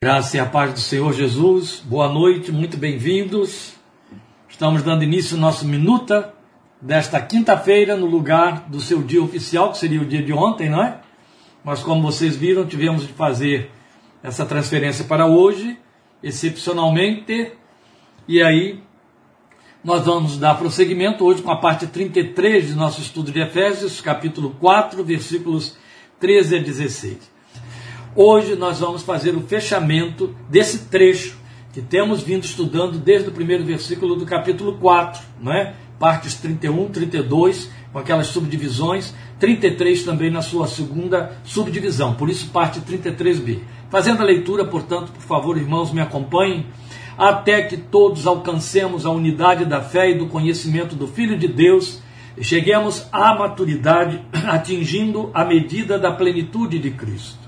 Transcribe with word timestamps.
Graça 0.00 0.36
e 0.36 0.40
a 0.40 0.46
paz 0.46 0.72
do 0.72 0.78
Senhor 0.78 1.12
Jesus, 1.12 1.82
boa 1.84 2.08
noite, 2.08 2.52
muito 2.52 2.76
bem-vindos. 2.76 3.72
Estamos 4.48 4.80
dando 4.84 5.02
início 5.02 5.34
ao 5.34 5.40
nosso 5.40 5.66
Minuta 5.66 6.32
desta 6.80 7.20
quinta-feira, 7.20 7.96
no 7.96 8.06
lugar 8.06 8.68
do 8.70 8.78
seu 8.78 9.02
dia 9.02 9.20
oficial, 9.20 9.72
que 9.72 9.78
seria 9.78 10.00
o 10.00 10.04
dia 10.04 10.22
de 10.22 10.32
ontem, 10.32 10.70
não 10.70 10.84
é? 10.84 11.00
Mas 11.64 11.82
como 11.82 12.00
vocês 12.00 12.36
viram, 12.36 12.64
tivemos 12.64 13.08
de 13.08 13.12
fazer 13.12 13.72
essa 14.22 14.46
transferência 14.46 15.04
para 15.04 15.26
hoje, 15.26 15.76
excepcionalmente, 16.22 17.54
e 18.28 18.40
aí 18.40 18.80
nós 19.82 20.06
vamos 20.06 20.38
dar 20.38 20.54
prosseguimento 20.54 21.24
hoje 21.24 21.42
com 21.42 21.50
a 21.50 21.56
parte 21.56 21.88
33 21.88 22.68
de 22.68 22.74
nosso 22.76 23.00
estudo 23.00 23.32
de 23.32 23.40
Efésios, 23.40 24.00
capítulo 24.00 24.50
4, 24.60 25.02
versículos 25.02 25.76
13 26.20 26.54
a 26.54 26.62
16. 26.62 27.37
Hoje 28.20 28.56
nós 28.56 28.80
vamos 28.80 29.04
fazer 29.04 29.36
o 29.36 29.42
fechamento 29.42 30.34
desse 30.50 30.86
trecho 30.86 31.38
que 31.72 31.80
temos 31.80 32.20
vindo 32.20 32.42
estudando 32.42 32.98
desde 32.98 33.28
o 33.28 33.32
primeiro 33.32 33.62
versículo 33.64 34.16
do 34.16 34.26
capítulo 34.26 34.76
4, 34.76 35.22
não 35.40 35.52
é? 35.52 35.76
Partes 36.00 36.34
31, 36.34 36.88
32, 36.88 37.70
com 37.92 37.98
aquelas 38.00 38.26
subdivisões, 38.26 39.14
33 39.38 40.02
também 40.02 40.32
na 40.32 40.42
sua 40.42 40.66
segunda 40.66 41.38
subdivisão, 41.44 42.14
por 42.14 42.28
isso 42.28 42.50
parte 42.50 42.80
33b. 42.80 43.60
Fazendo 43.88 44.20
a 44.20 44.26
leitura, 44.26 44.64
portanto, 44.64 45.12
por 45.12 45.22
favor, 45.22 45.56
irmãos, 45.56 45.92
me 45.92 46.00
acompanhem, 46.00 46.66
até 47.16 47.62
que 47.62 47.76
todos 47.76 48.26
alcancemos 48.26 49.06
a 49.06 49.12
unidade 49.12 49.64
da 49.64 49.80
fé 49.80 50.10
e 50.10 50.18
do 50.18 50.26
conhecimento 50.26 50.96
do 50.96 51.06
Filho 51.06 51.38
de 51.38 51.46
Deus 51.46 52.02
e 52.36 52.42
cheguemos 52.42 53.06
à 53.12 53.38
maturidade, 53.38 54.20
atingindo 54.44 55.30
a 55.32 55.44
medida 55.44 56.00
da 56.00 56.10
plenitude 56.10 56.80
de 56.80 56.90
Cristo 56.90 57.47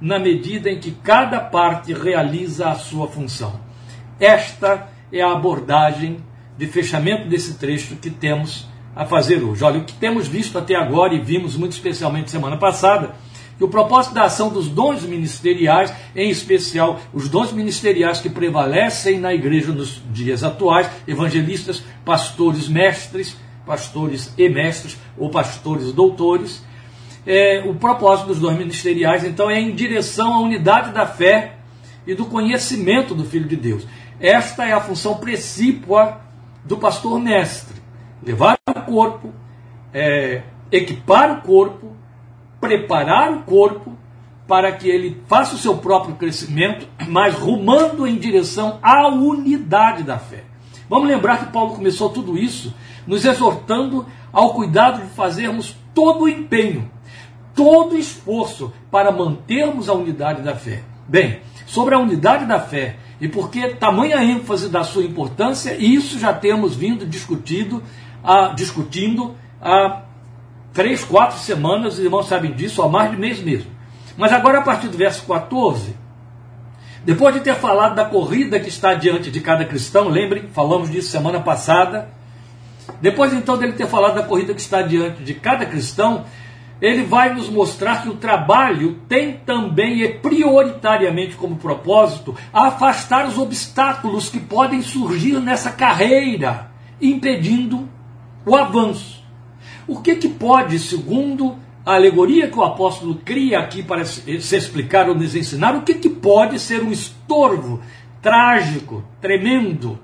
na 0.00 0.18
medida 0.18 0.70
em 0.70 0.78
que 0.78 0.90
cada 0.90 1.40
parte 1.40 1.92
realiza 1.92 2.68
a 2.68 2.74
sua 2.74 3.08
função. 3.08 3.60
Esta 4.20 4.88
é 5.12 5.22
a 5.22 5.32
abordagem 5.32 6.18
de 6.56 6.66
fechamento 6.66 7.28
desse 7.28 7.54
trecho 7.58 7.96
que 7.96 8.10
temos 8.10 8.68
a 8.94 9.04
fazer 9.04 9.42
hoje. 9.42 9.62
Olha, 9.62 9.78
o 9.78 9.84
que 9.84 9.92
temos 9.92 10.26
visto 10.26 10.58
até 10.58 10.74
agora 10.74 11.14
e 11.14 11.20
vimos 11.20 11.56
muito 11.56 11.72
especialmente 11.72 12.30
semana 12.30 12.56
passada, 12.56 13.14
que 13.56 13.64
o 13.64 13.68
propósito 13.68 14.14
da 14.14 14.24
ação 14.24 14.50
dos 14.50 14.68
dons 14.68 15.02
ministeriais, 15.02 15.92
em 16.14 16.30
especial 16.30 17.00
os 17.12 17.28
dons 17.28 17.52
ministeriais 17.52 18.20
que 18.20 18.28
prevalecem 18.28 19.18
na 19.18 19.34
igreja 19.34 19.72
nos 19.72 20.00
dias 20.12 20.44
atuais, 20.44 20.88
evangelistas, 21.06 21.82
pastores, 22.04 22.68
mestres, 22.68 23.36
pastores 23.66 24.32
e 24.38 24.48
mestres, 24.48 24.96
ou 25.16 25.28
pastores 25.30 25.92
doutores, 25.92 26.64
é, 27.28 27.62
o 27.66 27.74
propósito 27.74 28.28
dos 28.28 28.38
dons 28.38 28.56
ministeriais, 28.56 29.22
então, 29.22 29.50
é 29.50 29.60
em 29.60 29.74
direção 29.74 30.32
à 30.32 30.40
unidade 30.40 30.92
da 30.92 31.04
fé 31.04 31.56
e 32.06 32.14
do 32.14 32.24
conhecimento 32.24 33.14
do 33.14 33.22
Filho 33.22 33.46
de 33.46 33.54
Deus. 33.54 33.86
Esta 34.18 34.64
é 34.64 34.72
a 34.72 34.80
função 34.80 35.18
precípua 35.18 36.22
do 36.64 36.78
pastor 36.78 37.20
mestre: 37.20 37.76
levar 38.24 38.58
o 38.70 38.80
corpo, 38.80 39.30
é, 39.92 40.40
equipar 40.72 41.30
o 41.32 41.42
corpo, 41.42 41.94
preparar 42.62 43.30
o 43.30 43.42
corpo 43.42 43.92
para 44.46 44.72
que 44.72 44.88
ele 44.88 45.22
faça 45.26 45.54
o 45.54 45.58
seu 45.58 45.76
próprio 45.76 46.14
crescimento, 46.14 46.88
mas 47.06 47.34
rumando 47.34 48.06
em 48.06 48.16
direção 48.16 48.78
à 48.82 49.06
unidade 49.06 50.02
da 50.02 50.18
fé. 50.18 50.44
Vamos 50.88 51.06
lembrar 51.06 51.40
que 51.40 51.52
Paulo 51.52 51.74
começou 51.74 52.08
tudo 52.08 52.38
isso 52.38 52.74
nos 53.06 53.26
exortando 53.26 54.06
ao 54.32 54.54
cuidado 54.54 55.02
de 55.02 55.08
fazermos 55.08 55.76
todo 55.92 56.22
o 56.22 56.28
empenho 56.28 56.90
todo 57.58 57.98
esforço 57.98 58.72
para 58.88 59.10
mantermos 59.10 59.88
a 59.88 59.92
unidade 59.92 60.42
da 60.42 60.54
fé. 60.54 60.80
Bem, 61.08 61.40
sobre 61.66 61.92
a 61.92 61.98
unidade 61.98 62.46
da 62.46 62.60
fé 62.60 62.94
e 63.20 63.26
por 63.26 63.50
que 63.50 63.70
tamanha 63.70 64.22
ênfase 64.22 64.68
da 64.68 64.84
sua 64.84 65.02
importância, 65.02 65.76
isso 65.76 66.20
já 66.20 66.32
temos 66.32 66.76
vindo 66.76 67.04
discutido, 67.04 67.82
discutindo 68.54 69.34
há 69.60 70.02
três, 70.72 71.02
quatro 71.02 71.36
semanas, 71.36 71.94
os 71.94 72.04
irmãos 72.04 72.28
sabem 72.28 72.52
disso, 72.52 72.80
há 72.80 72.88
mais 72.88 73.10
de 73.10 73.16
mês 73.16 73.40
mesmo. 73.40 73.72
Mas 74.16 74.32
agora, 74.32 74.60
a 74.60 74.62
partir 74.62 74.86
do 74.86 74.96
verso 74.96 75.26
14, 75.26 75.96
depois 77.04 77.34
de 77.34 77.40
ter 77.40 77.56
falado 77.56 77.96
da 77.96 78.04
corrida 78.04 78.60
que 78.60 78.68
está 78.68 78.94
diante 78.94 79.32
de 79.32 79.40
cada 79.40 79.64
cristão, 79.64 80.08
lembrem, 80.08 80.44
falamos 80.52 80.88
disso 80.88 81.10
semana 81.10 81.40
passada. 81.40 82.08
Depois 83.00 83.32
então 83.32 83.58
dele 83.58 83.72
ter 83.72 83.88
falado 83.88 84.14
da 84.14 84.22
corrida 84.22 84.54
que 84.54 84.60
está 84.60 84.80
diante 84.80 85.24
de 85.24 85.34
cada 85.34 85.66
cristão, 85.66 86.24
ele 86.80 87.02
vai 87.02 87.34
nos 87.34 87.48
mostrar 87.48 88.02
que 88.02 88.08
o 88.08 88.14
trabalho 88.14 89.00
tem 89.08 89.32
também 89.32 90.02
e 90.02 90.08
prioritariamente 90.08 91.36
como 91.36 91.56
propósito 91.56 92.36
afastar 92.52 93.26
os 93.26 93.36
obstáculos 93.36 94.28
que 94.28 94.38
podem 94.38 94.80
surgir 94.80 95.40
nessa 95.40 95.72
carreira, 95.72 96.70
impedindo 97.00 97.88
o 98.46 98.56
avanço. 98.56 99.24
O 99.86 100.00
que, 100.00 100.16
que 100.16 100.28
pode, 100.28 100.78
segundo 100.78 101.56
a 101.84 101.94
alegoria 101.94 102.48
que 102.48 102.58
o 102.58 102.62
apóstolo 102.62 103.16
cria 103.24 103.58
aqui 103.58 103.82
para 103.82 104.04
se 104.04 104.56
explicar 104.56 105.08
ou 105.08 105.14
nos 105.14 105.34
ensinar, 105.34 105.74
o 105.74 105.82
que, 105.82 105.94
que 105.94 106.10
pode 106.10 106.60
ser 106.60 106.82
um 106.82 106.92
estorvo 106.92 107.80
trágico, 108.20 109.02
tremendo, 109.20 109.98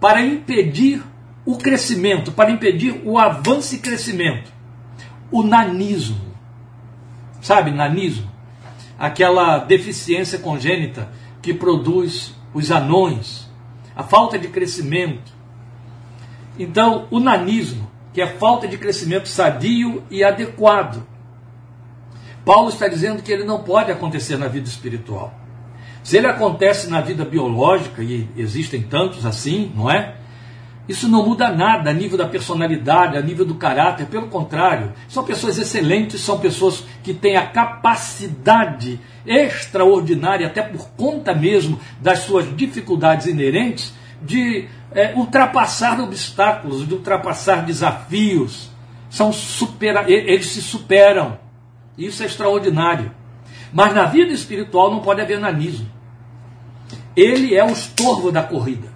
para 0.00 0.22
impedir 0.22 1.02
o 1.44 1.56
crescimento, 1.56 2.32
para 2.32 2.50
impedir 2.50 3.02
o 3.04 3.18
avanço 3.18 3.74
e 3.74 3.78
crescimento? 3.78 4.59
O 5.30 5.42
nanismo. 5.42 6.20
Sabe, 7.40 7.70
nanismo? 7.70 8.30
Aquela 8.98 9.58
deficiência 9.58 10.38
congênita 10.38 11.08
que 11.40 11.54
produz 11.54 12.34
os 12.52 12.70
anões, 12.70 13.48
a 13.96 14.02
falta 14.02 14.38
de 14.38 14.48
crescimento. 14.48 15.32
Então, 16.58 17.06
o 17.10 17.18
nanismo, 17.18 17.90
que 18.12 18.20
é 18.20 18.26
falta 18.26 18.68
de 18.68 18.76
crescimento 18.76 19.28
sadio 19.28 20.02
e 20.10 20.22
adequado. 20.22 21.06
Paulo 22.44 22.68
está 22.68 22.88
dizendo 22.88 23.22
que 23.22 23.32
ele 23.32 23.44
não 23.44 23.62
pode 23.62 23.90
acontecer 23.90 24.36
na 24.36 24.48
vida 24.48 24.68
espiritual. 24.68 25.32
Se 26.02 26.16
ele 26.16 26.26
acontece 26.26 26.88
na 26.88 27.00
vida 27.00 27.24
biológica, 27.24 28.02
e 28.02 28.28
existem 28.36 28.82
tantos 28.82 29.24
assim, 29.24 29.72
não 29.74 29.90
é? 29.90 30.16
Isso 30.90 31.08
não 31.08 31.24
muda 31.24 31.52
nada 31.52 31.90
a 31.90 31.92
nível 31.92 32.18
da 32.18 32.26
personalidade, 32.26 33.16
a 33.16 33.22
nível 33.22 33.46
do 33.46 33.54
caráter, 33.54 34.06
pelo 34.06 34.26
contrário, 34.26 34.92
são 35.08 35.22
pessoas 35.22 35.56
excelentes, 35.56 36.20
são 36.20 36.40
pessoas 36.40 36.84
que 37.00 37.14
têm 37.14 37.36
a 37.36 37.46
capacidade 37.46 38.98
extraordinária, 39.24 40.48
até 40.48 40.62
por 40.62 40.88
conta 40.96 41.32
mesmo 41.32 41.78
das 42.00 42.22
suas 42.22 42.56
dificuldades 42.56 43.28
inerentes, 43.28 43.94
de 44.20 44.66
é, 44.90 45.14
ultrapassar 45.14 46.00
obstáculos, 46.00 46.84
de 46.84 46.92
ultrapassar 46.92 47.64
desafios. 47.64 48.68
São 49.08 49.32
supera 49.32 50.10
eles 50.10 50.48
se 50.48 50.60
superam. 50.60 51.38
Isso 51.96 52.20
é 52.24 52.26
extraordinário. 52.26 53.12
Mas 53.72 53.94
na 53.94 54.06
vida 54.06 54.32
espiritual 54.32 54.90
não 54.90 54.98
pode 54.98 55.20
haver 55.20 55.38
nanismo. 55.38 55.88
Ele 57.14 57.54
é 57.54 57.64
o 57.64 57.70
estorvo 57.70 58.32
da 58.32 58.42
corrida. 58.42 58.89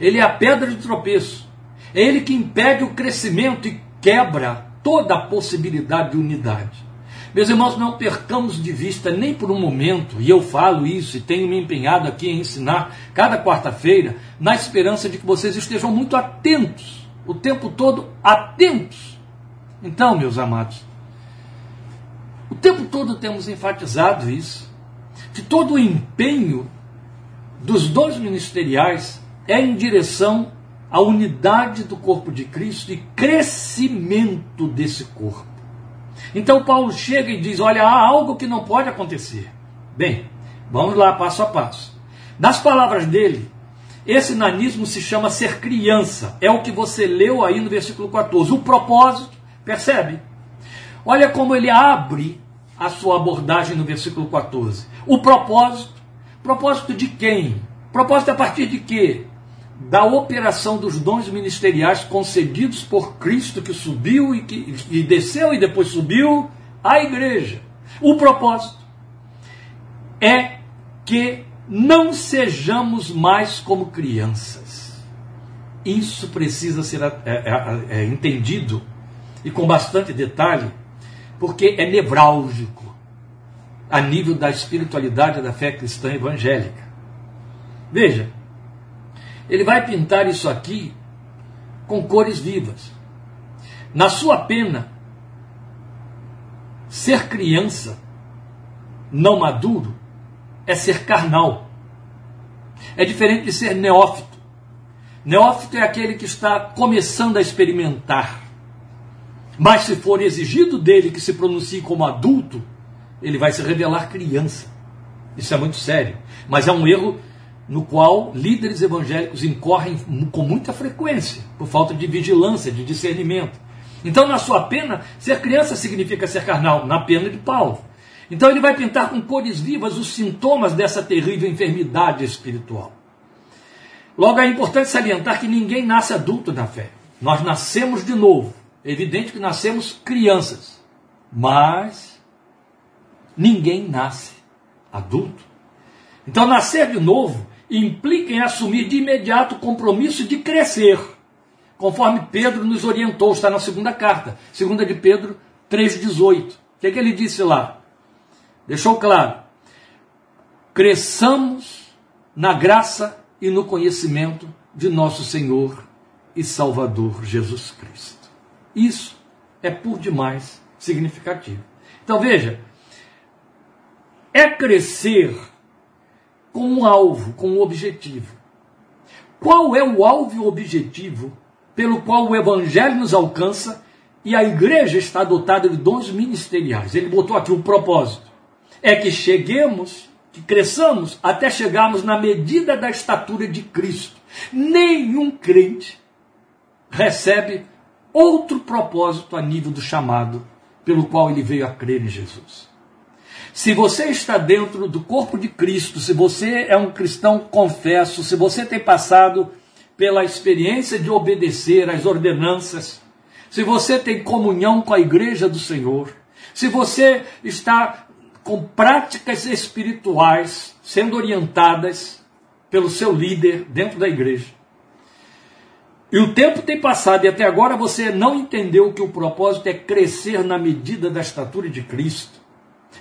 Ele 0.00 0.18
é 0.18 0.22
a 0.22 0.30
pedra 0.30 0.70
de 0.70 0.76
tropeço. 0.76 1.48
É 1.94 2.00
ele 2.00 2.22
que 2.22 2.34
impede 2.34 2.84
o 2.84 2.94
crescimento 2.94 3.68
e 3.68 3.80
quebra 4.00 4.66
toda 4.82 5.14
a 5.14 5.20
possibilidade 5.26 6.12
de 6.12 6.16
unidade. 6.16 6.90
Meus 7.34 7.48
irmãos, 7.48 7.76
não 7.76 7.96
percamos 7.96 8.60
de 8.60 8.72
vista 8.72 9.12
nem 9.12 9.34
por 9.34 9.52
um 9.52 9.60
momento, 9.60 10.16
e 10.18 10.28
eu 10.28 10.42
falo 10.42 10.84
isso 10.84 11.16
e 11.16 11.20
tenho 11.20 11.46
me 11.46 11.60
empenhado 11.60 12.08
aqui 12.08 12.28
em 12.28 12.40
ensinar 12.40 12.96
cada 13.14 13.40
quarta-feira, 13.42 14.16
na 14.38 14.54
esperança 14.54 15.08
de 15.08 15.16
que 15.16 15.26
vocês 15.26 15.54
estejam 15.54 15.92
muito 15.92 16.16
atentos, 16.16 17.06
o 17.24 17.32
tempo 17.32 17.68
todo 17.68 18.08
atentos. 18.22 19.16
Então, 19.80 20.18
meus 20.18 20.38
amados, 20.38 20.84
o 22.50 22.54
tempo 22.56 22.84
todo 22.86 23.14
temos 23.14 23.48
enfatizado 23.48 24.28
isso, 24.28 24.68
que 25.32 25.42
todo 25.42 25.74
o 25.74 25.78
empenho 25.78 26.68
dos 27.62 27.88
dons 27.88 28.16
ministeriais 28.16 29.19
é 29.46 29.60
em 29.60 29.74
direção 29.74 30.52
à 30.90 31.00
unidade 31.00 31.84
do 31.84 31.96
corpo 31.96 32.32
de 32.32 32.44
Cristo 32.44 32.92
e 32.92 32.98
crescimento 33.14 34.66
desse 34.68 35.04
corpo. 35.04 35.46
Então 36.34 36.64
Paulo 36.64 36.92
chega 36.92 37.30
e 37.30 37.40
diz: 37.40 37.60
Olha, 37.60 37.82
há 37.82 38.06
algo 38.06 38.36
que 38.36 38.46
não 38.46 38.64
pode 38.64 38.88
acontecer. 38.88 39.50
Bem, 39.96 40.26
vamos 40.70 40.96
lá 40.96 41.12
passo 41.14 41.42
a 41.42 41.46
passo. 41.46 41.98
Das 42.38 42.58
palavras 42.58 43.06
dele, 43.06 43.50
Esse 44.06 44.34
nanismo 44.34 44.86
se 44.86 45.00
chama 45.00 45.30
ser 45.30 45.60
criança. 45.60 46.36
É 46.40 46.50
o 46.50 46.62
que 46.62 46.72
você 46.72 47.06
leu 47.06 47.44
aí 47.44 47.60
no 47.60 47.68
versículo 47.68 48.08
14. 48.08 48.52
O 48.52 48.58
propósito, 48.58 49.36
percebe? 49.64 50.20
Olha 51.04 51.28
como 51.28 51.54
ele 51.54 51.70
abre 51.70 52.40
a 52.78 52.88
sua 52.88 53.16
abordagem 53.16 53.76
no 53.76 53.84
versículo 53.84 54.26
14. 54.26 54.86
O 55.06 55.18
propósito, 55.18 56.00
propósito 56.42 56.94
de 56.94 57.08
quem? 57.08 57.60
Propósito 57.92 58.30
a 58.30 58.34
partir 58.34 58.66
de 58.66 58.78
quê? 58.78 59.26
Da 59.80 60.04
operação 60.04 60.76
dos 60.76 61.00
dons 61.00 61.28
ministeriais 61.28 62.04
concedidos 62.04 62.82
por 62.82 63.16
Cristo 63.16 63.62
que 63.62 63.72
subiu 63.72 64.34
e 64.34 64.42
que 64.42 64.76
e 64.90 65.02
desceu 65.02 65.54
e 65.54 65.58
depois 65.58 65.88
subiu 65.88 66.50
à 66.84 67.02
igreja. 67.02 67.62
O 68.00 68.16
propósito 68.16 68.78
é 70.20 70.58
que 71.04 71.44
não 71.68 72.12
sejamos 72.12 73.10
mais 73.10 73.60
como 73.60 73.86
crianças. 73.86 75.00
Isso 75.84 76.28
precisa 76.28 76.82
ser 76.82 77.00
é, 77.02 77.12
é, 77.24 77.84
é, 77.88 78.04
entendido 78.04 78.82
e 79.44 79.50
com 79.50 79.66
bastante 79.66 80.12
detalhe, 80.12 80.70
porque 81.38 81.76
é 81.78 81.90
nevrálgico 81.90 82.94
a 83.88 84.00
nível 84.00 84.34
da 84.34 84.50
espiritualidade 84.50 85.40
da 85.40 85.52
fé 85.52 85.72
cristã 85.72 86.12
evangélica. 86.12 86.88
Veja, 87.90 88.28
ele 89.50 89.64
vai 89.64 89.84
pintar 89.84 90.28
isso 90.28 90.48
aqui 90.48 90.94
com 91.88 92.04
cores 92.04 92.38
vivas. 92.38 92.92
Na 93.92 94.08
sua 94.08 94.38
pena, 94.38 94.92
ser 96.88 97.28
criança, 97.28 97.98
não 99.10 99.40
maduro, 99.40 99.92
é 100.64 100.74
ser 100.76 101.04
carnal. 101.04 101.68
É 102.96 103.04
diferente 103.04 103.46
de 103.46 103.52
ser 103.52 103.74
neófito. 103.74 104.38
Neófito 105.24 105.76
é 105.76 105.82
aquele 105.82 106.14
que 106.14 106.24
está 106.24 106.60
começando 106.60 107.36
a 107.36 107.40
experimentar. 107.40 108.42
Mas 109.58 109.82
se 109.82 109.96
for 109.96 110.22
exigido 110.22 110.78
dele 110.78 111.10
que 111.10 111.20
se 111.20 111.34
pronuncie 111.34 111.82
como 111.82 112.06
adulto, 112.06 112.62
ele 113.20 113.36
vai 113.36 113.50
se 113.50 113.62
revelar 113.62 114.08
criança. 114.08 114.68
Isso 115.36 115.52
é 115.52 115.56
muito 115.56 115.76
sério. 115.76 116.16
Mas 116.48 116.68
é 116.68 116.72
um 116.72 116.86
erro 116.86 117.18
no 117.70 117.84
qual 117.84 118.32
líderes 118.34 118.82
evangélicos 118.82 119.44
incorrem 119.44 119.96
com 120.32 120.42
muita 120.42 120.72
frequência, 120.72 121.40
por 121.56 121.68
falta 121.68 121.94
de 121.94 122.04
vigilância, 122.04 122.72
de 122.72 122.84
discernimento. 122.84 123.60
Então, 124.04 124.26
na 124.26 124.38
sua 124.38 124.64
pena, 124.64 125.02
ser 125.20 125.40
criança 125.40 125.76
significa 125.76 126.26
ser 126.26 126.44
carnal, 126.44 126.84
na 126.84 126.98
pena 126.98 127.30
de 127.30 127.38
Paulo. 127.38 127.80
Então 128.28 128.50
ele 128.50 128.60
vai 128.60 128.74
pintar 128.76 129.10
com 129.10 129.20
cores 129.20 129.60
vivas 129.60 129.96
os 129.96 130.08
sintomas 130.08 130.72
dessa 130.72 131.02
terrível 131.02 131.48
enfermidade 131.48 132.24
espiritual. 132.24 132.92
Logo 134.18 134.40
é 134.40 134.46
importante 134.46 134.88
salientar 134.88 135.40
que 135.40 135.48
ninguém 135.48 135.84
nasce 135.84 136.12
adulto 136.12 136.52
na 136.52 136.66
fé. 136.66 136.90
Nós 137.20 137.42
nascemos 137.42 138.04
de 138.04 138.14
novo. 138.14 138.54
É 138.84 138.90
evidente 138.92 139.32
que 139.32 139.38
nascemos 139.38 139.98
crianças. 140.04 140.80
Mas 141.32 142.20
ninguém 143.36 143.88
nasce 143.88 144.34
adulto. 144.92 145.44
Então 146.26 146.46
nascer 146.46 146.90
de 146.90 147.00
novo 147.00 147.49
implica 147.70 148.32
em 148.32 148.40
assumir 148.40 148.88
de 148.88 148.96
imediato 148.96 149.54
o 149.54 149.58
compromisso 149.58 150.24
de 150.24 150.38
crescer, 150.38 150.98
conforme 151.78 152.26
Pedro 152.32 152.64
nos 152.64 152.84
orientou, 152.84 153.32
está 153.32 153.48
na 153.48 153.60
segunda 153.60 153.92
carta, 153.92 154.38
segunda 154.52 154.84
de 154.84 154.94
Pedro 154.94 155.38
3,18. 155.70 156.52
O 156.52 156.56
que, 156.80 156.86
é 156.86 156.90
que 156.90 156.98
ele 156.98 157.12
disse 157.12 157.42
lá? 157.42 157.80
deixou 158.70 158.96
claro: 158.96 159.40
cresçamos 160.72 161.92
na 162.36 162.52
graça 162.52 163.18
e 163.42 163.50
no 163.50 163.64
conhecimento 163.64 164.48
de 164.72 164.88
nosso 164.88 165.24
Senhor 165.24 165.84
e 166.36 166.44
Salvador 166.44 167.24
Jesus 167.24 167.72
Cristo. 167.72 168.30
Isso 168.74 169.18
é 169.60 169.70
por 169.70 169.98
demais 169.98 170.62
significativo. 170.78 171.64
Então 172.04 172.20
veja, 172.20 172.60
é 174.32 174.48
crescer 174.48 175.36
com 176.52 176.66
um 176.66 176.84
alvo, 176.84 177.32
com 177.34 177.48
um 177.50 177.60
objetivo. 177.60 178.34
Qual 179.38 179.74
é 179.74 179.82
o 179.82 180.04
alvo 180.04 180.36
e 180.36 180.38
o 180.38 180.46
objetivo 180.46 181.32
pelo 181.74 182.02
qual 182.02 182.28
o 182.28 182.36
Evangelho 182.36 182.96
nos 182.96 183.14
alcança 183.14 183.84
e 184.24 184.36
a 184.36 184.44
igreja 184.44 184.98
está 184.98 185.24
dotada 185.24 185.68
de 185.68 185.76
dons 185.76 186.10
ministeriais? 186.10 186.94
Ele 186.94 187.08
botou 187.08 187.36
aqui 187.36 187.52
um 187.52 187.62
propósito 187.62 188.30
é 188.82 188.94
que 188.96 189.10
cheguemos, 189.10 190.08
que 190.32 190.40
cresçamos 190.40 191.18
até 191.22 191.50
chegarmos 191.50 192.02
na 192.02 192.18
medida 192.18 192.76
da 192.76 192.90
estatura 192.90 193.46
de 193.46 193.62
Cristo. 193.62 194.16
Nenhum 194.52 195.30
crente 195.30 196.00
recebe 196.90 197.66
outro 198.12 198.60
propósito 198.60 199.36
a 199.36 199.42
nível 199.42 199.70
do 199.70 199.80
chamado 199.80 200.46
pelo 200.84 201.06
qual 201.06 201.30
ele 201.30 201.42
veio 201.42 201.66
a 201.66 201.70
crer 201.70 202.02
em 202.02 202.08
Jesus. 202.08 202.68
Se 203.52 203.74
você 203.74 204.06
está 204.06 204.38
dentro 204.38 204.86
do 204.86 205.00
corpo 205.00 205.36
de 205.36 205.48
Cristo, 205.48 205.98
se 205.98 206.12
você 206.12 206.66
é 206.68 206.76
um 206.76 206.92
cristão 206.92 207.40
confesso, 207.40 208.22
se 208.22 208.36
você 208.36 208.64
tem 208.64 208.78
passado 208.78 209.50
pela 209.96 210.24
experiência 210.24 210.98
de 210.98 211.10
obedecer 211.10 211.90
às 211.90 212.06
ordenanças, 212.06 213.00
se 213.50 213.62
você 213.62 213.98
tem 213.98 214.22
comunhão 214.22 214.80
com 214.80 214.94
a 214.94 215.00
igreja 215.00 215.48
do 215.48 215.58
Senhor, 215.58 216.14
se 216.54 216.68
você 216.68 217.24
está 217.42 218.06
com 218.42 218.62
práticas 218.62 219.44
espirituais 219.44 220.74
sendo 220.82 221.16
orientadas 221.16 222.24
pelo 222.70 222.88
seu 222.88 223.12
líder 223.12 223.64
dentro 223.68 223.98
da 223.98 224.08
igreja. 224.08 224.46
E 226.12 226.18
o 226.18 226.34
tempo 226.34 226.62
tem 226.62 226.80
passado 226.80 227.24
e 227.24 227.28
até 227.28 227.44
agora 227.44 227.76
você 227.76 228.10
não 228.10 228.34
entendeu 228.34 228.92
que 228.92 229.02
o 229.02 229.08
propósito 229.08 229.68
é 229.68 229.74
crescer 229.74 230.42
na 230.42 230.58
medida 230.58 231.08
da 231.08 231.20
estatura 231.20 231.68
de 231.68 231.82
Cristo. 231.82 232.39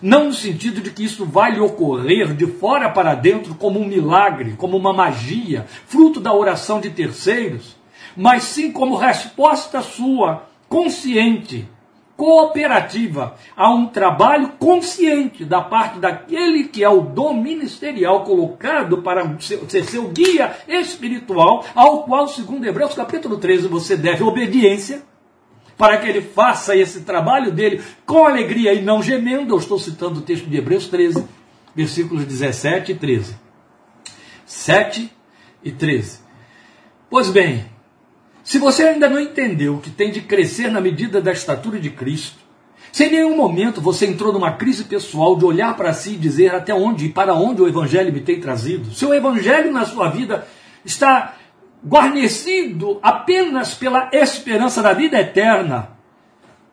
Não 0.02 0.26
no 0.26 0.34
sentido 0.34 0.82
de 0.82 0.92
que 0.92 1.04
isso 1.04 1.26
vai 1.26 1.52
lhe 1.52 1.60
ocorrer 1.60 2.34
de 2.34 2.48
fora 2.48 2.90
para 2.90 3.16
dentro 3.16 3.56
como 3.56 3.80
um 3.80 3.86
milagre, 3.86 4.56
como 4.58 4.78
uma 4.78 4.94
magia, 4.94 5.66
fruto 5.86 6.20
da 6.20 6.34
oração 6.34 6.80
de 6.80 6.90
terceiros, 6.90 7.76
mas 8.16 8.44
sim 8.44 8.72
como 8.72 8.96
resposta 8.96 9.82
sua, 9.82 10.48
consciente, 10.70 11.68
cooperativa, 12.20 13.36
há 13.56 13.74
um 13.74 13.88
trabalho 13.88 14.50
consciente 14.60 15.46
da 15.46 15.62
parte 15.62 16.00
daquele 16.00 16.66
que 16.66 16.84
é 16.84 16.90
o 16.90 17.00
dom 17.00 17.34
ministerial 17.34 18.26
colocado 18.26 19.02
para 19.02 19.38
ser 19.40 19.86
seu 19.86 20.10
guia 20.10 20.54
espiritual, 20.68 21.66
ao 21.74 22.04
qual, 22.04 22.28
segundo 22.28 22.66
Hebreus 22.66 22.94
capítulo 22.94 23.38
13, 23.38 23.70
você 23.70 23.96
deve 23.96 24.22
obediência, 24.22 25.02
para 25.80 25.98
que 25.98 26.10
ele 26.10 26.20
faça 26.20 26.76
esse 26.76 27.00
trabalho 27.00 27.54
dele 27.54 27.82
com 28.06 28.26
alegria 28.26 28.74
e 28.74 28.82
não 28.82 29.02
gemendo. 29.02 29.54
Eu 29.54 29.60
estou 29.60 29.80
citando 29.80 30.20
o 30.20 30.22
texto 30.22 30.46
de 30.46 30.58
Hebreus 30.58 30.90
13, 30.90 31.26
versículos 31.74 32.26
17 32.26 32.92
e 32.92 32.96
13. 32.96 33.38
7 34.46 35.10
e 35.64 35.72
13. 35.72 36.20
Pois 37.10 37.30
bem, 37.30 37.66
se 38.44 38.60
você 38.60 38.84
ainda 38.84 39.10
não 39.10 39.22
entendeu 39.22 39.78
que 39.78 39.90
tem 39.90 40.12
de 40.12 40.20
crescer 40.20 40.70
na 40.70 40.82
medida 40.82 41.22
da 41.22 41.32
estatura 41.32 41.80
de 41.80 41.92
Cristo, 41.92 42.40
se 42.92 43.06
em 43.06 43.12
nenhum 43.12 43.38
momento 43.38 43.80
você 43.80 44.06
entrou 44.06 44.34
numa 44.34 44.52
crise 44.52 44.84
pessoal 44.84 45.38
de 45.38 45.46
olhar 45.46 45.78
para 45.78 45.94
si 45.94 46.16
e 46.16 46.18
dizer 46.18 46.54
até 46.54 46.74
onde 46.74 47.06
e 47.06 47.10
para 47.10 47.34
onde 47.36 47.62
o 47.62 47.68
Evangelho 47.70 48.12
me 48.12 48.20
tem 48.20 48.42
trazido, 48.42 48.92
se 48.94 49.06
o 49.06 49.14
Evangelho 49.14 49.72
na 49.72 49.86
sua 49.86 50.10
vida 50.10 50.46
está 50.84 51.36
guarnecido 51.86 53.00
apenas 53.02 53.74
pela 53.74 54.10
esperança 54.14 54.82
da 54.82 54.94
vida 54.94 55.20
eterna, 55.20 55.98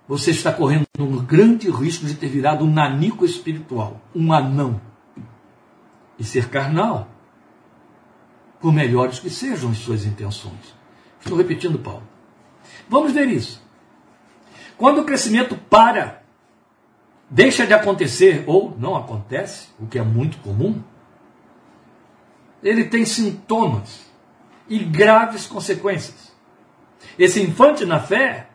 você 0.08 0.30
está 0.30 0.52
correndo 0.52 0.86
um 0.98 1.24
grande 1.24 1.70
risco 1.70 2.06
de 2.06 2.14
ter 2.14 2.28
virado 2.28 2.64
um 2.64 2.70
nanico 2.70 3.24
espiritual, 3.24 4.00
um 4.14 4.32
anão, 4.32 4.80
e 6.18 6.24
ser 6.24 6.48
carnal, 6.48 7.08
por 8.60 8.72
melhores 8.72 9.18
que 9.18 9.28
sejam 9.28 9.70
as 9.70 9.78
suas 9.78 10.04
intenções. 10.04 10.74
Estou 11.20 11.36
repetindo, 11.36 11.78
Paulo. 11.78 12.02
Vamos 12.88 13.12
ver 13.12 13.28
isso. 13.28 13.62
Quando 14.78 15.00
o 15.00 15.04
crescimento 15.04 15.56
para, 15.56 16.22
deixa 17.28 17.66
de 17.66 17.74
acontecer 17.74 18.44
ou 18.46 18.76
não 18.78 18.96
acontece, 18.96 19.68
o 19.78 19.86
que 19.86 19.98
é 19.98 20.02
muito 20.02 20.38
comum, 20.38 20.82
ele 22.62 22.84
tem 22.84 23.04
sintomas 23.04 24.06
e 24.68 24.78
graves 24.78 25.46
consequências. 25.46 26.32
Esse 27.18 27.40
infante 27.40 27.84
na 27.84 28.00
fé 28.00 28.48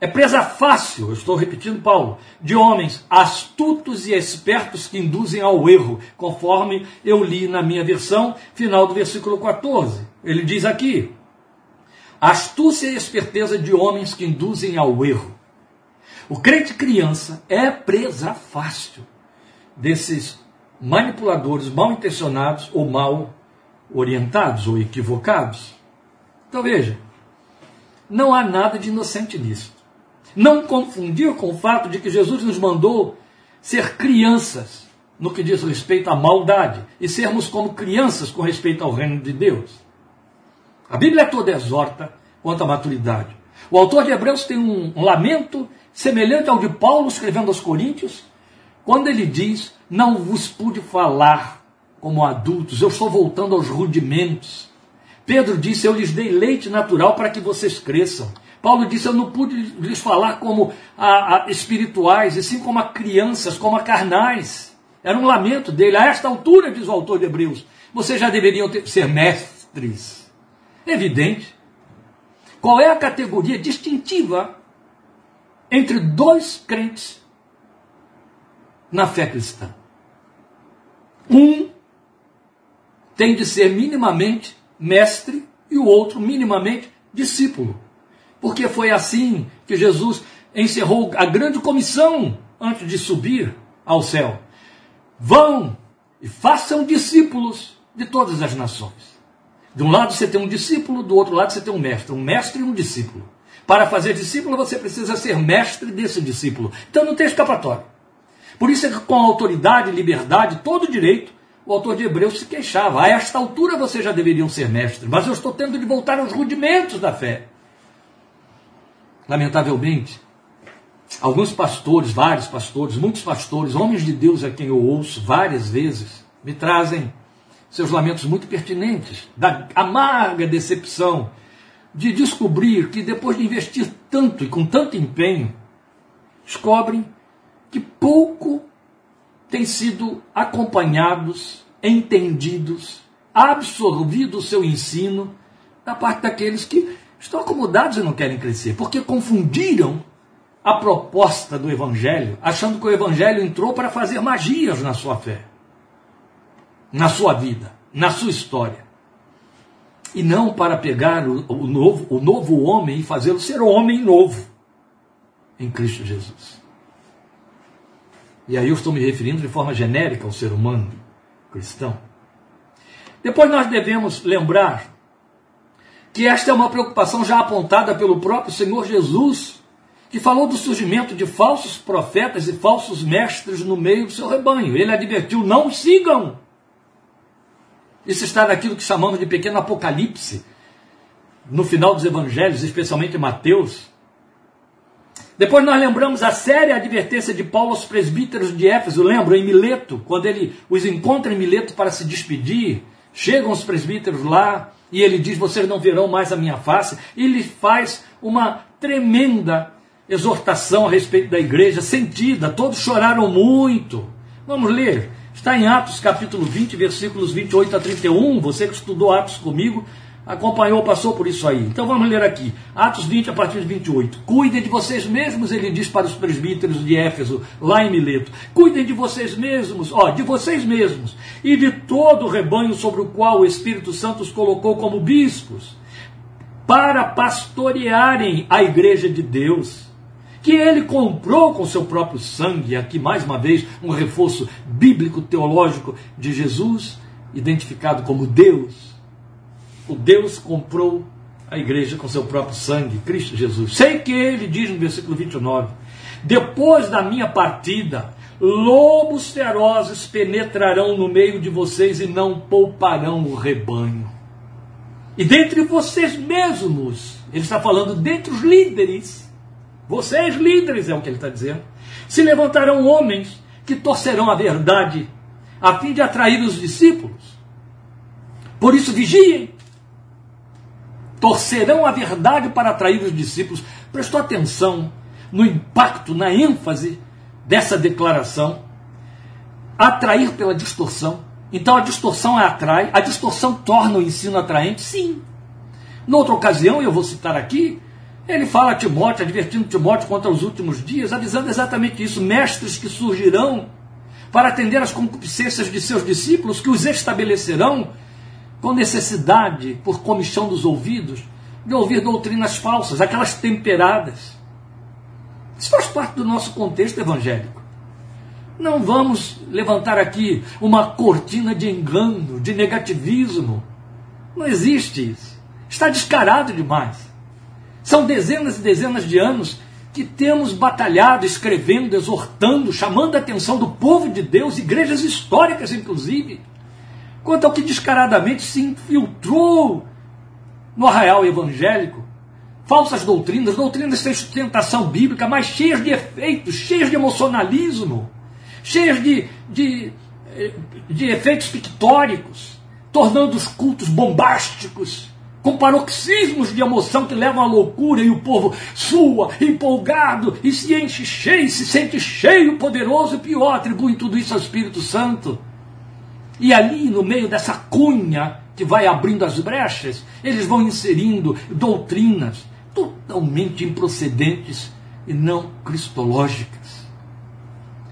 é 0.00 0.06
presa 0.06 0.42
fácil, 0.42 1.12
estou 1.12 1.34
repetindo 1.34 1.80
Paulo, 1.80 2.18
de 2.40 2.54
homens 2.54 3.04
astutos 3.08 4.06
e 4.06 4.12
espertos 4.12 4.86
que 4.86 4.98
induzem 4.98 5.40
ao 5.40 5.68
erro, 5.68 5.98
conforme 6.16 6.86
eu 7.04 7.24
li 7.24 7.48
na 7.48 7.62
minha 7.62 7.84
versão, 7.84 8.34
final 8.54 8.86
do 8.86 8.94
versículo 8.94 9.38
14. 9.38 10.06
Ele 10.22 10.44
diz 10.44 10.64
aqui: 10.64 11.12
astúcia 12.20 12.88
e 12.88 12.96
esperteza 12.96 13.58
de 13.58 13.74
homens 13.74 14.14
que 14.14 14.24
induzem 14.24 14.76
ao 14.76 15.04
erro. 15.04 15.34
O 16.28 16.38
crente 16.38 16.74
criança 16.74 17.42
é 17.48 17.70
presa 17.70 18.34
fácil 18.34 19.06
desses 19.76 20.38
manipuladores 20.80 21.68
mal 21.68 21.92
intencionados 21.92 22.70
ou 22.72 22.88
mal 22.88 23.34
orientados 23.92 24.66
ou 24.66 24.78
equivocados. 24.78 25.74
Então 26.48 26.62
veja, 26.62 26.98
não 28.08 28.34
há 28.34 28.44
nada 28.44 28.78
de 28.78 28.88
inocente 28.88 29.38
nisso. 29.38 29.74
Não 30.36 30.66
confundir 30.66 31.34
com 31.34 31.50
o 31.50 31.58
fato 31.58 31.88
de 31.88 31.98
que 31.98 32.10
Jesus 32.10 32.42
nos 32.42 32.58
mandou 32.58 33.16
ser 33.60 33.96
crianças 33.96 34.86
no 35.18 35.32
que 35.32 35.42
diz 35.42 35.62
respeito 35.62 36.10
à 36.10 36.16
maldade 36.16 36.84
e 37.00 37.08
sermos 37.08 37.48
como 37.48 37.74
crianças 37.74 38.30
com 38.30 38.42
respeito 38.42 38.82
ao 38.82 38.92
reino 38.92 39.20
de 39.20 39.32
Deus. 39.32 39.70
A 40.90 40.96
Bíblia 40.96 41.26
toda 41.26 41.52
exorta 41.52 42.12
quanto 42.42 42.62
à 42.62 42.66
maturidade. 42.66 43.34
O 43.70 43.78
autor 43.78 44.04
de 44.04 44.10
Hebreus 44.10 44.44
tem 44.44 44.58
um 44.58 45.02
lamento 45.02 45.68
semelhante 45.92 46.50
ao 46.50 46.58
de 46.58 46.68
Paulo 46.68 47.08
escrevendo 47.08 47.48
aos 47.48 47.60
Coríntios, 47.60 48.24
quando 48.84 49.08
ele 49.08 49.24
diz: 49.24 49.72
Não 49.88 50.18
vos 50.18 50.48
pude 50.48 50.80
falar 50.80 51.63
como 52.04 52.22
adultos, 52.22 52.82
eu 52.82 52.88
estou 52.88 53.08
voltando 53.08 53.54
aos 53.54 53.66
rudimentos. 53.66 54.68
Pedro 55.24 55.56
disse: 55.56 55.86
Eu 55.86 55.94
lhes 55.94 56.12
dei 56.12 56.30
leite 56.30 56.68
natural 56.68 57.14
para 57.14 57.30
que 57.30 57.40
vocês 57.40 57.78
cresçam. 57.78 58.30
Paulo 58.60 58.84
disse: 58.84 59.06
Eu 59.08 59.14
não 59.14 59.30
pude 59.30 59.54
lhes 59.80 60.00
falar 60.00 60.38
como 60.38 60.70
a, 60.98 61.46
a 61.46 61.50
espirituais, 61.50 62.36
e 62.36 62.42
sim 62.42 62.60
como 62.60 62.78
a 62.78 62.88
crianças, 62.88 63.56
como 63.56 63.74
a 63.74 63.80
carnais. 63.80 64.76
Era 65.02 65.16
um 65.16 65.24
lamento 65.24 65.72
dele. 65.72 65.96
A 65.96 66.04
esta 66.04 66.28
altura, 66.28 66.70
diz 66.70 66.88
o 66.88 66.92
autor 66.92 67.18
de 67.18 67.24
Hebreus, 67.24 67.66
vocês 67.94 68.20
já 68.20 68.28
deveriam 68.28 68.68
ter, 68.68 68.86
ser 68.86 69.08
mestres. 69.08 70.30
Evidente. 70.86 71.56
Qual 72.60 72.78
é 72.78 72.90
a 72.90 72.96
categoria 72.96 73.58
distintiva 73.58 74.58
entre 75.70 75.98
dois 76.00 76.62
crentes 76.66 77.24
na 78.92 79.06
fé 79.06 79.24
cristã? 79.24 79.74
Um 81.30 81.72
tem 83.16 83.34
de 83.34 83.44
ser 83.44 83.70
minimamente 83.70 84.56
mestre 84.78 85.44
e 85.70 85.78
o 85.78 85.84
outro 85.84 86.20
minimamente 86.20 86.90
discípulo. 87.12 87.80
Porque 88.40 88.68
foi 88.68 88.90
assim 88.90 89.46
que 89.66 89.76
Jesus 89.76 90.22
encerrou 90.54 91.10
a 91.16 91.24
grande 91.24 91.58
comissão 91.58 92.38
antes 92.60 92.88
de 92.88 92.98
subir 92.98 93.54
ao 93.84 94.02
céu. 94.02 94.40
Vão 95.18 95.76
e 96.20 96.28
façam 96.28 96.84
discípulos 96.84 97.76
de 97.94 98.06
todas 98.06 98.42
as 98.42 98.54
nações. 98.54 99.14
De 99.74 99.82
um 99.82 99.90
lado 99.90 100.12
você 100.12 100.26
tem 100.26 100.40
um 100.40 100.48
discípulo, 100.48 101.02
do 101.02 101.16
outro 101.16 101.34
lado 101.34 101.52
você 101.52 101.60
tem 101.60 101.72
um 101.72 101.78
mestre. 101.78 102.12
Um 102.12 102.20
mestre 102.20 102.60
e 102.60 102.64
um 102.64 102.72
discípulo. 102.72 103.28
Para 103.66 103.86
fazer 103.86 104.12
discípulo, 104.12 104.56
você 104.56 104.78
precisa 104.78 105.16
ser 105.16 105.38
mestre 105.38 105.90
desse 105.90 106.20
discípulo. 106.20 106.70
Então 106.90 107.04
não 107.04 107.14
tem 107.14 107.26
escapatória. 107.26 107.84
Por 108.58 108.70
isso 108.70 108.86
é 108.86 108.90
que 108.90 109.00
com 109.00 109.14
autoridade, 109.14 109.90
liberdade, 109.90 110.60
todo 110.62 110.90
direito, 110.90 111.32
o 111.66 111.72
autor 111.72 111.96
de 111.96 112.04
Hebreus 112.04 112.40
se 112.40 112.46
queixava. 112.46 113.02
A 113.02 113.08
esta 113.08 113.38
altura 113.38 113.76
vocês 113.76 114.04
já 114.04 114.12
deveriam 114.12 114.48
ser 114.48 114.68
mestres, 114.68 115.08
mas 115.08 115.26
eu 115.26 115.32
estou 115.32 115.52
tendo 115.52 115.78
de 115.78 115.84
voltar 115.84 116.18
aos 116.18 116.32
rudimentos 116.32 117.00
da 117.00 117.12
fé. 117.12 117.46
Lamentavelmente, 119.28 120.20
alguns 121.20 121.52
pastores, 121.52 122.10
vários 122.10 122.46
pastores, 122.46 122.96
muitos 122.96 123.22
pastores, 123.22 123.74
homens 123.74 124.04
de 124.04 124.12
Deus 124.12 124.44
a 124.44 124.50
quem 124.50 124.66
eu 124.66 124.78
ouço 124.78 125.22
várias 125.22 125.68
vezes, 125.68 126.24
me 126.42 126.52
trazem 126.52 127.12
seus 127.70 127.90
lamentos 127.90 128.24
muito 128.24 128.46
pertinentes, 128.46 129.28
da 129.36 129.66
amarga 129.74 130.46
decepção 130.46 131.30
de 131.94 132.12
descobrir 132.12 132.90
que 132.90 133.02
depois 133.02 133.36
de 133.36 133.44
investir 133.44 133.90
tanto 134.10 134.44
e 134.44 134.48
com 134.48 134.66
tanto 134.66 134.96
empenho, 134.96 135.54
descobrem 136.44 137.04
que 137.70 137.80
pouco 137.80 138.62
têm 139.54 139.64
sido 139.64 140.20
acompanhados, 140.34 141.64
entendidos, 141.80 143.00
absorvido 143.32 144.38
o 144.38 144.42
seu 144.42 144.64
ensino 144.64 145.32
da 145.84 145.94
parte 145.94 146.22
daqueles 146.22 146.64
que 146.64 146.98
estão 147.20 147.38
acomodados 147.38 147.96
e 147.96 148.02
não 148.02 148.12
querem 148.12 148.36
crescer, 148.36 148.74
porque 148.74 149.00
confundiram 149.00 150.02
a 150.64 150.74
proposta 150.74 151.56
do 151.56 151.70
Evangelho, 151.70 152.36
achando 152.42 152.80
que 152.80 152.86
o 152.88 152.90
Evangelho 152.90 153.44
entrou 153.44 153.72
para 153.72 153.90
fazer 153.90 154.18
magias 154.18 154.82
na 154.82 154.92
sua 154.92 155.18
fé, 155.18 155.42
na 156.92 157.08
sua 157.08 157.34
vida, 157.34 157.72
na 157.92 158.10
sua 158.10 158.30
história. 158.30 158.84
E 160.12 160.24
não 160.24 160.52
para 160.52 160.76
pegar 160.76 161.28
o, 161.28 161.44
o 161.46 161.64
novo, 161.64 162.06
o 162.10 162.20
novo 162.20 162.60
homem 162.62 162.98
e 162.98 163.02
fazê-lo 163.04 163.38
ser 163.38 163.62
homem 163.62 164.02
novo 164.02 164.48
em 165.60 165.70
Cristo 165.70 166.04
Jesus. 166.04 166.63
E 168.46 168.58
aí 168.58 168.68
eu 168.68 168.74
estou 168.74 168.92
me 168.92 169.00
referindo 169.00 169.40
de 169.40 169.48
forma 169.48 169.72
genérica 169.72 170.24
ao 170.24 170.32
ser 170.32 170.52
humano 170.52 170.90
cristão. 171.50 171.96
Depois 173.22 173.48
nós 173.48 173.68
devemos 173.70 174.24
lembrar 174.24 174.92
que 176.12 176.26
esta 176.26 176.50
é 176.50 176.54
uma 176.54 176.68
preocupação 176.68 177.24
já 177.24 177.38
apontada 177.38 177.94
pelo 177.94 178.20
próprio 178.20 178.52
Senhor 178.52 178.84
Jesus, 178.84 179.62
que 180.10 180.20
falou 180.20 180.46
do 180.46 180.56
surgimento 180.56 181.14
de 181.14 181.26
falsos 181.26 181.78
profetas 181.78 182.48
e 182.48 182.52
falsos 182.52 183.02
mestres 183.02 183.64
no 183.64 183.76
meio 183.76 184.06
do 184.06 184.12
seu 184.12 184.28
rebanho. 184.28 184.76
Ele 184.76 184.92
advertiu: 184.92 185.44
não 185.44 185.70
sigam. 185.70 186.38
Isso 188.04 188.24
está 188.24 188.46
naquilo 188.46 188.76
que 188.76 188.82
chamamos 188.82 189.18
de 189.18 189.26
pequeno 189.26 189.58
apocalipse, 189.58 190.44
no 191.50 191.64
final 191.64 191.94
dos 191.94 192.04
evangelhos, 192.04 192.62
especialmente 192.62 193.16
Mateus, 193.16 193.88
depois 195.36 195.64
nós 195.64 195.80
lembramos 195.80 196.22
a 196.22 196.30
séria 196.30 196.76
advertência 196.76 197.34
de 197.34 197.42
Paulo 197.42 197.70
aos 197.70 197.84
presbíteros 197.84 198.56
de 198.56 198.68
Éfeso, 198.68 199.02
lembram, 199.02 199.36
em 199.36 199.44
Mileto, 199.44 200.00
quando 200.06 200.26
ele 200.26 200.54
os 200.70 200.84
encontra 200.84 201.32
em 201.32 201.38
Mileto 201.38 201.74
para 201.74 201.90
se 201.90 202.04
despedir, 202.04 202.82
chegam 203.12 203.50
os 203.50 203.64
presbíteros 203.64 204.22
lá 204.22 204.72
e 204.92 205.02
ele 205.02 205.18
diz: 205.18 205.36
Vocês 205.36 205.66
não 205.66 205.80
verão 205.80 206.06
mais 206.06 206.32
a 206.32 206.36
minha 206.36 206.56
face, 206.56 206.96
e 207.16 207.24
ele 207.24 207.42
faz 207.42 208.04
uma 208.22 208.64
tremenda 208.78 209.72
exortação 210.08 210.86
a 210.86 210.90
respeito 210.90 211.30
da 211.30 211.38
igreja, 211.38 211.80
sentida, 211.80 212.50
todos 212.50 212.78
choraram 212.78 213.28
muito. 213.28 214.08
Vamos 214.46 214.70
ler, 214.70 215.10
está 215.34 215.58
em 215.58 215.66
Atos 215.66 215.98
capítulo 215.98 216.44
20, 216.44 216.76
versículos 216.76 217.32
28 217.32 217.74
a 217.74 217.80
31. 217.80 218.40
Você 218.40 218.68
que 218.68 218.74
estudou 218.74 219.12
Atos 219.12 219.38
comigo, 219.38 219.84
acompanhou, 220.26 220.82
passou 220.82 221.14
por 221.14 221.26
isso 221.26 221.46
aí. 221.46 221.60
Então 221.60 221.86
vamos 221.86 222.08
ler 222.08 222.22
aqui, 222.22 222.52
Atos 222.74 223.04
20, 223.04 223.30
a 223.30 223.32
partir 223.32 223.60
de 223.60 223.66
28. 223.66 224.20
Cuidem 224.24 224.62
de 224.62 224.68
vocês 224.68 225.06
mesmos, 225.06 225.52
ele 225.52 225.70
diz 225.70 225.88
para 225.88 226.06
os 226.06 226.14
presbíteros 226.14 226.84
de 226.84 226.96
Éfeso, 226.96 227.42
lá 227.60 227.84
em 227.84 227.90
Mileto. 227.90 228.32
Cuidem 228.54 228.84
de 228.84 228.92
vocês 228.92 229.36
mesmos, 229.36 229.92
ó, 229.92 230.10
de 230.10 230.22
vocês 230.22 230.64
mesmos, 230.64 231.16
e 231.42 231.56
de 231.56 231.70
todo 231.70 232.24
o 232.24 232.28
rebanho 232.28 232.74
sobre 232.74 233.02
o 233.02 233.06
qual 233.06 233.40
o 233.40 233.46
Espírito 233.46 233.92
Santo 233.92 234.22
os 234.22 234.30
colocou 234.30 234.76
como 234.76 235.00
bispos, 235.00 235.76
para 236.66 237.04
pastorearem 237.04 238.46
a 238.48 238.62
igreja 238.62 239.08
de 239.08 239.22
Deus. 239.22 239.84
Que 240.42 240.52
ele 240.52 240.82
comprou 240.82 241.54
com 241.54 241.64
seu 241.64 241.86
próprio 241.86 242.18
sangue, 242.18 242.76
aqui 242.76 242.98
mais 242.98 243.24
uma 243.24 243.38
vez 243.38 243.66
um 243.82 243.88
reforço 243.88 244.46
bíblico 244.66 245.22
teológico 245.22 245.94
de 246.18 246.34
Jesus, 246.34 246.98
identificado 247.34 248.02
como 248.02 248.26
Deus 248.26 248.93
o 249.88 249.94
Deus 249.94 250.38
comprou 250.38 251.04
a 251.50 251.58
igreja 251.58 251.96
com 251.96 252.08
seu 252.08 252.24
próprio 252.24 252.54
sangue, 252.54 252.98
Cristo 252.98 253.36
Jesus. 253.36 253.76
Sei 253.76 253.98
que 253.98 254.12
ele 254.12 254.46
diz 254.46 254.70
no 254.70 254.78
versículo 254.78 255.14
29: 255.14 255.72
Depois 256.22 256.88
da 256.88 257.02
minha 257.02 257.28
partida, 257.28 258.14
lobos 258.40 259.30
ferozes 259.30 260.06
penetrarão 260.06 260.96
no 260.96 261.08
meio 261.08 261.40
de 261.40 261.48
vocês 261.48 262.00
e 262.00 262.06
não 262.06 262.40
pouparão 262.40 263.24
o 263.24 263.34
rebanho. 263.34 264.10
E 265.16 265.24
dentre 265.24 265.62
vocês 265.64 266.16
mesmos, 266.16 267.18
ele 267.32 267.44
está 267.44 267.60
falando 267.60 267.94
dentre 267.94 268.32
os 268.32 268.42
líderes, 268.42 269.30
vocês 269.88 270.34
líderes 270.34 270.88
é 270.88 270.94
o 270.94 271.00
que 271.00 271.08
ele 271.08 271.16
está 271.16 271.28
dizendo, 271.28 271.62
se 272.08 272.22
levantarão 272.22 272.86
homens 272.86 273.40
que 273.64 273.76
torcerão 273.76 274.30
a 274.30 274.34
verdade, 274.34 275.08
a 275.60 275.78
fim 275.78 275.92
de 275.92 276.02
atrair 276.02 276.42
os 276.42 276.58
discípulos. 276.58 277.34
Por 278.58 278.74
isso 278.74 278.92
vigiem, 278.92 279.53
torcerão 281.24 281.86
a 281.86 281.90
verdade 281.90 282.50
para 282.50 282.68
atrair 282.68 283.02
os 283.02 283.16
discípulos. 283.16 283.62
Prestou 283.90 284.20
atenção 284.20 284.92
no 285.32 285.42
impacto, 285.42 286.14
na 286.14 286.30
ênfase 286.30 287.00
dessa 287.46 287.78
declaração? 287.78 288.58
Atrair 289.78 290.32
pela 290.32 290.54
distorção. 290.54 291.20
Então 291.50 291.78
a 291.78 291.80
distorção 291.80 292.36
atrai, 292.36 292.90
a 292.92 293.00
distorção 293.00 293.54
torna 293.54 293.98
o 293.98 294.02
ensino 294.02 294.36
atraente? 294.36 294.82
Sim. 294.82 295.22
Noutra 296.06 296.34
ocasião, 296.34 296.82
eu 296.82 296.92
vou 296.92 297.02
citar 297.02 297.34
aqui, 297.34 297.80
ele 298.28 298.44
fala 298.44 298.72
a 298.72 298.74
Timóteo, 298.74 299.24
advertindo 299.24 299.64
Timóteo 299.64 300.06
contra 300.06 300.30
os 300.30 300.42
últimos 300.42 300.84
dias, 300.84 301.10
avisando 301.10 301.48
exatamente 301.48 302.02
isso: 302.02 302.20
mestres 302.20 302.76
que 302.76 302.90
surgirão 302.90 303.70
para 304.30 304.48
atender 304.48 304.82
às 304.82 304.92
concupiscências 304.92 305.72
de 305.72 305.80
seus 305.80 306.04
discípulos, 306.04 306.60
que 306.60 306.68
os 306.68 306.84
estabelecerão 306.84 307.92
com 308.64 308.72
necessidade, 308.72 309.78
por 309.84 310.00
comichão 310.00 310.48
dos 310.48 310.64
ouvidos, 310.64 311.22
de 311.66 311.74
ouvir 311.74 312.00
doutrinas 312.00 312.56
falsas, 312.56 312.98
aquelas 312.98 313.34
temperadas. 313.34 314.38
Isso 315.58 315.68
faz 315.68 315.86
parte 315.88 316.14
do 316.14 316.24
nosso 316.24 316.52
contexto 316.52 316.98
evangélico. 316.98 317.60
Não 318.58 318.82
vamos 318.82 319.38
levantar 319.50 319.98
aqui 319.98 320.42
uma 320.62 320.92
cortina 320.92 321.54
de 321.54 321.68
engano, 321.68 322.40
de 322.40 322.54
negativismo, 322.54 323.62
Não 324.34 324.46
existe 324.46 325.10
isso. 325.10 325.38
Está 325.68 325.90
descarado 325.90 326.50
demais. 326.50 326.96
São 327.82 328.06
dezenas 328.06 328.56
e 328.56 328.62
dezenas 328.62 329.06
de 329.06 329.18
anos 329.18 329.60
que 329.92 330.04
temos 330.04 330.54
batalhado, 330.54 331.26
escrevendo, 331.26 331.94
exortando, 331.94 332.72
chamando 332.72 333.14
a 333.14 333.18
atenção 333.18 333.58
do 333.58 333.68
povo 333.68 334.08
de 334.08 334.22
Deus, 334.22 334.56
igrejas 334.56 335.02
históricas 335.02 335.70
inclusive, 335.70 336.40
quanto 337.24 337.46
ao 337.46 337.52
que 337.52 337.62
descaradamente 337.62 338.42
se 338.42 338.60
infiltrou 338.60 339.84
no 340.76 340.86
arraial 340.86 341.24
evangélico. 341.24 342.04
Falsas 342.66 343.04
doutrinas, 343.04 343.56
doutrinas 343.56 343.98
sem 343.98 344.14
sustentação 344.14 344.86
bíblica, 344.86 345.26
mas 345.26 345.46
cheias 345.46 345.82
de 345.82 345.90
efeitos, 345.90 346.54
cheias 346.54 346.88
de 346.88 346.96
emocionalismo, 346.96 348.08
cheias 348.62 349.02
de, 349.02 349.26
de, 349.48 349.92
de 350.88 351.06
efeitos 351.06 351.48
pictóricos, 351.48 352.58
tornando 352.92 353.36
os 353.36 353.46
cultos 353.46 353.88
bombásticos, 353.88 355.10
com 355.42 355.58
paroxismos 355.58 356.54
de 356.54 356.62
emoção 356.62 357.06
que 357.06 357.14
levam 357.14 357.42
à 357.42 357.46
loucura 357.46 358.00
e 358.00 358.08
o 358.08 358.20
povo 358.20 358.54
sua, 358.74 359.30
empolgado 359.38 360.38
e 360.42 360.50
se 360.50 360.74
enche 360.74 361.04
cheio, 361.04 361.50
se 361.50 361.66
sente 361.66 362.00
cheio, 362.00 362.56
poderoso 362.56 363.16
e 363.16 363.18
pior, 363.18 363.54
atribui 363.54 363.94
tudo 363.94 364.16
isso 364.16 364.32
ao 364.32 364.40
Espírito 364.40 364.80
Santo. 364.80 365.38
E 366.38 366.52
ali, 366.52 366.90
no 366.90 367.02
meio 367.02 367.28
dessa 367.28 367.54
cunha 367.54 368.40
que 368.56 368.64
vai 368.64 368.86
abrindo 368.86 369.24
as 369.24 369.38
brechas, 369.38 370.04
eles 370.22 370.46
vão 370.46 370.62
inserindo 370.62 371.36
doutrinas 371.50 372.44
totalmente 372.74 373.64
improcedentes 373.64 374.72
e 375.06 375.12
não 375.12 375.50
cristológicas. 375.64 376.84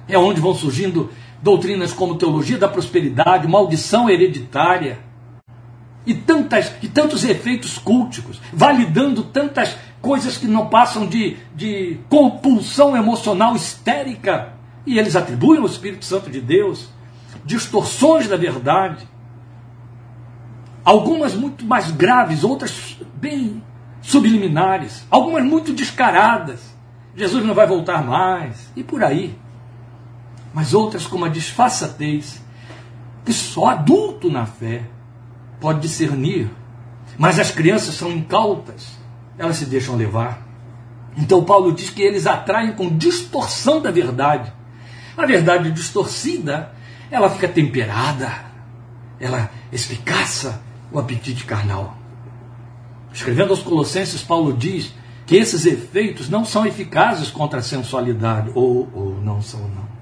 É 0.08 0.18
onde 0.18 0.40
vão 0.40 0.54
surgindo 0.54 1.10
doutrinas 1.40 1.92
como 1.92 2.16
teologia 2.16 2.58
da 2.58 2.68
prosperidade, 2.68 3.48
maldição 3.48 4.08
hereditária, 4.08 4.98
e, 6.04 6.14
tantas, 6.14 6.72
e 6.82 6.88
tantos 6.88 7.24
efeitos 7.24 7.78
culticos, 7.78 8.40
validando 8.52 9.22
tantas 9.22 9.76
coisas 10.00 10.36
que 10.36 10.46
não 10.46 10.66
passam 10.66 11.06
de, 11.06 11.36
de 11.54 11.98
compulsão 12.08 12.96
emocional 12.96 13.54
histérica, 13.54 14.54
e 14.84 14.98
eles 14.98 15.14
atribuem 15.14 15.60
ao 15.60 15.66
Espírito 15.66 16.04
Santo 16.04 16.28
de 16.28 16.40
Deus 16.40 16.88
distorções 17.44 18.28
da 18.28 18.36
verdade, 18.36 19.08
algumas 20.84 21.34
muito 21.34 21.64
mais 21.64 21.90
graves, 21.90 22.44
outras 22.44 22.98
bem 23.14 23.62
subliminares, 24.00 25.04
algumas 25.10 25.44
muito 25.44 25.72
descaradas. 25.72 26.72
Jesus 27.14 27.44
não 27.44 27.54
vai 27.54 27.66
voltar 27.66 28.02
mais, 28.02 28.70
e 28.74 28.82
por 28.82 29.04
aí. 29.04 29.38
Mas 30.52 30.74
outras 30.74 31.06
como 31.06 31.24
a 31.24 31.28
disfarçatez, 31.28 32.42
que 33.24 33.32
só 33.32 33.68
adulto 33.68 34.30
na 34.30 34.46
fé 34.46 34.82
pode 35.60 35.80
discernir, 35.80 36.50
mas 37.16 37.38
as 37.38 37.50
crianças 37.50 37.94
são 37.94 38.10
incautas, 38.10 38.98
elas 39.38 39.56
se 39.56 39.66
deixam 39.66 39.96
levar. 39.96 40.42
Então 41.16 41.44
Paulo 41.44 41.72
diz 41.72 41.90
que 41.90 42.02
eles 42.02 42.26
atraem 42.26 42.72
com 42.72 42.96
distorção 42.96 43.80
da 43.80 43.90
verdade. 43.90 44.52
A 45.16 45.26
verdade 45.26 45.70
distorcida, 45.70 46.72
ela 47.12 47.30
fica 47.30 47.46
temperada, 47.46 48.32
ela 49.20 49.50
espicaça 49.70 50.60
o 50.90 50.98
apetite 50.98 51.44
carnal. 51.44 51.96
Escrevendo 53.12 53.50
aos 53.50 53.62
Colossenses, 53.62 54.22
Paulo 54.22 54.52
diz 54.52 54.92
que 55.26 55.36
esses 55.36 55.66
efeitos 55.66 56.28
não 56.28 56.44
são 56.44 56.66
eficazes 56.66 57.30
contra 57.30 57.60
a 57.60 57.62
sensualidade, 57.62 58.50
ou, 58.54 58.88
ou 58.94 59.20
não 59.22 59.40
são, 59.40 59.60
não. 59.60 59.92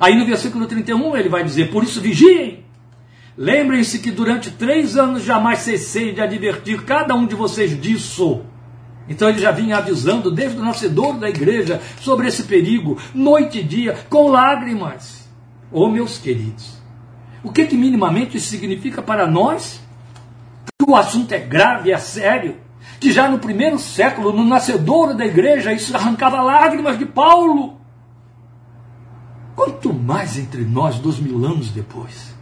Aí 0.00 0.16
no 0.16 0.24
versículo 0.24 0.66
31 0.66 1.16
ele 1.16 1.28
vai 1.28 1.42
dizer: 1.42 1.70
Por 1.70 1.82
isso 1.82 2.00
vigiem, 2.00 2.64
Lembrem-se 3.40 4.00
que 4.00 4.10
durante 4.10 4.50
três 4.50 4.96
anos 4.96 5.22
jamais 5.22 5.60
cessei 5.60 6.12
de 6.12 6.20
advertir 6.20 6.82
cada 6.82 7.14
um 7.14 7.24
de 7.24 7.36
vocês 7.36 7.80
disso. 7.80 8.40
Então 9.08 9.28
ele 9.28 9.38
já 9.38 9.52
vinha 9.52 9.76
avisando 9.76 10.28
desde 10.28 10.58
o 10.58 10.64
nascedor 10.64 11.16
da 11.16 11.28
igreja 11.28 11.80
sobre 12.00 12.26
esse 12.26 12.42
perigo, 12.42 12.98
noite 13.14 13.60
e 13.60 13.62
dia, 13.62 13.96
com 14.10 14.28
lágrimas. 14.28 15.27
Oh, 15.70 15.88
meus 15.88 16.18
queridos, 16.18 16.78
o 17.42 17.52
que, 17.52 17.66
que 17.66 17.76
minimamente 17.76 18.36
isso 18.36 18.48
significa 18.48 19.02
para 19.02 19.26
nós? 19.26 19.80
Que 20.78 20.90
o 20.90 20.96
assunto 20.96 21.32
é 21.32 21.38
grave, 21.38 21.92
é 21.92 21.98
sério. 21.98 22.56
Que 22.98 23.12
já 23.12 23.28
no 23.28 23.38
primeiro 23.38 23.78
século, 23.78 24.32
no 24.32 24.44
nascedor 24.44 25.14
da 25.14 25.24
igreja, 25.24 25.72
isso 25.72 25.94
arrancava 25.94 26.42
lágrimas 26.42 26.98
de 26.98 27.06
Paulo. 27.06 27.78
Quanto 29.54 29.92
mais 29.92 30.38
entre 30.38 30.62
nós, 30.62 30.98
dois 30.98 31.18
mil 31.18 31.44
anos 31.44 31.70
depois. 31.70 32.34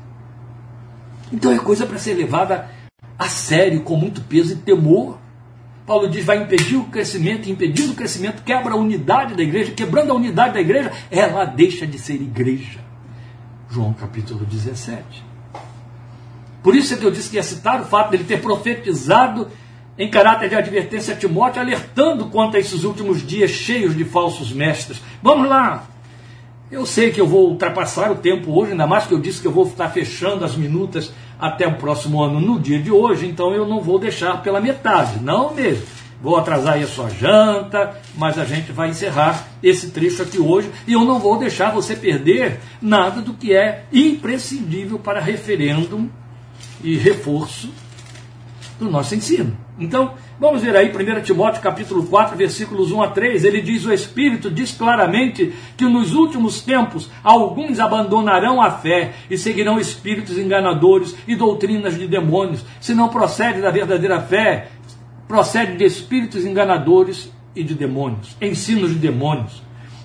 Então 1.32 1.50
é 1.50 1.58
coisa 1.58 1.84
para 1.84 1.98
ser 1.98 2.14
levada 2.14 2.70
a 3.18 3.28
sério, 3.28 3.82
com 3.82 3.96
muito 3.96 4.20
peso 4.22 4.52
e 4.52 4.56
temor. 4.56 5.18
Paulo 5.86 6.08
diz: 6.08 6.24
vai 6.24 6.42
impedir 6.42 6.76
o 6.76 6.84
crescimento, 6.84 7.50
impedindo 7.50 7.92
o 7.92 7.96
crescimento, 7.96 8.42
quebra 8.42 8.74
a 8.74 8.76
unidade 8.76 9.34
da 9.34 9.42
igreja, 9.42 9.72
quebrando 9.72 10.12
a 10.12 10.14
unidade 10.14 10.54
da 10.54 10.60
igreja, 10.60 10.92
ela 11.10 11.44
deixa 11.44 11.86
de 11.86 11.98
ser 11.98 12.14
igreja. 12.14 12.85
João 13.70 13.92
capítulo 13.92 14.44
17. 14.44 15.02
Por 16.62 16.74
isso 16.74 16.94
é 16.94 16.96
que 16.96 17.04
eu 17.04 17.10
disse 17.10 17.30
que 17.30 17.36
ia 17.36 17.42
citar 17.42 17.80
o 17.80 17.84
fato 17.84 18.10
dele 18.10 18.24
ter 18.24 18.40
profetizado 18.40 19.48
em 19.98 20.10
caráter 20.10 20.48
de 20.48 20.54
advertência 20.54 21.14
a 21.14 21.16
Timóteo, 21.16 21.60
alertando 21.60 22.26
quanto 22.26 22.56
a 22.56 22.60
esses 22.60 22.84
últimos 22.84 23.26
dias 23.26 23.50
cheios 23.50 23.96
de 23.96 24.04
falsos 24.04 24.52
mestres. 24.52 25.00
Vamos 25.22 25.48
lá, 25.48 25.86
eu 26.70 26.84
sei 26.84 27.12
que 27.12 27.20
eu 27.20 27.26
vou 27.26 27.48
ultrapassar 27.50 28.10
o 28.10 28.16
tempo 28.16 28.58
hoje, 28.58 28.72
ainda 28.72 28.86
mais 28.86 29.06
que 29.06 29.14
eu 29.14 29.20
disse 29.20 29.40
que 29.40 29.46
eu 29.46 29.52
vou 29.52 29.66
estar 29.66 29.88
fechando 29.90 30.44
as 30.44 30.56
minutas 30.56 31.12
até 31.38 31.66
o 31.66 31.76
próximo 31.76 32.20
ano 32.20 32.40
no 32.40 32.58
dia 32.58 32.82
de 32.82 32.90
hoje, 32.90 33.26
então 33.26 33.52
eu 33.52 33.66
não 33.68 33.80
vou 33.80 33.98
deixar 34.00 34.42
pela 34.42 34.60
metade, 34.60 35.20
não 35.22 35.54
mesmo. 35.54 35.86
Vou 36.20 36.36
atrasar 36.36 36.74
aí 36.74 36.82
a 36.82 36.86
sua 36.86 37.10
janta, 37.10 37.98
mas 38.16 38.38
a 38.38 38.44
gente 38.44 38.72
vai 38.72 38.88
encerrar 38.88 39.46
esse 39.62 39.90
trecho 39.90 40.22
aqui 40.22 40.38
hoje. 40.38 40.70
E 40.86 40.94
eu 40.94 41.04
não 41.04 41.18
vou 41.18 41.38
deixar 41.38 41.70
você 41.70 41.94
perder 41.94 42.60
nada 42.80 43.20
do 43.20 43.34
que 43.34 43.54
é 43.54 43.84
imprescindível 43.92 44.98
para 44.98 45.20
referêndum 45.20 46.08
e 46.82 46.96
reforço 46.96 47.70
do 48.78 48.90
nosso 48.90 49.14
ensino. 49.14 49.56
Então, 49.78 50.14
vamos 50.40 50.62
ver 50.62 50.74
aí 50.74 50.90
1 50.90 51.22
Timóteo 51.22 51.60
capítulo 51.60 52.06
4, 52.06 52.34
versículos 52.34 52.92
1 52.92 53.02
a 53.02 53.08
3, 53.08 53.44
ele 53.44 53.60
diz: 53.60 53.84
"O 53.84 53.92
Espírito 53.92 54.50
diz 54.50 54.72
claramente 54.72 55.52
que 55.76 55.84
nos 55.84 56.14
últimos 56.14 56.62
tempos 56.62 57.10
alguns 57.22 57.78
abandonarão 57.78 58.60
a 58.60 58.70
fé 58.70 59.12
e 59.30 59.36
seguirão 59.36 59.78
espíritos 59.78 60.38
enganadores 60.38 61.14
e 61.28 61.34
doutrinas 61.34 61.98
de 61.98 62.06
demônios, 62.06 62.64
se 62.80 62.94
não 62.94 63.08
procede 63.08 63.60
da 63.60 63.70
verdadeira 63.70 64.20
fé, 64.20 64.68
procede 65.28 65.76
de 65.76 65.84
espíritos 65.84 66.44
enganadores 66.44 67.32
e 67.54 67.62
de 67.62 67.74
demônios, 67.74 68.36
ensinos 68.40 68.90
de 68.90 68.98
demônios. 68.98 69.62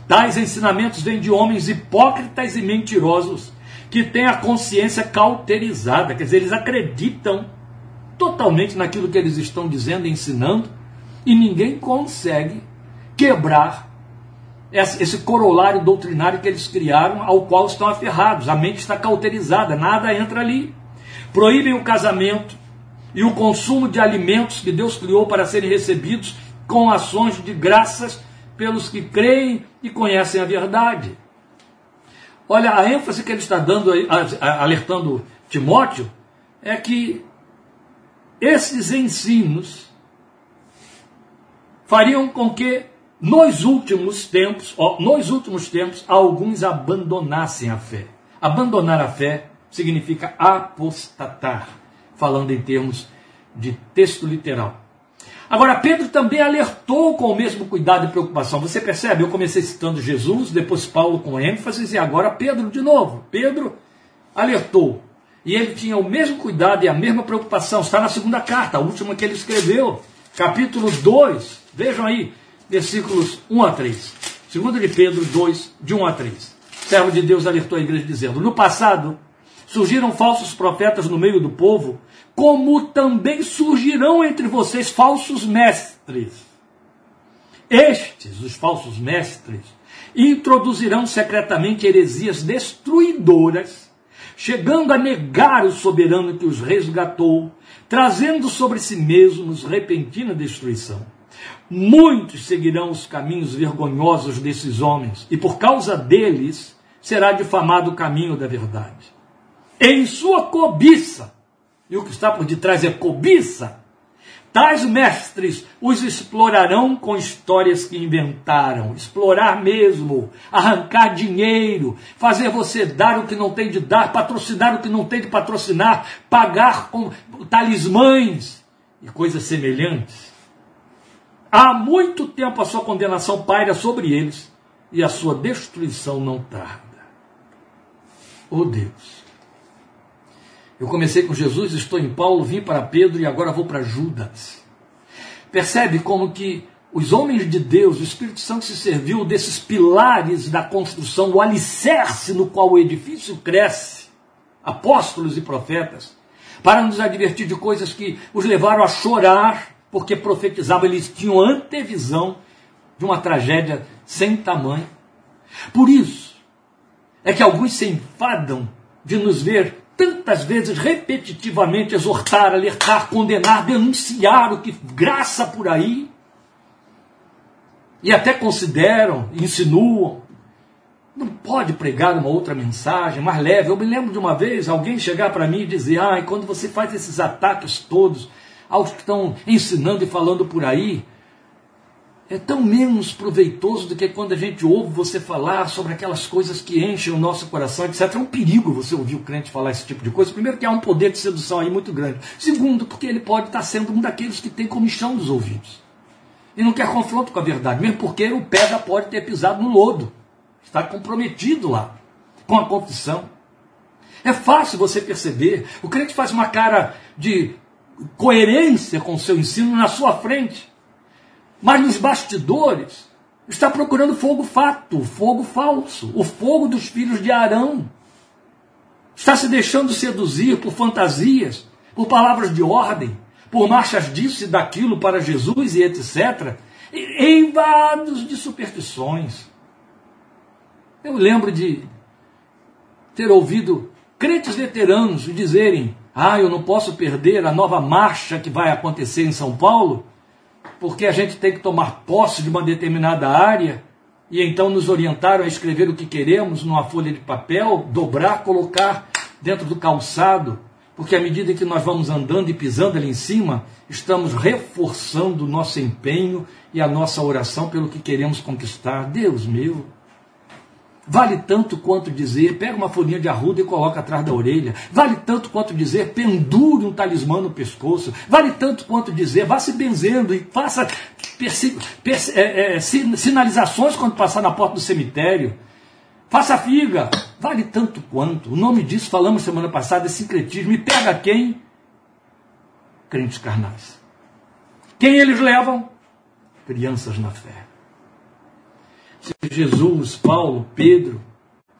Tais 0.07 0.37
ensinamentos 0.37 1.01
vêm 1.01 1.19
de 1.19 1.31
homens 1.31 1.69
hipócritas 1.69 2.55
e 2.55 2.61
mentirosos, 2.61 3.53
que 3.89 4.03
têm 4.03 4.25
a 4.25 4.37
consciência 4.37 5.03
cauterizada, 5.03 6.15
quer 6.15 6.23
dizer, 6.23 6.37
eles 6.37 6.53
acreditam 6.53 7.45
totalmente 8.17 8.77
naquilo 8.77 9.09
que 9.09 9.17
eles 9.17 9.37
estão 9.37 9.67
dizendo 9.67 10.07
e 10.07 10.11
ensinando, 10.11 10.69
e 11.25 11.35
ninguém 11.35 11.77
consegue 11.77 12.63
quebrar 13.17 13.91
esse 14.71 15.17
corolário 15.19 15.83
doutrinário 15.83 16.39
que 16.39 16.47
eles 16.47 16.67
criaram, 16.67 17.21
ao 17.21 17.41
qual 17.45 17.65
estão 17.65 17.87
aferrados. 17.87 18.47
A 18.47 18.55
mente 18.55 18.77
está 18.77 18.95
cauterizada, 18.95 19.75
nada 19.75 20.13
entra 20.13 20.39
ali. 20.39 20.73
Proíbem 21.33 21.73
o 21.73 21.83
casamento 21.83 22.55
e 23.13 23.23
o 23.23 23.33
consumo 23.33 23.87
de 23.87 23.99
alimentos 23.99 24.61
que 24.61 24.71
Deus 24.71 24.97
criou 24.97 25.25
para 25.25 25.45
serem 25.45 25.69
recebidos 25.69 26.35
com 26.67 26.89
ações 26.89 27.43
de 27.43 27.53
graças 27.53 28.21
pelos 28.55 28.89
que 28.89 29.01
creem 29.01 29.65
e 29.81 29.89
conhecem 29.89 30.39
a 30.39 30.45
verdade. 30.45 31.17
Olha, 32.47 32.75
a 32.75 32.89
ênfase 32.89 33.23
que 33.23 33.31
ele 33.31 33.39
está 33.39 33.57
dando, 33.57 33.91
alertando 34.39 35.25
Timóteo, 35.49 36.09
é 36.61 36.75
que 36.75 37.25
esses 38.39 38.91
ensinos 38.91 39.89
fariam 41.85 42.27
com 42.27 42.53
que 42.53 42.85
nos 43.19 43.63
últimos 43.63 44.25
tempos, 44.25 44.75
nos 44.99 45.29
últimos 45.29 45.69
tempos, 45.69 46.03
alguns 46.07 46.63
abandonassem 46.63 47.69
a 47.69 47.77
fé. 47.77 48.07
Abandonar 48.41 48.99
a 48.99 49.07
fé 49.07 49.51
significa 49.69 50.33
apostatar, 50.37 51.69
falando 52.21 52.51
em 52.51 52.61
termos 52.61 53.07
de 53.55 53.71
texto 53.95 54.27
literal. 54.27 54.79
Agora, 55.49 55.75
Pedro 55.75 56.07
também 56.09 56.39
alertou 56.39 57.17
com 57.17 57.25
o 57.25 57.35
mesmo 57.35 57.65
cuidado 57.65 58.05
e 58.05 58.11
preocupação. 58.11 58.61
Você 58.61 58.79
percebe? 58.79 59.23
Eu 59.23 59.29
comecei 59.29 59.63
citando 59.63 59.99
Jesus, 59.99 60.51
depois 60.51 60.85
Paulo 60.85 61.17
com 61.19 61.39
ênfase 61.39 61.95
e 61.95 61.97
agora 61.97 62.29
Pedro 62.29 62.69
de 62.69 62.79
novo. 62.79 63.25
Pedro 63.31 63.75
alertou 64.35 65.01
e 65.43 65.55
ele 65.55 65.73
tinha 65.73 65.97
o 65.97 66.07
mesmo 66.07 66.37
cuidado 66.37 66.85
e 66.85 66.87
a 66.87 66.93
mesma 66.93 67.23
preocupação. 67.23 67.81
Está 67.81 67.99
na 67.99 68.07
segunda 68.07 68.39
carta, 68.39 68.77
a 68.77 68.81
última 68.81 69.15
que 69.15 69.25
ele 69.25 69.33
escreveu, 69.33 69.99
capítulo 70.37 70.91
2. 70.91 71.59
Vejam 71.73 72.05
aí, 72.05 72.33
versículos 72.69 73.39
1 73.49 73.63
a 73.63 73.71
3. 73.71 74.13
Segundo 74.47 74.79
de 74.79 74.87
Pedro 74.87 75.25
2, 75.25 75.73
de 75.81 75.95
1 75.95 76.05
a 76.05 76.13
3. 76.13 76.55
servo 76.87 77.11
de 77.11 77.21
Deus 77.23 77.47
alertou 77.47 77.79
a 77.79 77.81
igreja 77.81 78.05
dizendo: 78.05 78.39
No 78.39 78.51
passado 78.51 79.17
surgiram 79.71 80.11
falsos 80.11 80.53
profetas 80.53 81.07
no 81.07 81.17
meio 81.17 81.39
do 81.39 81.49
povo, 81.49 81.99
como 82.41 82.87
também 82.87 83.43
surgirão 83.43 84.25
entre 84.25 84.47
vocês 84.47 84.89
falsos 84.89 85.45
mestres. 85.45 86.43
Estes, 87.69 88.41
os 88.41 88.55
falsos 88.55 88.97
mestres, 88.97 89.61
introduzirão 90.15 91.05
secretamente 91.05 91.85
heresias 91.85 92.41
destruidoras, 92.41 93.91
chegando 94.35 94.91
a 94.91 94.97
negar 94.97 95.67
o 95.67 95.71
soberano 95.71 96.35
que 96.35 96.47
os 96.47 96.59
resgatou, 96.61 97.51
trazendo 97.87 98.49
sobre 98.49 98.79
si 98.79 98.95
mesmos 98.95 99.63
repentina 99.63 100.33
destruição. 100.33 101.05
Muitos 101.69 102.47
seguirão 102.47 102.89
os 102.89 103.05
caminhos 103.05 103.53
vergonhosos 103.53 104.39
desses 104.39 104.81
homens, 104.81 105.27
e 105.29 105.37
por 105.37 105.59
causa 105.59 105.95
deles 105.95 106.75
será 106.99 107.33
difamado 107.33 107.91
o 107.91 107.95
caminho 107.95 108.35
da 108.35 108.47
verdade. 108.47 109.13
Em 109.79 110.07
sua 110.07 110.45
cobiça, 110.45 111.39
e 111.91 111.97
o 111.97 112.03
que 112.05 112.11
está 112.11 112.31
por 112.31 112.45
detrás 112.45 112.85
é 112.85 112.89
cobiça, 112.89 113.81
tais 114.53 114.85
mestres 114.85 115.65
os 115.81 116.01
explorarão 116.01 116.95
com 116.95 117.17
histórias 117.17 117.85
que 117.85 117.97
inventaram, 117.97 118.95
explorar 118.95 119.61
mesmo, 119.61 120.29
arrancar 120.49 121.13
dinheiro, 121.13 121.97
fazer 122.15 122.47
você 122.47 122.85
dar 122.85 123.19
o 123.19 123.27
que 123.27 123.35
não 123.35 123.53
tem 123.53 123.69
de 123.69 123.81
dar, 123.81 124.13
patrocinar 124.13 124.75
o 124.75 124.79
que 124.79 124.87
não 124.87 125.03
tem 125.03 125.19
de 125.19 125.27
patrocinar, 125.27 126.07
pagar 126.29 126.89
com 126.89 127.11
talismãs 127.49 128.63
e 129.01 129.07
coisas 129.07 129.43
semelhantes. 129.43 130.31
Há 131.51 131.73
muito 131.73 132.25
tempo 132.25 132.61
a 132.61 132.65
sua 132.65 132.85
condenação 132.85 133.43
paira 133.43 133.73
sobre 133.73 134.13
eles 134.13 134.49
e 134.93 135.03
a 135.03 135.09
sua 135.09 135.35
destruição 135.35 136.21
não 136.21 136.39
tarda. 136.39 136.81
Oh 138.49 138.63
Deus. 138.63 139.20
Eu 140.81 140.87
comecei 140.87 141.21
com 141.21 141.33
Jesus, 141.35 141.73
estou 141.73 141.99
em 141.99 142.09
Paulo, 142.09 142.43
vim 142.43 142.59
para 142.59 142.81
Pedro 142.81 143.21
e 143.21 143.25
agora 143.27 143.51
vou 143.51 143.67
para 143.67 143.83
Judas. 143.83 144.63
Percebe 145.51 145.99
como 145.99 146.31
que 146.31 146.67
os 146.91 147.13
homens 147.13 147.47
de 147.47 147.59
Deus, 147.59 147.99
o 147.99 148.03
Espírito 148.03 148.39
Santo 148.39 148.65
se 148.65 148.75
serviu 148.75 149.23
desses 149.23 149.59
pilares 149.59 150.49
da 150.49 150.63
construção, 150.63 151.29
o 151.29 151.39
alicerce 151.39 152.33
no 152.33 152.47
qual 152.47 152.71
o 152.71 152.79
edifício 152.79 153.37
cresce, 153.37 154.07
apóstolos 154.63 155.37
e 155.37 155.41
profetas, 155.41 156.17
para 156.63 156.81
nos 156.81 156.99
advertir 156.99 157.45
de 157.45 157.53
coisas 157.53 157.93
que 157.93 158.17
os 158.33 158.43
levaram 158.43 158.83
a 158.83 158.87
chorar 158.87 159.75
porque 159.91 160.15
profetizavam, 160.15 160.85
eles 160.85 161.13
tinham 161.15 161.39
antevisão 161.39 162.37
de 162.97 163.05
uma 163.05 163.19
tragédia 163.19 163.85
sem 164.03 164.35
tamanho. 164.35 164.89
Por 165.71 165.87
isso, 165.89 166.35
é 167.23 167.31
que 167.33 167.43
alguns 167.43 167.73
se 167.73 167.87
enfadam 167.87 168.67
de 169.05 169.17
nos 169.17 169.43
ver 169.43 169.80
tantas 169.95 170.43
vezes 170.43 170.77
repetitivamente 170.77 171.93
exortar, 171.93 172.53
alertar, 172.53 173.09
condenar, 173.09 173.65
denunciar 173.65 174.53
o 174.53 174.61
que 174.61 174.71
graça 174.93 175.45
por 175.45 175.67
aí. 175.67 176.09
E 178.03 178.11
até 178.11 178.33
consideram, 178.33 179.29
insinuam, 179.33 180.21
não 181.15 181.27
pode 181.27 181.73
pregar 181.73 182.17
uma 182.17 182.29
outra 182.29 182.55
mensagem 182.55 183.21
mais 183.21 183.41
leve. 183.41 183.69
Eu 183.69 183.77
me 183.77 183.85
lembro 183.85 184.11
de 184.11 184.17
uma 184.17 184.33
vez 184.33 184.67
alguém 184.67 184.97
chegar 184.97 185.31
para 185.31 185.47
mim 185.47 185.61
e 185.61 185.67
dizer: 185.67 185.99
Ah, 185.99 186.21
quando 186.23 186.47
você 186.47 186.67
faz 186.67 186.93
esses 186.93 187.19
ataques 187.19 187.79
todos, 187.79 188.29
aos 188.69 188.91
que 188.91 188.99
estão 188.99 189.35
ensinando 189.45 190.03
e 190.03 190.07
falando 190.07 190.45
por 190.45 190.63
aí, 190.63 191.05
é 192.35 192.39
tão 192.39 192.61
menos 192.61 193.11
proveitoso 193.11 193.87
do 193.87 193.95
que 193.95 194.07
quando 194.07 194.31
a 194.31 194.37
gente 194.37 194.65
ouve 194.65 194.93
você 194.93 195.19
falar 195.19 195.67
sobre 195.67 195.93
aquelas 195.93 196.25
coisas 196.25 196.61
que 196.61 196.83
enchem 196.83 197.11
o 197.11 197.17
nosso 197.17 197.47
coração, 197.47 197.85
etc. 197.85 198.15
É 198.15 198.17
um 198.17 198.25
perigo 198.25 198.71
você 198.71 198.95
ouvir 198.95 199.15
o 199.15 199.19
crente 199.19 199.51
falar 199.51 199.71
esse 199.71 199.85
tipo 199.85 200.03
de 200.03 200.09
coisa. 200.09 200.31
Primeiro, 200.31 200.57
que 200.57 200.65
há 200.65 200.71
um 200.71 200.79
poder 200.79 201.11
de 201.11 201.17
sedução 201.17 201.59
aí 201.59 201.69
muito 201.69 201.91
grande. 201.91 202.19
Segundo, 202.39 202.85
porque 202.85 203.05
ele 203.05 203.19
pode 203.19 203.47
estar 203.47 203.61
sendo 203.63 203.91
um 203.91 203.99
daqueles 203.99 204.39
que 204.39 204.49
tem 204.49 204.65
comichão 204.65 205.15
dos 205.15 205.29
ouvidos. 205.29 205.81
E 206.55 206.63
não 206.63 206.71
quer 206.71 206.87
confronto 206.91 207.31
com 207.31 207.39
a 207.39 207.43
verdade, 207.43 207.81
mesmo 207.81 207.97
porque 207.97 208.31
o 208.31 208.41
pé 208.41 208.67
já 208.67 208.79
pode 208.79 209.07
ter 209.07 209.21
pisado 209.25 209.61
no 209.61 209.69
lodo. 209.69 210.11
Está 210.63 210.83
comprometido 210.83 211.69
lá 211.69 211.97
com 212.47 212.57
a 212.57 212.65
confissão. 212.65 213.29
É 214.23 214.31
fácil 214.31 214.77
você 214.77 215.01
perceber. 215.01 215.67
O 215.81 215.89
crente 215.89 216.13
faz 216.13 216.31
uma 216.31 216.47
cara 216.47 216.95
de 217.17 217.55
coerência 218.15 219.01
com 219.01 219.15
o 219.15 219.19
seu 219.19 219.37
ensino 219.37 219.75
na 219.75 219.87
sua 219.87 220.17
frente. 220.17 220.70
Mas 221.61 221.81
nos 221.81 221.97
bastidores 221.97 223.09
está 223.47 223.69
procurando 223.69 224.15
fogo 224.15 224.43
fato, 224.43 225.03
fogo 225.03 225.43
falso, 225.43 226.11
o 226.15 226.23
fogo 226.23 226.67
dos 226.67 226.87
filhos 226.87 227.21
de 227.21 227.31
Arão. 227.31 227.89
Está 229.15 229.35
se 229.35 229.47
deixando 229.47 229.91
seduzir 229.93 230.57
por 230.57 230.71
fantasias, 230.71 231.67
por 231.93 232.07
palavras 232.07 232.53
de 232.53 232.63
ordem, 232.63 233.17
por 233.51 233.67
marchas 233.67 234.11
disso 234.13 234.45
e 234.45 234.47
daquilo 234.47 234.99
para 234.99 235.19
Jesus 235.19 235.75
e 235.75 235.83
etc. 235.83 236.57
Eivados 236.91 238.27
de 238.27 238.35
superstições. 238.35 239.49
Eu 241.03 241.13
lembro 241.13 241.51
de 241.51 241.83
ter 243.13 243.29
ouvido 243.29 243.91
crentes 244.17 244.55
veteranos 244.55 245.23
dizerem 245.23 245.95
ah, 246.13 246.39
eu 246.39 246.49
não 246.49 246.63
posso 246.63 246.93
perder 246.93 247.45
a 247.45 247.51
nova 247.51 247.79
marcha 247.79 248.37
que 248.37 248.49
vai 248.49 248.69
acontecer 248.69 249.25
em 249.25 249.31
São 249.31 249.55
Paulo, 249.55 250.05
porque 250.81 251.05
a 251.05 251.11
gente 251.11 251.37
tem 251.37 251.53
que 251.53 251.59
tomar 251.59 252.01
posse 252.07 252.41
de 252.41 252.49
uma 252.49 252.63
determinada 252.63 253.29
área 253.29 253.83
e 254.31 254.41
então 254.41 254.67
nos 254.67 254.89
orientaram 254.89 255.43
a 255.43 255.47
escrever 255.47 255.87
o 255.87 255.95
que 255.95 256.07
queremos 256.07 256.63
numa 256.63 256.83
folha 256.85 257.13
de 257.13 257.19
papel, 257.19 257.85
dobrar, 257.91 258.43
colocar 258.43 259.07
dentro 259.39 259.63
do 259.63 259.75
calçado, 259.75 260.57
porque 260.95 261.15
à 261.15 261.19
medida 261.19 261.53
que 261.53 261.63
nós 261.63 261.83
vamos 261.83 262.09
andando 262.09 262.49
e 262.49 262.53
pisando 262.55 262.97
ali 262.97 263.09
em 263.09 263.13
cima, 263.13 263.63
estamos 263.87 264.33
reforçando 264.33 265.45
o 265.45 265.47
nosso 265.47 265.79
empenho 265.79 266.47
e 266.73 266.81
a 266.81 266.87
nossa 266.87 267.21
oração 267.21 267.69
pelo 267.69 267.87
que 267.87 267.99
queremos 267.99 268.39
conquistar. 268.39 269.03
Deus 269.03 269.45
meu, 269.45 269.85
Vale 271.11 271.39
tanto 271.39 271.75
quanto 271.75 272.09
dizer, 272.09 272.57
pega 272.57 272.73
uma 272.73 272.87
folhinha 272.87 273.19
de 273.19 273.27
arruda 273.27 273.59
e 273.59 273.65
coloca 273.65 273.99
atrás 273.99 274.23
da 274.23 274.33
orelha. 274.33 274.73
Vale 274.93 275.17
tanto 275.17 275.49
quanto 275.49 275.73
dizer, 275.73 276.13
pendure 276.13 276.85
um 276.85 276.93
talismã 276.93 277.41
no 277.41 277.51
pescoço. 277.51 278.13
Vale 278.29 278.51
tanto 278.51 278.85
quanto 278.85 279.11
dizer, 279.11 279.45
vá 279.45 279.59
se 279.59 279.73
benzendo 279.73 280.33
e 280.33 280.39
faça 280.39 280.87
é, 282.33 282.75
é, 282.75 282.79
sinalizações 282.79 283.97
quando 283.97 284.15
passar 284.15 284.41
na 284.41 284.51
porta 284.51 284.75
do 284.75 284.79
cemitério. 284.79 285.53
Faça 286.29 286.57
figa. 286.57 287.09
Vale 287.41 287.65
tanto 287.65 288.01
quanto. 288.09 288.53
O 288.53 288.55
nome 288.55 288.81
disso 288.81 289.09
falamos 289.09 289.41
semana 289.41 289.67
passada, 289.67 290.05
é 290.05 290.09
sincretismo. 290.09 290.71
E 290.71 290.77
pega 290.77 291.13
quem? 291.15 291.61
Crentes 293.09 293.37
carnais. 293.37 293.99
Quem 294.97 295.17
eles 295.17 295.41
levam? 295.41 295.89
Crianças 296.65 297.17
na 297.19 297.31
fé 297.31 297.70
Jesus, 299.49 300.15
Paulo, 300.15 300.67
Pedro, 300.75 301.21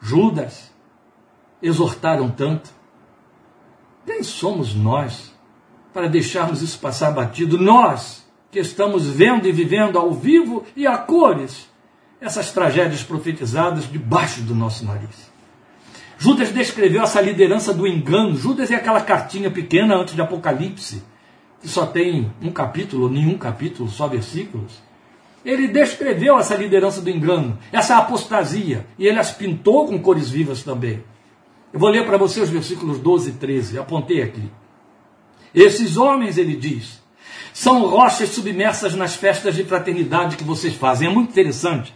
Judas 0.00 0.72
exortaram 1.60 2.30
tanto, 2.30 2.70
quem 4.04 4.22
somos 4.22 4.74
nós 4.74 5.32
para 5.92 6.08
deixarmos 6.08 6.62
isso 6.62 6.78
passar 6.78 7.12
batido? 7.12 7.58
Nós 7.58 8.26
que 8.50 8.58
estamos 8.58 9.06
vendo 9.06 9.46
e 9.46 9.52
vivendo 9.52 9.98
ao 9.98 10.12
vivo 10.12 10.64
e 10.76 10.86
a 10.86 10.98
cores 10.98 11.70
essas 12.20 12.52
tragédias 12.52 13.02
profetizadas 13.02 13.90
debaixo 13.90 14.42
do 14.42 14.54
nosso 14.54 14.84
nariz. 14.84 15.32
Judas 16.18 16.52
descreveu 16.52 17.02
essa 17.02 17.20
liderança 17.20 17.74
do 17.74 17.86
engano. 17.86 18.36
Judas 18.36 18.70
é 18.70 18.76
aquela 18.76 19.00
cartinha 19.00 19.50
pequena 19.50 19.96
antes 19.96 20.14
de 20.14 20.20
Apocalipse, 20.20 21.02
que 21.60 21.68
só 21.68 21.86
tem 21.86 22.30
um 22.40 22.52
capítulo, 22.52 23.10
nenhum 23.10 23.36
capítulo, 23.36 23.88
só 23.88 24.06
versículos 24.06 24.80
ele 25.44 25.68
descreveu 25.68 26.38
essa 26.38 26.54
liderança 26.54 27.00
do 27.00 27.10
engano, 27.10 27.58
essa 27.72 27.96
apostasia, 27.96 28.86
e 28.98 29.06
ele 29.06 29.18
as 29.18 29.32
pintou 29.32 29.86
com 29.86 29.98
cores 30.00 30.30
vivas 30.30 30.62
também. 30.62 31.02
Eu 31.72 31.80
vou 31.80 31.88
ler 31.88 32.04
para 32.04 32.18
você 32.18 32.40
os 32.40 32.50
versículos 32.50 32.98
12 32.98 33.30
e 33.30 33.32
13, 33.34 33.78
apontei 33.78 34.22
aqui. 34.22 34.50
Esses 35.54 35.96
homens, 35.96 36.38
ele 36.38 36.54
diz, 36.54 37.02
são 37.52 37.86
rochas 37.86 38.30
submersas 38.30 38.94
nas 38.94 39.14
festas 39.14 39.54
de 39.54 39.64
fraternidade 39.64 40.36
que 40.36 40.44
vocês 40.44 40.74
fazem. 40.74 41.08
É 41.08 41.10
muito 41.10 41.30
interessante. 41.30 41.94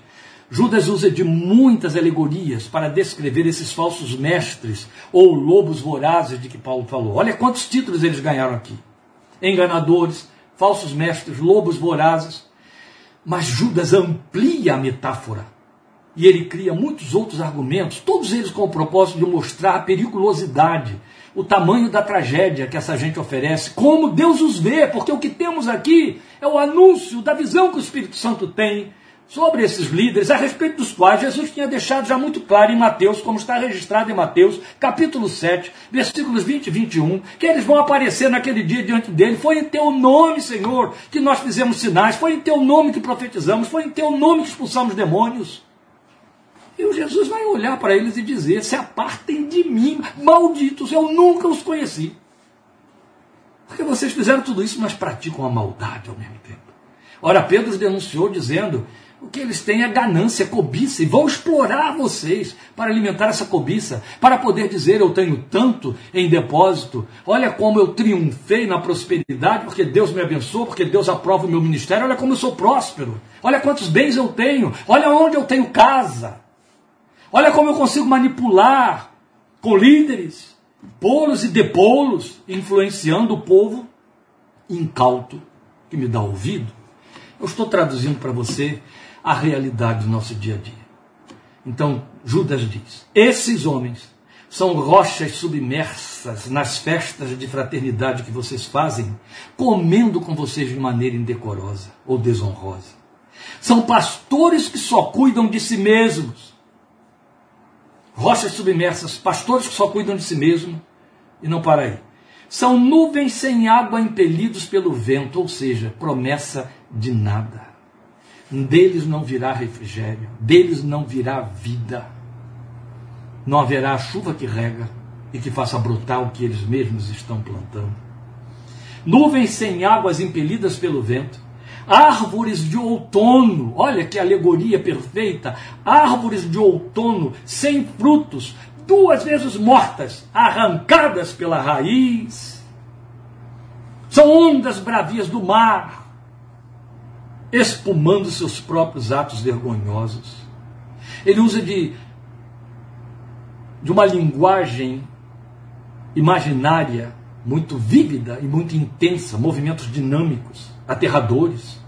Judas 0.50 0.86
usa 0.86 1.10
de 1.10 1.24
muitas 1.24 1.96
alegorias 1.96 2.68
para 2.68 2.88
descrever 2.88 3.46
esses 3.46 3.72
falsos 3.72 4.14
mestres 4.16 4.86
ou 5.12 5.34
lobos 5.34 5.80
vorazes 5.80 6.40
de 6.40 6.48
que 6.48 6.58
Paulo 6.58 6.86
falou. 6.86 7.16
Olha 7.16 7.32
quantos 7.32 7.68
títulos 7.68 8.04
eles 8.04 8.20
ganharam 8.20 8.54
aqui: 8.54 8.74
enganadores, 9.42 10.28
falsos 10.56 10.92
mestres, 10.92 11.38
lobos 11.38 11.76
vorazes. 11.76 12.45
Mas 13.26 13.46
Judas 13.46 13.92
amplia 13.92 14.74
a 14.74 14.76
metáfora. 14.76 15.44
E 16.14 16.26
ele 16.26 16.44
cria 16.44 16.72
muitos 16.72 17.12
outros 17.12 17.40
argumentos, 17.40 17.98
todos 17.98 18.32
eles 18.32 18.50
com 18.50 18.62
o 18.62 18.70
propósito 18.70 19.18
de 19.18 19.26
mostrar 19.26 19.74
a 19.74 19.80
periculosidade, 19.80 20.98
o 21.34 21.42
tamanho 21.42 21.90
da 21.90 22.00
tragédia 22.00 22.68
que 22.68 22.76
essa 22.76 22.96
gente 22.96 23.18
oferece, 23.18 23.72
como 23.72 24.12
Deus 24.12 24.40
os 24.40 24.58
vê, 24.58 24.86
porque 24.86 25.12
o 25.12 25.18
que 25.18 25.28
temos 25.28 25.66
aqui 25.68 26.22
é 26.40 26.46
o 26.46 26.56
anúncio 26.56 27.20
da 27.20 27.34
visão 27.34 27.70
que 27.70 27.76
o 27.76 27.80
Espírito 27.80 28.16
Santo 28.16 28.46
tem 28.46 28.94
sobre 29.28 29.62
esses 29.62 29.88
líderes, 29.88 30.30
a 30.30 30.36
respeito 30.36 30.76
dos 30.76 30.92
quais 30.92 31.20
Jesus 31.20 31.50
tinha 31.50 31.66
deixado 31.66 32.06
já 32.06 32.16
muito 32.16 32.40
claro 32.40 32.72
em 32.72 32.78
Mateus, 32.78 33.20
como 33.20 33.38
está 33.38 33.58
registrado 33.58 34.10
em 34.10 34.14
Mateus, 34.14 34.60
capítulo 34.78 35.28
7, 35.28 35.72
versículos 35.90 36.44
20 36.44 36.66
e 36.66 36.70
21, 36.70 37.22
que 37.38 37.46
eles 37.46 37.64
vão 37.64 37.78
aparecer 37.78 38.28
naquele 38.30 38.62
dia 38.62 38.82
diante 38.82 39.10
dele. 39.10 39.36
Foi 39.36 39.58
em 39.58 39.64
teu 39.64 39.90
nome, 39.90 40.40
Senhor, 40.40 40.94
que 41.10 41.20
nós 41.20 41.40
fizemos 41.40 41.78
sinais, 41.78 42.16
foi 42.16 42.34
em 42.34 42.40
teu 42.40 42.60
nome 42.60 42.92
que 42.92 43.00
profetizamos, 43.00 43.68
foi 43.68 43.84
em 43.84 43.90
teu 43.90 44.12
nome 44.12 44.42
que 44.42 44.48
expulsamos 44.48 44.94
demônios. 44.94 45.64
E 46.78 46.84
o 46.84 46.92
Jesus 46.92 47.28
vai 47.28 47.44
olhar 47.46 47.78
para 47.78 47.96
eles 47.96 48.16
e 48.16 48.22
dizer: 48.22 48.62
Se 48.62 48.76
apartem 48.76 49.48
de 49.48 49.64
mim, 49.64 50.02
malditos, 50.22 50.92
eu 50.92 51.10
nunca 51.10 51.48
os 51.48 51.62
conheci. 51.62 52.14
Porque 53.66 53.82
vocês 53.82 54.12
fizeram 54.12 54.42
tudo 54.42 54.62
isso, 54.62 54.80
mas 54.80 54.92
praticam 54.92 55.44
a 55.44 55.50
maldade 55.50 56.10
ao 56.10 56.16
mesmo 56.16 56.38
tempo. 56.46 56.60
Ora, 57.22 57.42
Pedro 57.42 57.76
denunciou 57.78 58.28
dizendo: 58.28 58.86
o 59.20 59.28
que 59.28 59.40
eles 59.40 59.62
têm 59.62 59.82
é 59.82 59.88
ganância, 59.88 60.46
cobiça, 60.46 61.02
e 61.02 61.06
vão 61.06 61.26
explorar 61.26 61.96
vocês 61.96 62.54
para 62.74 62.90
alimentar 62.90 63.26
essa 63.26 63.46
cobiça, 63.46 64.02
para 64.20 64.36
poder 64.36 64.68
dizer: 64.68 65.00
Eu 65.00 65.10
tenho 65.10 65.44
tanto 65.50 65.96
em 66.12 66.28
depósito, 66.28 67.06
olha 67.26 67.50
como 67.50 67.80
eu 67.80 67.88
triunfei 67.88 68.66
na 68.66 68.78
prosperidade, 68.78 69.64
porque 69.64 69.84
Deus 69.84 70.12
me 70.12 70.20
abençoou, 70.20 70.66
porque 70.66 70.84
Deus 70.84 71.08
aprova 71.08 71.46
o 71.46 71.50
meu 71.50 71.60
ministério, 71.60 72.04
olha 72.04 72.16
como 72.16 72.32
eu 72.34 72.36
sou 72.36 72.54
próspero, 72.54 73.20
olha 73.42 73.60
quantos 73.60 73.88
bens 73.88 74.16
eu 74.16 74.28
tenho, 74.28 74.72
olha 74.86 75.10
onde 75.10 75.36
eu 75.36 75.44
tenho 75.44 75.70
casa. 75.70 76.40
Olha 77.32 77.50
como 77.50 77.70
eu 77.70 77.74
consigo 77.74 78.06
manipular 78.06 79.12
com 79.60 79.76
líderes, 79.76 80.56
polos 81.00 81.42
e 81.42 81.48
depolos, 81.48 82.40
influenciando 82.46 83.34
o 83.34 83.40
povo 83.40 83.86
incauto 84.70 85.42
que 85.90 85.96
me 85.96 86.06
dá 86.06 86.20
ouvido. 86.20 86.72
Eu 87.38 87.46
estou 87.46 87.66
traduzindo 87.66 88.18
para 88.18 88.32
você 88.32 88.80
a 89.26 89.34
realidade 89.34 90.04
do 90.04 90.10
nosso 90.10 90.36
dia 90.36 90.54
a 90.54 90.58
dia. 90.58 90.86
Então, 91.66 92.06
Judas 92.24 92.60
diz: 92.70 93.04
esses 93.12 93.66
homens 93.66 94.08
são 94.48 94.72
rochas 94.74 95.32
submersas 95.32 96.48
nas 96.48 96.78
festas 96.78 97.36
de 97.36 97.48
fraternidade 97.48 98.22
que 98.22 98.30
vocês 98.30 98.64
fazem, 98.64 99.18
comendo 99.56 100.20
com 100.20 100.36
vocês 100.36 100.68
de 100.68 100.78
maneira 100.78 101.16
indecorosa 101.16 101.90
ou 102.06 102.16
desonrosa. 102.16 102.94
São 103.60 103.82
pastores 103.82 104.68
que 104.68 104.78
só 104.78 105.06
cuidam 105.06 105.48
de 105.48 105.58
si 105.58 105.76
mesmos 105.76 106.54
rochas 108.14 108.52
submersas, 108.52 109.18
pastores 109.18 109.66
que 109.66 109.74
só 109.74 109.88
cuidam 109.88 110.16
de 110.16 110.22
si 110.22 110.36
mesmo 110.36 110.80
e 111.42 111.48
não 111.48 111.60
para 111.60 111.82
aí. 111.82 111.98
São 112.48 112.78
nuvens 112.78 113.32
sem 113.32 113.68
água 113.68 114.00
impelidos 114.00 114.64
pelo 114.64 114.92
vento, 114.92 115.40
ou 115.40 115.48
seja, 115.48 115.92
promessa 115.98 116.70
de 116.90 117.12
nada. 117.12 117.75
Deles 118.50 119.06
não 119.06 119.24
virá 119.24 119.52
refrigério, 119.52 120.28
deles 120.40 120.82
não 120.84 121.04
virá 121.04 121.40
vida. 121.40 122.06
Não 123.44 123.60
haverá 123.60 123.96
chuva 123.98 124.34
que 124.34 124.46
rega 124.46 124.88
e 125.32 125.38
que 125.38 125.50
faça 125.50 125.78
brotar 125.78 126.22
o 126.22 126.30
que 126.30 126.44
eles 126.44 126.62
mesmos 126.62 127.10
estão 127.10 127.40
plantando. 127.40 127.94
Nuvens 129.04 129.50
sem 129.50 129.84
águas 129.84 130.20
impelidas 130.20 130.76
pelo 130.76 131.02
vento, 131.02 131.40
árvores 131.86 132.68
de 132.68 132.76
outono, 132.76 133.72
olha 133.76 134.04
que 134.04 134.18
alegoria 134.18 134.80
perfeita, 134.80 135.56
árvores 135.84 136.50
de 136.50 136.58
outono 136.58 137.32
sem 137.44 137.84
frutos, 137.84 138.56
duas 138.86 139.22
vezes 139.22 139.56
mortas, 139.56 140.28
arrancadas 140.34 141.32
pela 141.32 141.60
raiz. 141.60 142.64
São 144.08 144.30
ondas 144.30 144.78
bravias 144.78 145.28
do 145.28 145.42
mar, 145.42 145.95
espumando 147.56 148.30
seus 148.30 148.60
próprios 148.60 149.12
atos 149.12 149.40
vergonhosos. 149.40 150.36
Ele 151.24 151.40
usa 151.40 151.62
de, 151.62 151.94
de 153.82 153.92
uma 153.92 154.04
linguagem 154.04 155.02
imaginária 156.14 157.14
muito 157.44 157.76
vívida 157.78 158.38
e 158.42 158.44
muito 158.44 158.76
intensa, 158.76 159.38
movimentos 159.38 159.90
dinâmicos 159.90 160.70
aterradores, 160.86 161.80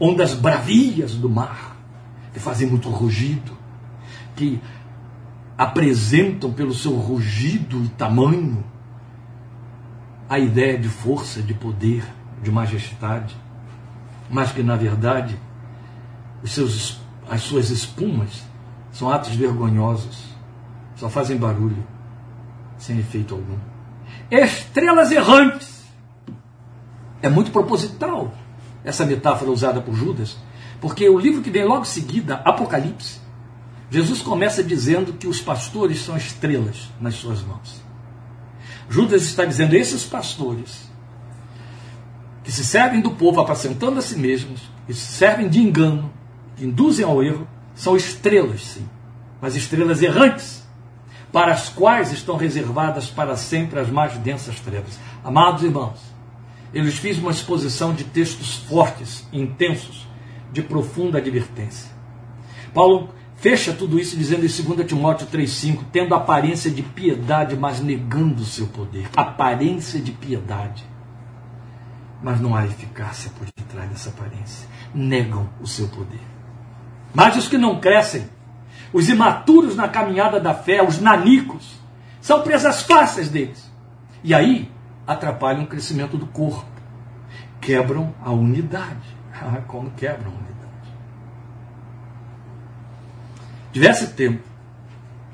ondas 0.00 0.34
bravias 0.34 1.14
do 1.14 1.28
mar, 1.28 1.76
que 2.32 2.40
fazem 2.40 2.68
muito 2.68 2.88
rugido, 2.88 3.52
que 4.34 4.60
apresentam 5.56 6.52
pelo 6.52 6.74
seu 6.74 6.92
rugido 6.94 7.84
e 7.84 7.88
tamanho 7.90 8.64
a 10.28 10.38
ideia 10.38 10.76
de 10.76 10.88
força, 10.88 11.40
de 11.42 11.54
poder, 11.54 12.04
de 12.42 12.50
majestade, 12.50 13.36
mas 14.30 14.52
que 14.52 14.62
na 14.62 14.76
verdade 14.76 15.38
os 16.42 16.52
seus, 16.52 17.00
as 17.28 17.42
suas 17.42 17.70
espumas 17.70 18.42
são 18.92 19.10
atos 19.10 19.34
vergonhosos, 19.34 20.24
só 20.96 21.08
fazem 21.08 21.36
barulho, 21.36 21.84
sem 22.78 22.98
efeito 22.98 23.34
algum. 23.34 23.58
Estrelas 24.30 25.10
errantes 25.10 25.84
é 27.22 27.28
muito 27.28 27.50
proposital 27.50 28.32
essa 28.84 29.06
metáfora 29.06 29.50
usada 29.50 29.80
por 29.80 29.94
Judas, 29.94 30.36
porque 30.80 31.08
o 31.08 31.18
livro 31.18 31.40
que 31.40 31.50
vem 31.50 31.64
logo 31.64 31.82
em 31.82 31.86
seguida, 31.86 32.36
Apocalipse, 32.44 33.20
Jesus 33.90 34.22
começa 34.22 34.62
dizendo 34.62 35.14
que 35.14 35.26
os 35.26 35.40
pastores 35.40 36.00
são 36.04 36.16
estrelas 36.16 36.90
nas 37.00 37.14
suas 37.14 37.42
mãos. 37.42 37.82
Judas 38.88 39.22
está 39.22 39.44
dizendo: 39.44 39.74
esses 39.74 40.04
pastores 40.04 40.88
que 42.44 42.52
se 42.52 42.64
servem 42.64 43.00
do 43.00 43.10
povo 43.12 43.40
apacentando 43.40 43.98
a 43.98 44.02
si 44.02 44.18
mesmos, 44.18 44.60
que 44.86 44.92
se 44.92 45.12
servem 45.12 45.48
de 45.48 45.60
engano, 45.60 46.12
que 46.56 46.64
induzem 46.64 47.04
ao 47.04 47.22
erro, 47.22 47.48
são 47.74 47.96
estrelas, 47.96 48.60
sim, 48.60 48.86
mas 49.40 49.56
estrelas 49.56 50.02
errantes, 50.02 50.62
para 51.32 51.52
as 51.52 51.68
quais 51.68 52.12
estão 52.12 52.36
reservadas 52.36 53.10
para 53.10 53.34
sempre 53.34 53.80
as 53.80 53.88
mais 53.88 54.12
densas 54.18 54.60
trevas. 54.60 55.00
Amados 55.24 55.64
irmãos, 55.64 55.98
eu 56.72 56.84
lhes 56.84 56.98
fiz 56.98 57.18
uma 57.18 57.30
exposição 57.30 57.94
de 57.94 58.04
textos 58.04 58.56
fortes, 58.56 59.26
intensos, 59.32 60.06
de 60.52 60.62
profunda 60.62 61.18
advertência. 61.18 61.90
Paulo 62.72 63.08
fecha 63.36 63.72
tudo 63.72 63.98
isso 63.98 64.16
dizendo 64.16 64.44
em 64.44 64.74
2 64.74 64.86
Timóteo 64.86 65.26
3,5: 65.26 65.80
tendo 65.90 66.14
aparência 66.14 66.70
de 66.70 66.82
piedade, 66.82 67.56
mas 67.56 67.80
negando 67.80 68.42
o 68.42 68.46
seu 68.46 68.66
poder. 68.68 69.08
Aparência 69.16 69.98
de 69.98 70.12
piedade. 70.12 70.84
Mas 72.24 72.40
não 72.40 72.56
há 72.56 72.64
eficácia 72.64 73.30
por 73.38 73.46
detrás 73.54 73.90
dessa 73.90 74.08
aparência. 74.08 74.66
Negam 74.94 75.46
o 75.60 75.66
seu 75.66 75.86
poder. 75.88 76.22
Mas 77.12 77.36
os 77.36 77.46
que 77.46 77.58
não 77.58 77.78
crescem, 77.78 78.26
os 78.94 79.10
imaturos 79.10 79.76
na 79.76 79.88
caminhada 79.88 80.40
da 80.40 80.54
fé, 80.54 80.82
os 80.82 80.98
nanicos, 80.98 81.78
são 82.22 82.40
presas 82.40 82.80
fáceis 82.80 83.28
deles. 83.28 83.70
E 84.22 84.32
aí, 84.32 84.72
atrapalham 85.06 85.64
o 85.64 85.66
crescimento 85.66 86.16
do 86.16 86.24
corpo, 86.24 86.64
quebram 87.60 88.14
a 88.24 88.30
unidade. 88.30 89.14
Ah, 89.34 89.60
como 89.66 89.90
quebram 89.90 90.28
a 90.28 90.34
unidade. 90.34 90.54
Tivesse 93.70 94.06
tempo, 94.14 94.42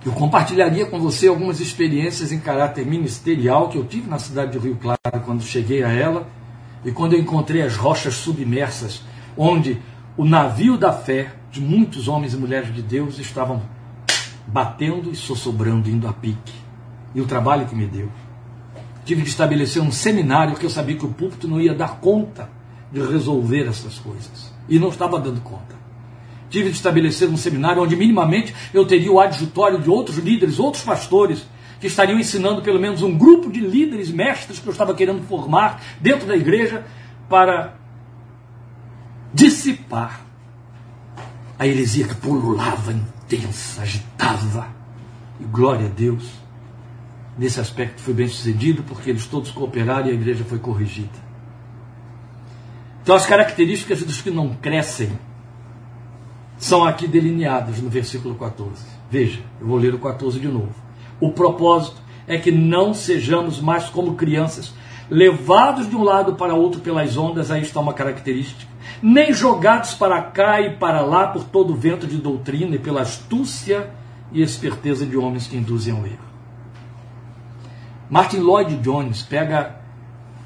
eu 0.05 0.11
compartilharia 0.11 0.87
com 0.87 0.99
você 0.99 1.29
algumas 1.29 1.61
experiências 1.61 2.33
em 2.33 2.41
caráter 2.41 2.85
ministerial 2.85 3.69
que 3.69 3.79
eu 3.79 3.85
tive 3.85 4.11
na 4.11 4.19
cidade 4.19 4.53
de 4.53 4.59
Rio 4.59 4.77
Claro 4.77 5.25
quando 5.25 5.43
cheguei 5.43 5.85
a 5.85 5.93
ela 5.93 6.40
e 6.85 6.93
quando 6.93 7.13
eu 7.13 7.21
encontrei 7.21 7.63
as 7.63 7.77
rochas 7.77 8.15
submersas, 8.15 9.03
onde 9.37 9.81
o 10.17 10.25
navio 10.25 10.77
da 10.77 10.93
fé 10.93 11.35
de 11.51 11.61
muitos 11.61 12.09
homens 12.09 12.35
e 12.35 12.37
mulheres 12.37 12.75
de 12.75 12.83
Deus 12.83 13.19
estavam 13.19 13.63
batendo 14.47 15.11
e 15.11 15.17
sossobrando, 15.17 15.89
indo 15.89 16.09
a 16.09 16.13
pique. 16.13 16.55
E 17.15 17.21
o 17.21 17.27
trabalho 17.27 17.67
que 17.67 17.75
me 17.75 17.87
deu 17.87 18.09
tive 19.05 19.23
de 19.23 19.29
estabelecer 19.29 19.83
um 19.83 19.91
seminário 19.91 20.57
que 20.57 20.65
eu 20.65 20.71
sabia 20.71 20.97
que 20.97 21.05
o 21.05 21.09
púlpito 21.09 21.49
não 21.49 21.61
ia 21.61 21.75
dar 21.75 21.97
conta 22.01 22.49
de 22.93 23.01
resolver 23.01 23.67
essas 23.67 23.99
coisas. 23.99 24.53
E 24.69 24.79
não 24.79 24.89
estava 24.89 25.19
dando 25.19 25.41
conta. 25.41 25.75
Tive 26.49 26.71
de 26.71 26.77
estabelecer 26.77 27.29
um 27.29 27.37
seminário 27.37 27.83
onde 27.83 27.97
minimamente 27.97 28.55
eu 28.75 28.85
teria 28.85 29.11
o 29.11 29.21
adjutório 29.21 29.81
de 29.81 29.89
outros 29.89 30.19
líderes, 30.19 30.59
outros 30.59 30.83
pastores, 30.83 31.47
que 31.81 31.87
estariam 31.87 32.19
ensinando 32.19 32.61
pelo 32.61 32.79
menos 32.79 33.03
um 33.03 33.17
grupo 33.17 33.51
de 33.51 33.61
líderes, 33.61 34.11
mestres 34.11 34.59
que 34.59 34.67
eu 34.67 34.73
estava 34.73 34.95
querendo 34.95 35.23
formar 35.27 35.83
dentro 36.01 36.27
da 36.27 36.37
igreja 36.37 36.85
para 37.29 37.75
dissipar 39.33 40.21
a 41.59 41.67
heresia 41.67 42.07
que 42.07 42.15
pululava 42.15 42.93
intensa, 42.93 43.83
agitava. 43.83 44.69
E 45.41 45.45
glória 45.45 45.87
a 45.87 45.89
Deus 45.89 46.29
nesse 47.39 47.59
aspecto 47.59 48.03
foi 48.03 48.13
bem 48.13 48.29
sucedido, 48.29 48.83
porque 48.83 49.09
eles 49.09 49.25
todos 49.25 49.51
cooperaram 49.51 50.09
e 50.09 50.11
a 50.11 50.15
igreja 50.15 50.45
foi 50.45 50.59
corrigida. 50.59 51.31
Então, 53.03 53.15
as 53.15 53.25
características 53.25 54.03
dos 54.03 54.21
que 54.21 54.31
não 54.31 54.51
crescem 54.55 55.11
são 56.59 56.85
aqui 56.85 57.09
delineadas 57.09 57.81
no 57.81 57.89
versículo 57.89 58.35
14. 58.35 58.85
Veja, 59.11 59.41
eu 59.59 59.67
vou 59.67 59.79
ler 59.79 59.95
o 59.95 59.99
14 59.99 60.39
de 60.39 60.49
novo. 60.49 60.75
O 61.21 61.31
propósito 61.31 62.01
é 62.27 62.39
que 62.39 62.51
não 62.51 62.95
sejamos 62.95 63.61
mais 63.61 63.89
como 63.89 64.15
crianças, 64.15 64.73
levados 65.11 65.89
de 65.89 65.97
um 65.97 66.05
lado 66.05 66.35
para 66.35 66.55
outro 66.55 66.81
pelas 66.81 67.17
ondas, 67.17 67.51
aí 67.51 67.63
está 67.63 67.81
uma 67.81 67.93
característica, 67.93 68.71
nem 69.03 69.33
jogados 69.33 69.95
para 69.95 70.23
cá 70.23 70.61
e 70.61 70.77
para 70.77 71.01
lá 71.01 71.27
por 71.27 71.45
todo 71.45 71.73
o 71.73 71.77
vento 71.77 72.07
de 72.07 72.17
doutrina 72.17 72.77
e 72.77 72.79
pela 72.79 73.03
astúcia 73.03 73.91
e 74.33 74.41
esperteza 74.41 75.05
de 75.05 75.17
homens 75.17 75.47
que 75.47 75.57
induzem 75.57 75.93
ao 75.93 76.07
erro. 76.07 76.31
Martin 78.09 78.39
Lloyd 78.39 78.77
Jones 78.77 79.23
pega 79.23 79.81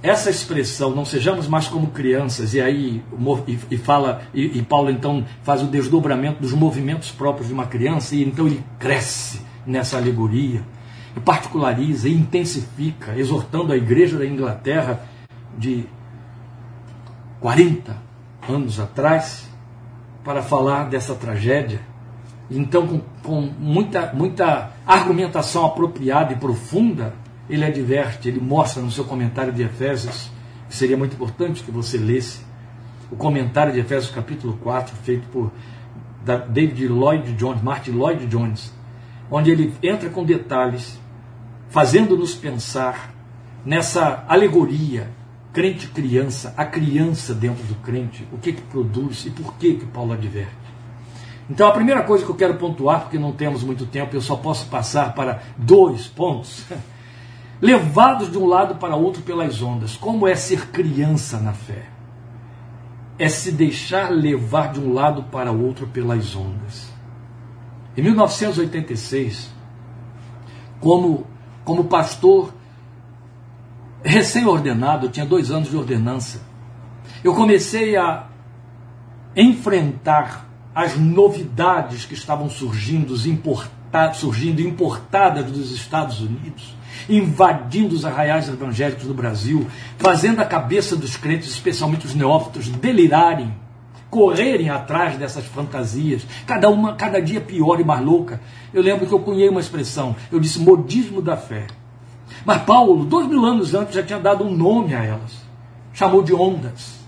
essa 0.02 0.28
expressão, 0.28 0.90
não 0.90 1.04
sejamos 1.04 1.46
mais 1.46 1.66
como 1.66 1.86
crianças, 1.88 2.52
e 2.52 2.60
aí 2.60 3.02
e, 3.70 3.76
fala, 3.78 4.22
e, 4.34 4.58
e, 4.58 4.62
Paulo 4.62 4.90
então 4.90 5.24
faz 5.42 5.62
o 5.62 5.66
desdobramento 5.66 6.42
dos 6.42 6.52
movimentos 6.52 7.10
próprios 7.10 7.48
de 7.48 7.54
uma 7.54 7.66
criança, 7.66 8.14
e 8.14 8.22
então 8.22 8.46
ele 8.46 8.62
cresce 8.78 9.40
nessa 9.66 9.96
alegoria, 9.96 10.62
e 11.16 11.20
particulariza, 11.20 12.08
e 12.08 12.14
intensifica, 12.14 13.16
exortando 13.16 13.72
a 13.72 13.76
igreja 13.76 14.18
da 14.18 14.26
Inglaterra 14.26 15.02
de 15.56 15.84
40 17.40 17.96
anos 18.48 18.80
atrás, 18.80 19.48
para 20.24 20.42
falar 20.42 20.88
dessa 20.88 21.14
tragédia. 21.14 21.80
Então, 22.50 22.86
com, 22.86 23.00
com 23.22 23.40
muita, 23.40 24.12
muita 24.14 24.72
argumentação 24.86 25.66
apropriada 25.66 26.32
e 26.32 26.36
profunda, 26.36 27.14
ele 27.48 27.64
adverte, 27.64 28.28
ele 28.28 28.40
mostra 28.40 28.82
no 28.82 28.90
seu 28.90 29.04
comentário 29.04 29.52
de 29.52 29.62
Efésios, 29.62 30.30
que 30.68 30.74
seria 30.74 30.96
muito 30.96 31.14
importante 31.14 31.62
que 31.62 31.70
você 31.70 31.98
lesse, 31.98 32.40
o 33.10 33.16
comentário 33.16 33.72
de 33.72 33.80
Efésios 33.80 34.12
capítulo 34.12 34.58
4, 34.62 34.96
feito 35.02 35.28
por 35.28 35.52
David 36.48 36.88
Lloyd 36.88 37.32
Jones, 37.34 37.62
Martin 37.62 37.92
Lloyd 37.92 38.26
Jones, 38.26 38.72
onde 39.30 39.50
ele 39.50 39.74
entra 39.82 40.08
com 40.10 40.24
detalhes, 40.24 40.98
fazendo-nos 41.68 42.34
pensar 42.34 43.14
nessa 43.64 44.24
alegoria 44.28 45.10
crente-criança, 45.52 46.52
a 46.56 46.64
criança 46.64 47.32
dentro 47.32 47.62
do 47.64 47.76
crente, 47.76 48.26
o 48.32 48.38
que 48.38 48.52
que 48.52 48.62
produz 48.62 49.24
e 49.24 49.30
por 49.30 49.54
que 49.54 49.74
que 49.74 49.86
Paulo 49.86 50.12
adverte. 50.12 50.64
Então 51.48 51.68
a 51.68 51.72
primeira 51.72 52.02
coisa 52.02 52.24
que 52.24 52.30
eu 52.30 52.34
quero 52.34 52.56
pontuar, 52.56 53.02
porque 53.02 53.18
não 53.18 53.32
temos 53.32 53.62
muito 53.62 53.86
tempo, 53.86 54.16
eu 54.16 54.20
só 54.20 54.36
posso 54.36 54.66
passar 54.66 55.14
para 55.14 55.42
dois 55.56 56.06
pontos. 56.06 56.64
levados 57.60 58.30
de 58.30 58.36
um 58.36 58.46
lado 58.46 58.74
para 58.76 58.96
outro 58.96 59.22
pelas 59.22 59.62
ondas. 59.62 59.96
Como 59.96 60.26
é 60.26 60.34
ser 60.34 60.68
criança 60.68 61.38
na 61.38 61.52
fé? 61.52 61.86
É 63.18 63.28
se 63.28 63.52
deixar 63.52 64.10
levar 64.10 64.72
de 64.72 64.80
um 64.80 64.92
lado 64.92 65.22
para 65.24 65.52
outro 65.52 65.86
pelas 65.86 66.34
ondas. 66.34 66.92
Em 67.96 68.02
1986, 68.02 69.50
como, 70.80 71.26
como 71.64 71.84
pastor 71.84 72.52
recém-ordenado, 74.02 75.06
eu 75.06 75.10
tinha 75.10 75.24
dois 75.24 75.50
anos 75.50 75.70
de 75.70 75.76
ordenança, 75.76 76.42
eu 77.22 77.34
comecei 77.34 77.96
a 77.96 78.26
enfrentar 79.36 80.48
as 80.74 80.96
novidades 80.96 82.04
que 82.04 82.14
estavam 82.14 82.50
surgindo, 82.50 83.14
importadas, 83.28 84.16
surgindo 84.16 84.60
importadas 84.60 85.50
dos 85.50 85.70
Estados 85.70 86.20
Unidos 86.20 86.74
invadindo 87.08 87.94
os 87.94 88.04
arraiais 88.04 88.48
evangélicos 88.48 89.06
do 89.06 89.14
Brasil, 89.14 89.66
fazendo 89.98 90.40
a 90.40 90.44
cabeça 90.44 90.96
dos 90.96 91.16
crentes, 91.16 91.48
especialmente 91.50 92.06
os 92.06 92.14
neófitos, 92.14 92.68
delirarem, 92.68 93.54
correrem 94.14 94.70
atrás 94.70 95.18
dessas 95.18 95.44
fantasias, 95.44 96.24
cada 96.46 96.70
uma, 96.70 96.94
cada 96.94 97.20
dia 97.20 97.40
pior 97.40 97.80
e 97.80 97.84
mais 97.84 98.00
louca. 98.00 98.40
Eu 98.72 98.80
lembro 98.80 99.08
que 99.08 99.12
eu 99.12 99.18
cunhei 99.18 99.48
uma 99.48 99.58
expressão, 99.58 100.14
eu 100.30 100.38
disse 100.38 100.60
modismo 100.60 101.20
da 101.20 101.36
fé. 101.36 101.66
Mas 102.44 102.62
Paulo, 102.62 103.04
dois 103.04 103.26
mil 103.26 103.44
anos 103.44 103.74
antes, 103.74 103.92
já 103.92 104.04
tinha 104.04 104.20
dado 104.20 104.44
um 104.44 104.56
nome 104.56 104.94
a 104.94 105.02
elas. 105.02 105.42
Chamou 105.92 106.22
de 106.22 106.32
ondas. 106.32 107.00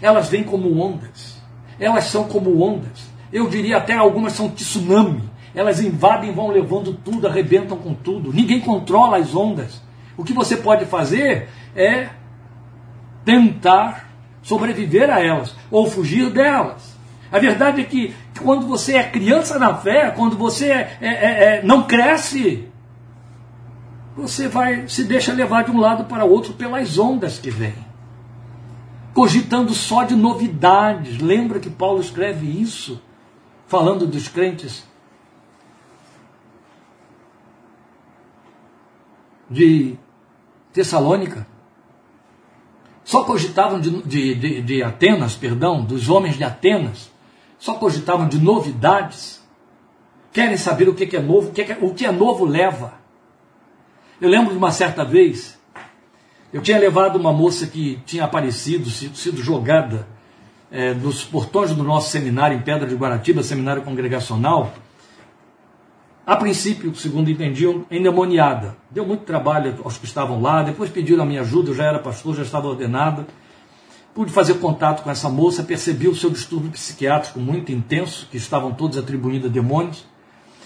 Elas 0.00 0.30
vêm 0.30 0.42
como 0.42 0.80
ondas. 0.80 1.36
Elas 1.78 2.04
são 2.04 2.24
como 2.24 2.58
ondas. 2.62 3.12
Eu 3.30 3.46
diria 3.46 3.76
até 3.76 3.92
algumas 3.92 4.32
são 4.32 4.48
tsunami. 4.48 5.22
Elas 5.54 5.82
invadem, 5.82 6.32
vão 6.32 6.48
levando 6.48 6.94
tudo, 6.94 7.26
arrebentam 7.26 7.76
com 7.76 7.92
tudo. 7.92 8.32
Ninguém 8.32 8.60
controla 8.60 9.18
as 9.18 9.34
ondas. 9.34 9.82
O 10.16 10.24
que 10.24 10.32
você 10.32 10.56
pode 10.56 10.86
fazer 10.86 11.46
é 11.76 12.08
tentar 13.22 14.03
sobreviver 14.44 15.10
a 15.10 15.20
elas 15.20 15.56
ou 15.70 15.90
fugir 15.90 16.30
delas. 16.30 16.94
A 17.32 17.38
verdade 17.40 17.80
é 17.80 17.84
que 17.84 18.14
quando 18.40 18.66
você 18.66 18.94
é 18.94 19.02
criança 19.02 19.58
na 19.58 19.74
fé, 19.74 20.12
quando 20.12 20.36
você 20.36 20.70
é, 20.70 20.98
é, 21.00 21.08
é, 21.08 21.44
é, 21.56 21.62
não 21.64 21.82
cresce, 21.82 22.68
você 24.16 24.46
vai 24.46 24.86
se 24.86 25.02
deixa 25.02 25.32
levar 25.32 25.64
de 25.64 25.72
um 25.72 25.80
lado 25.80 26.04
para 26.04 26.24
o 26.24 26.30
outro 26.30 26.52
pelas 26.52 26.96
ondas 26.96 27.38
que 27.38 27.50
vêm, 27.50 27.74
cogitando 29.12 29.74
só 29.74 30.04
de 30.04 30.14
novidades. 30.14 31.18
Lembra 31.18 31.58
que 31.58 31.70
Paulo 31.70 32.00
escreve 32.00 32.46
isso, 32.46 33.02
falando 33.66 34.06
dos 34.06 34.28
crentes 34.28 34.86
de 39.50 39.96
Tessalônica. 40.72 41.53
Só 43.14 43.22
cogitavam 43.22 43.78
de, 43.78 44.02
de, 44.02 44.34
de, 44.34 44.60
de, 44.60 44.82
Atenas, 44.82 45.36
perdão, 45.36 45.84
dos 45.84 46.10
homens 46.10 46.36
de 46.36 46.42
Atenas, 46.42 47.12
só 47.60 47.74
cogitavam 47.74 48.26
de 48.26 48.40
novidades. 48.40 49.40
Querem 50.32 50.56
saber 50.56 50.88
o 50.88 50.94
que 50.96 51.14
é 51.14 51.20
novo, 51.20 51.50
o 51.50 51.52
que 51.52 51.62
é, 51.62 51.78
o 51.80 51.94
que 51.94 52.04
é 52.04 52.10
novo 52.10 52.44
leva. 52.44 52.94
Eu 54.20 54.28
lembro 54.28 54.50
de 54.50 54.58
uma 54.58 54.72
certa 54.72 55.04
vez, 55.04 55.56
eu 56.52 56.60
tinha 56.60 56.76
levado 56.76 57.14
uma 57.14 57.32
moça 57.32 57.68
que 57.68 58.00
tinha 58.04 58.24
aparecido, 58.24 58.90
sido, 58.90 59.16
sido 59.16 59.40
jogada 59.40 60.08
é, 60.68 60.92
dos 60.92 61.22
portões 61.22 61.72
do 61.72 61.84
nosso 61.84 62.10
seminário 62.10 62.56
em 62.56 62.62
Pedra 62.62 62.84
de 62.84 62.96
Guaratiba, 62.96 63.44
seminário 63.44 63.82
congregacional, 63.82 64.74
a 66.26 66.36
princípio, 66.36 66.94
segundo 66.94 67.30
entendiam, 67.30 67.84
endemoniada. 67.90 68.76
Deu 68.90 69.04
muito 69.04 69.24
trabalho 69.24 69.76
aos 69.84 69.98
que 69.98 70.06
estavam 70.06 70.40
lá, 70.40 70.62
depois 70.62 70.88
pediram 70.88 71.22
a 71.22 71.26
minha 71.26 71.42
ajuda, 71.42 71.70
eu 71.70 71.74
já 71.74 71.84
era 71.84 71.98
pastor, 71.98 72.34
já 72.34 72.42
estava 72.42 72.66
ordenado. 72.66 73.26
Pude 74.14 74.32
fazer 74.32 74.54
contato 74.54 75.02
com 75.02 75.10
essa 75.10 75.28
moça, 75.28 75.62
percebi 75.62 76.08
o 76.08 76.14
seu 76.14 76.30
distúrbio 76.30 76.70
psiquiátrico 76.70 77.38
muito 77.38 77.70
intenso, 77.70 78.26
que 78.30 78.38
estavam 78.38 78.72
todos 78.72 78.96
atribuindo 78.96 79.48
a 79.48 79.50
demônios, 79.50 80.06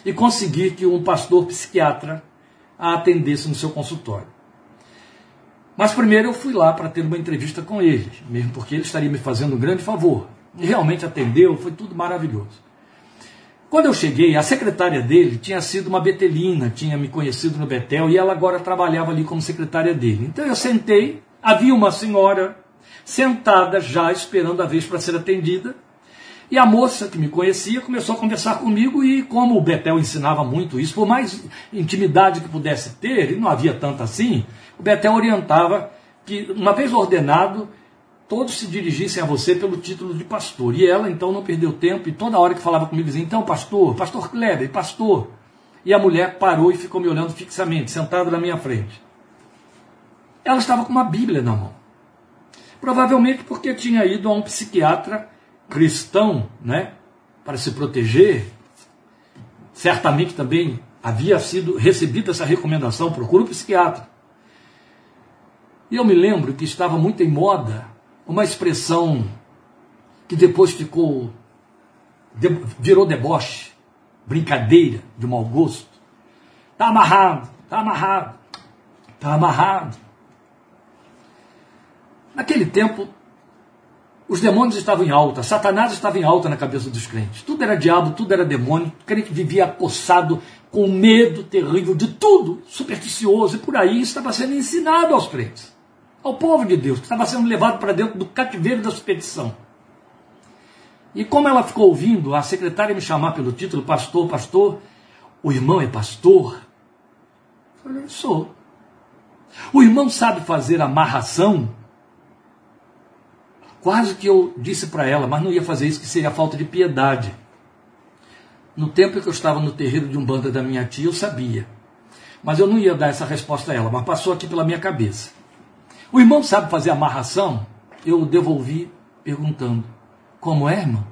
e 0.05 0.13
consegui 0.13 0.71
que 0.71 0.87
um 0.87 1.03
pastor 1.03 1.47
psiquiatra 1.47 2.23
a 2.79 2.95
atendesse 2.95 3.49
no 3.49 3.55
seu 3.55 3.71
consultório. 3.71 4.29
Mas 5.77 5.93
primeiro 5.93 6.29
eu 6.29 6.33
fui 6.33 6.53
lá 6.53 6.73
para 6.73 6.89
ter 6.89 7.01
uma 7.01 7.19
entrevista 7.19 7.63
com 7.63 7.83
ele, 7.83 8.13
mesmo 8.31 8.53
porque 8.53 8.77
ele 8.77 8.83
estaria 8.83 9.11
me 9.11 9.19
fazendo 9.19 9.57
um 9.57 9.59
grande 9.59 9.83
favor. 9.83 10.29
E 10.57 10.67
realmente 10.67 11.05
atendeu, 11.05 11.57
foi 11.57 11.73
tudo 11.73 11.97
maravilhoso. 11.97 12.68
Quando 13.71 13.85
eu 13.85 13.93
cheguei, 13.93 14.35
a 14.35 14.43
secretária 14.43 15.03
dele 15.03 15.37
tinha 15.37 15.61
sido 15.61 15.89
uma 15.89 16.01
betelina, 16.01 16.73
tinha 16.75 16.97
me 16.97 17.07
conhecido 17.07 17.59
no 17.59 17.67
Betel 17.67 18.09
e 18.09 18.17
ela 18.17 18.33
agora 18.33 18.59
trabalhava 18.59 19.11
ali 19.11 19.25
como 19.25 19.43
secretária 19.43 19.93
dele. 19.93 20.25
Então 20.25 20.47
eu 20.47 20.57
sentei, 20.57 21.23
havia 21.43 21.75
uma 21.75 21.91
senhora 21.91 22.57
sentada 23.05 23.79
já 23.79 24.11
esperando 24.11 24.63
a 24.63 24.67
vez 24.67 24.87
para 24.87 24.99
ser 24.99 25.15
atendida. 25.15 25.77
E 26.51 26.57
a 26.57 26.65
moça 26.65 27.09
que 27.09 27.19
me 27.19 27.29
conhecia 27.29 27.83
começou 27.83 28.15
a 28.15 28.19
conversar 28.19 28.59
comigo 28.59 29.05
e 29.05 29.23
como 29.23 29.55
o 29.55 29.61
Betel 29.61 29.99
ensinava 29.99 30.43
muito 30.43 30.81
isso, 30.81 30.95
por 30.95 31.07
mais 31.07 31.45
intimidade 31.71 32.41
que 32.41 32.49
pudesse 32.49 32.97
ter, 32.97 33.33
e 33.33 33.37
não 33.37 33.49
havia 33.49 33.75
tanto 33.75 34.03
assim, 34.03 34.47
o 34.79 34.83
Betel 34.83 35.13
orientava 35.13 35.91
que 36.25 36.51
uma 36.57 36.73
vez 36.73 36.91
ordenado, 36.91 37.69
todos 38.29 38.59
se 38.59 38.67
dirigissem 38.67 39.23
a 39.23 39.27
você 39.27 39.55
pelo 39.55 39.79
título 39.79 40.15
de 40.15 40.23
pastor. 40.23 40.75
E 40.75 40.87
ela 40.87 41.11
então 41.11 41.33
não 41.33 41.43
perdeu 41.43 41.73
tempo 41.73 42.09
e 42.09 42.13
toda 42.13 42.39
hora 42.39 42.55
que 42.55 42.61
falava 42.61 42.87
comigo 42.87 43.07
dizia: 43.07 43.23
Então, 43.23 43.43
pastor, 43.43 43.95
pastor 43.97 44.31
Kleber, 44.31 44.71
pastor. 44.71 45.31
E 45.85 45.95
a 45.95 45.99
mulher 45.99 46.39
parou 46.39 46.71
e 46.71 46.77
ficou 46.77 47.01
me 47.01 47.09
olhando 47.09 47.33
fixamente, 47.33 47.91
sentada 47.91 48.31
na 48.31 48.39
minha 48.39 48.59
frente. 48.59 49.03
Ela 50.45 50.59
estava 50.59 50.85
com 50.85 50.91
uma 50.91 51.05
Bíblia 51.05 51.41
na 51.41 51.53
mão. 51.53 51.73
Provavelmente 52.81 53.43
porque 53.45 53.73
tinha 53.75 54.05
ido 54.05 54.29
a 54.29 54.33
um 54.33 54.43
psiquiatra 54.43 55.29
cristão, 55.69 56.49
né, 56.61 56.93
para 57.45 57.57
se 57.57 57.71
proteger. 57.71 58.47
Certamente 59.73 60.35
também 60.35 60.81
havia 61.03 61.39
sido 61.39 61.77
recebida 61.77 62.33
essa 62.33 62.45
recomendação: 62.45 63.13
procura 63.13 63.45
um 63.45 63.47
psiquiatra. 63.47 64.09
E 65.91 65.97
eu 65.97 66.05
me 66.05 66.15
lembro 66.15 66.53
que 66.53 66.65
estava 66.65 66.99
muito 66.99 67.23
em 67.23 67.29
moda 67.29 67.98
uma 68.29 68.45
expressão 68.45 69.27
que 70.29 70.37
depois 70.37 70.73
ficou, 70.73 71.33
virou 72.79 73.07
deboche, 73.07 73.73
brincadeira 74.27 75.03
de 75.17 75.27
mau 75.27 75.43
gosto. 75.43 75.89
Está 76.73 76.89
amarrado, 76.89 77.49
está 77.65 77.79
amarrado, 77.81 78.39
está 79.15 79.33
amarrado. 79.33 79.97
Naquele 82.35 82.67
tempo, 82.67 83.09
os 84.29 84.43
demônios 84.43 84.77
estavam 84.77 85.07
em 85.07 85.11
alta, 85.11 85.43
Satanás 85.43 85.93
estava 85.93 86.19
em 86.19 86.23
alta 86.23 86.51
na 86.51 86.57
cabeça 86.59 86.91
dos 86.91 87.07
crentes. 87.07 87.41
Tudo 87.41 87.65
era 87.65 87.75
diabo, 87.77 88.11
tudo 88.11 88.35
era 88.35 88.45
demônio. 88.45 88.93
O 89.01 89.05
crente 89.07 89.33
vivia 89.33 89.65
acossado 89.65 90.43
com 90.71 90.87
medo 90.87 91.45
terrível 91.45 91.95
de 91.95 92.09
tudo, 92.09 92.63
supersticioso, 92.69 93.57
e 93.57 93.59
por 93.59 93.75
aí 93.75 94.03
estava 94.03 94.35
sendo 94.35 94.53
ensinado 94.53 95.15
aos 95.15 95.27
crentes 95.27 95.78
ao 96.29 96.37
povo 96.37 96.65
de 96.65 96.77
Deus, 96.77 96.99
que 96.99 97.05
estava 97.05 97.27
sendo 97.27 97.49
levado 97.49 97.79
para 97.79 97.93
dentro 97.93 98.19
do 98.19 98.27
cativeiro 98.27 98.83
da 98.83 98.91
superstição. 98.91 99.55
E 101.15 101.25
como 101.25 101.49
ela 101.49 101.63
ficou 101.63 101.89
ouvindo 101.89 102.35
a 102.35 102.43
secretária 102.43 102.95
me 102.95 103.01
chamar 103.01 103.33
pelo 103.33 103.53
título, 103.53 103.83
pastor, 103.83 104.29
pastor, 104.29 104.79
o 105.43 105.51
irmão 105.51 105.81
é 105.81 105.87
pastor? 105.87 106.55
Eu 106.55 107.83
falei, 107.83 108.09
sou. 108.09 108.55
O 109.73 109.83
irmão 109.83 110.09
sabe 110.09 110.43
fazer 110.43 110.81
amarração? 110.81 111.71
Quase 113.81 114.15
que 114.15 114.27
eu 114.27 114.53
disse 114.57 114.89
para 114.89 115.07
ela, 115.07 115.27
mas 115.27 115.43
não 115.43 115.51
ia 115.51 115.63
fazer 115.63 115.87
isso, 115.87 116.01
que 116.01 116.07
seria 116.07 116.31
falta 116.31 116.57
de 116.57 116.65
piedade. 116.65 117.35
No 118.77 118.89
tempo 118.89 119.21
que 119.21 119.27
eu 119.27 119.33
estava 119.33 119.61
no 119.61 119.73
terreiro 119.73 120.09
de 120.09 120.19
um 120.19 120.25
banda 120.25 120.53
da 120.53 120.63
minha 120.63 120.85
tia, 120.85 121.07
eu 121.07 121.13
sabia. 121.13 121.67
Mas 122.43 122.59
eu 122.59 122.67
não 122.67 122.79
ia 122.79 122.95
dar 122.95 123.09
essa 123.09 123.25
resposta 123.25 123.73
a 123.73 123.75
ela, 123.75 123.91
mas 123.91 124.05
passou 124.05 124.33
aqui 124.33 124.47
pela 124.47 124.65
minha 124.65 124.79
cabeça. 124.79 125.38
O 126.13 126.19
irmão 126.19 126.43
sabe 126.43 126.71
fazer 126.71 126.91
amarração? 126.91 127.67
Eu 128.05 128.25
devolvi 128.25 128.91
perguntando: 129.23 129.85
Como 130.41 130.69
é, 130.69 130.81
irmão? 130.81 131.07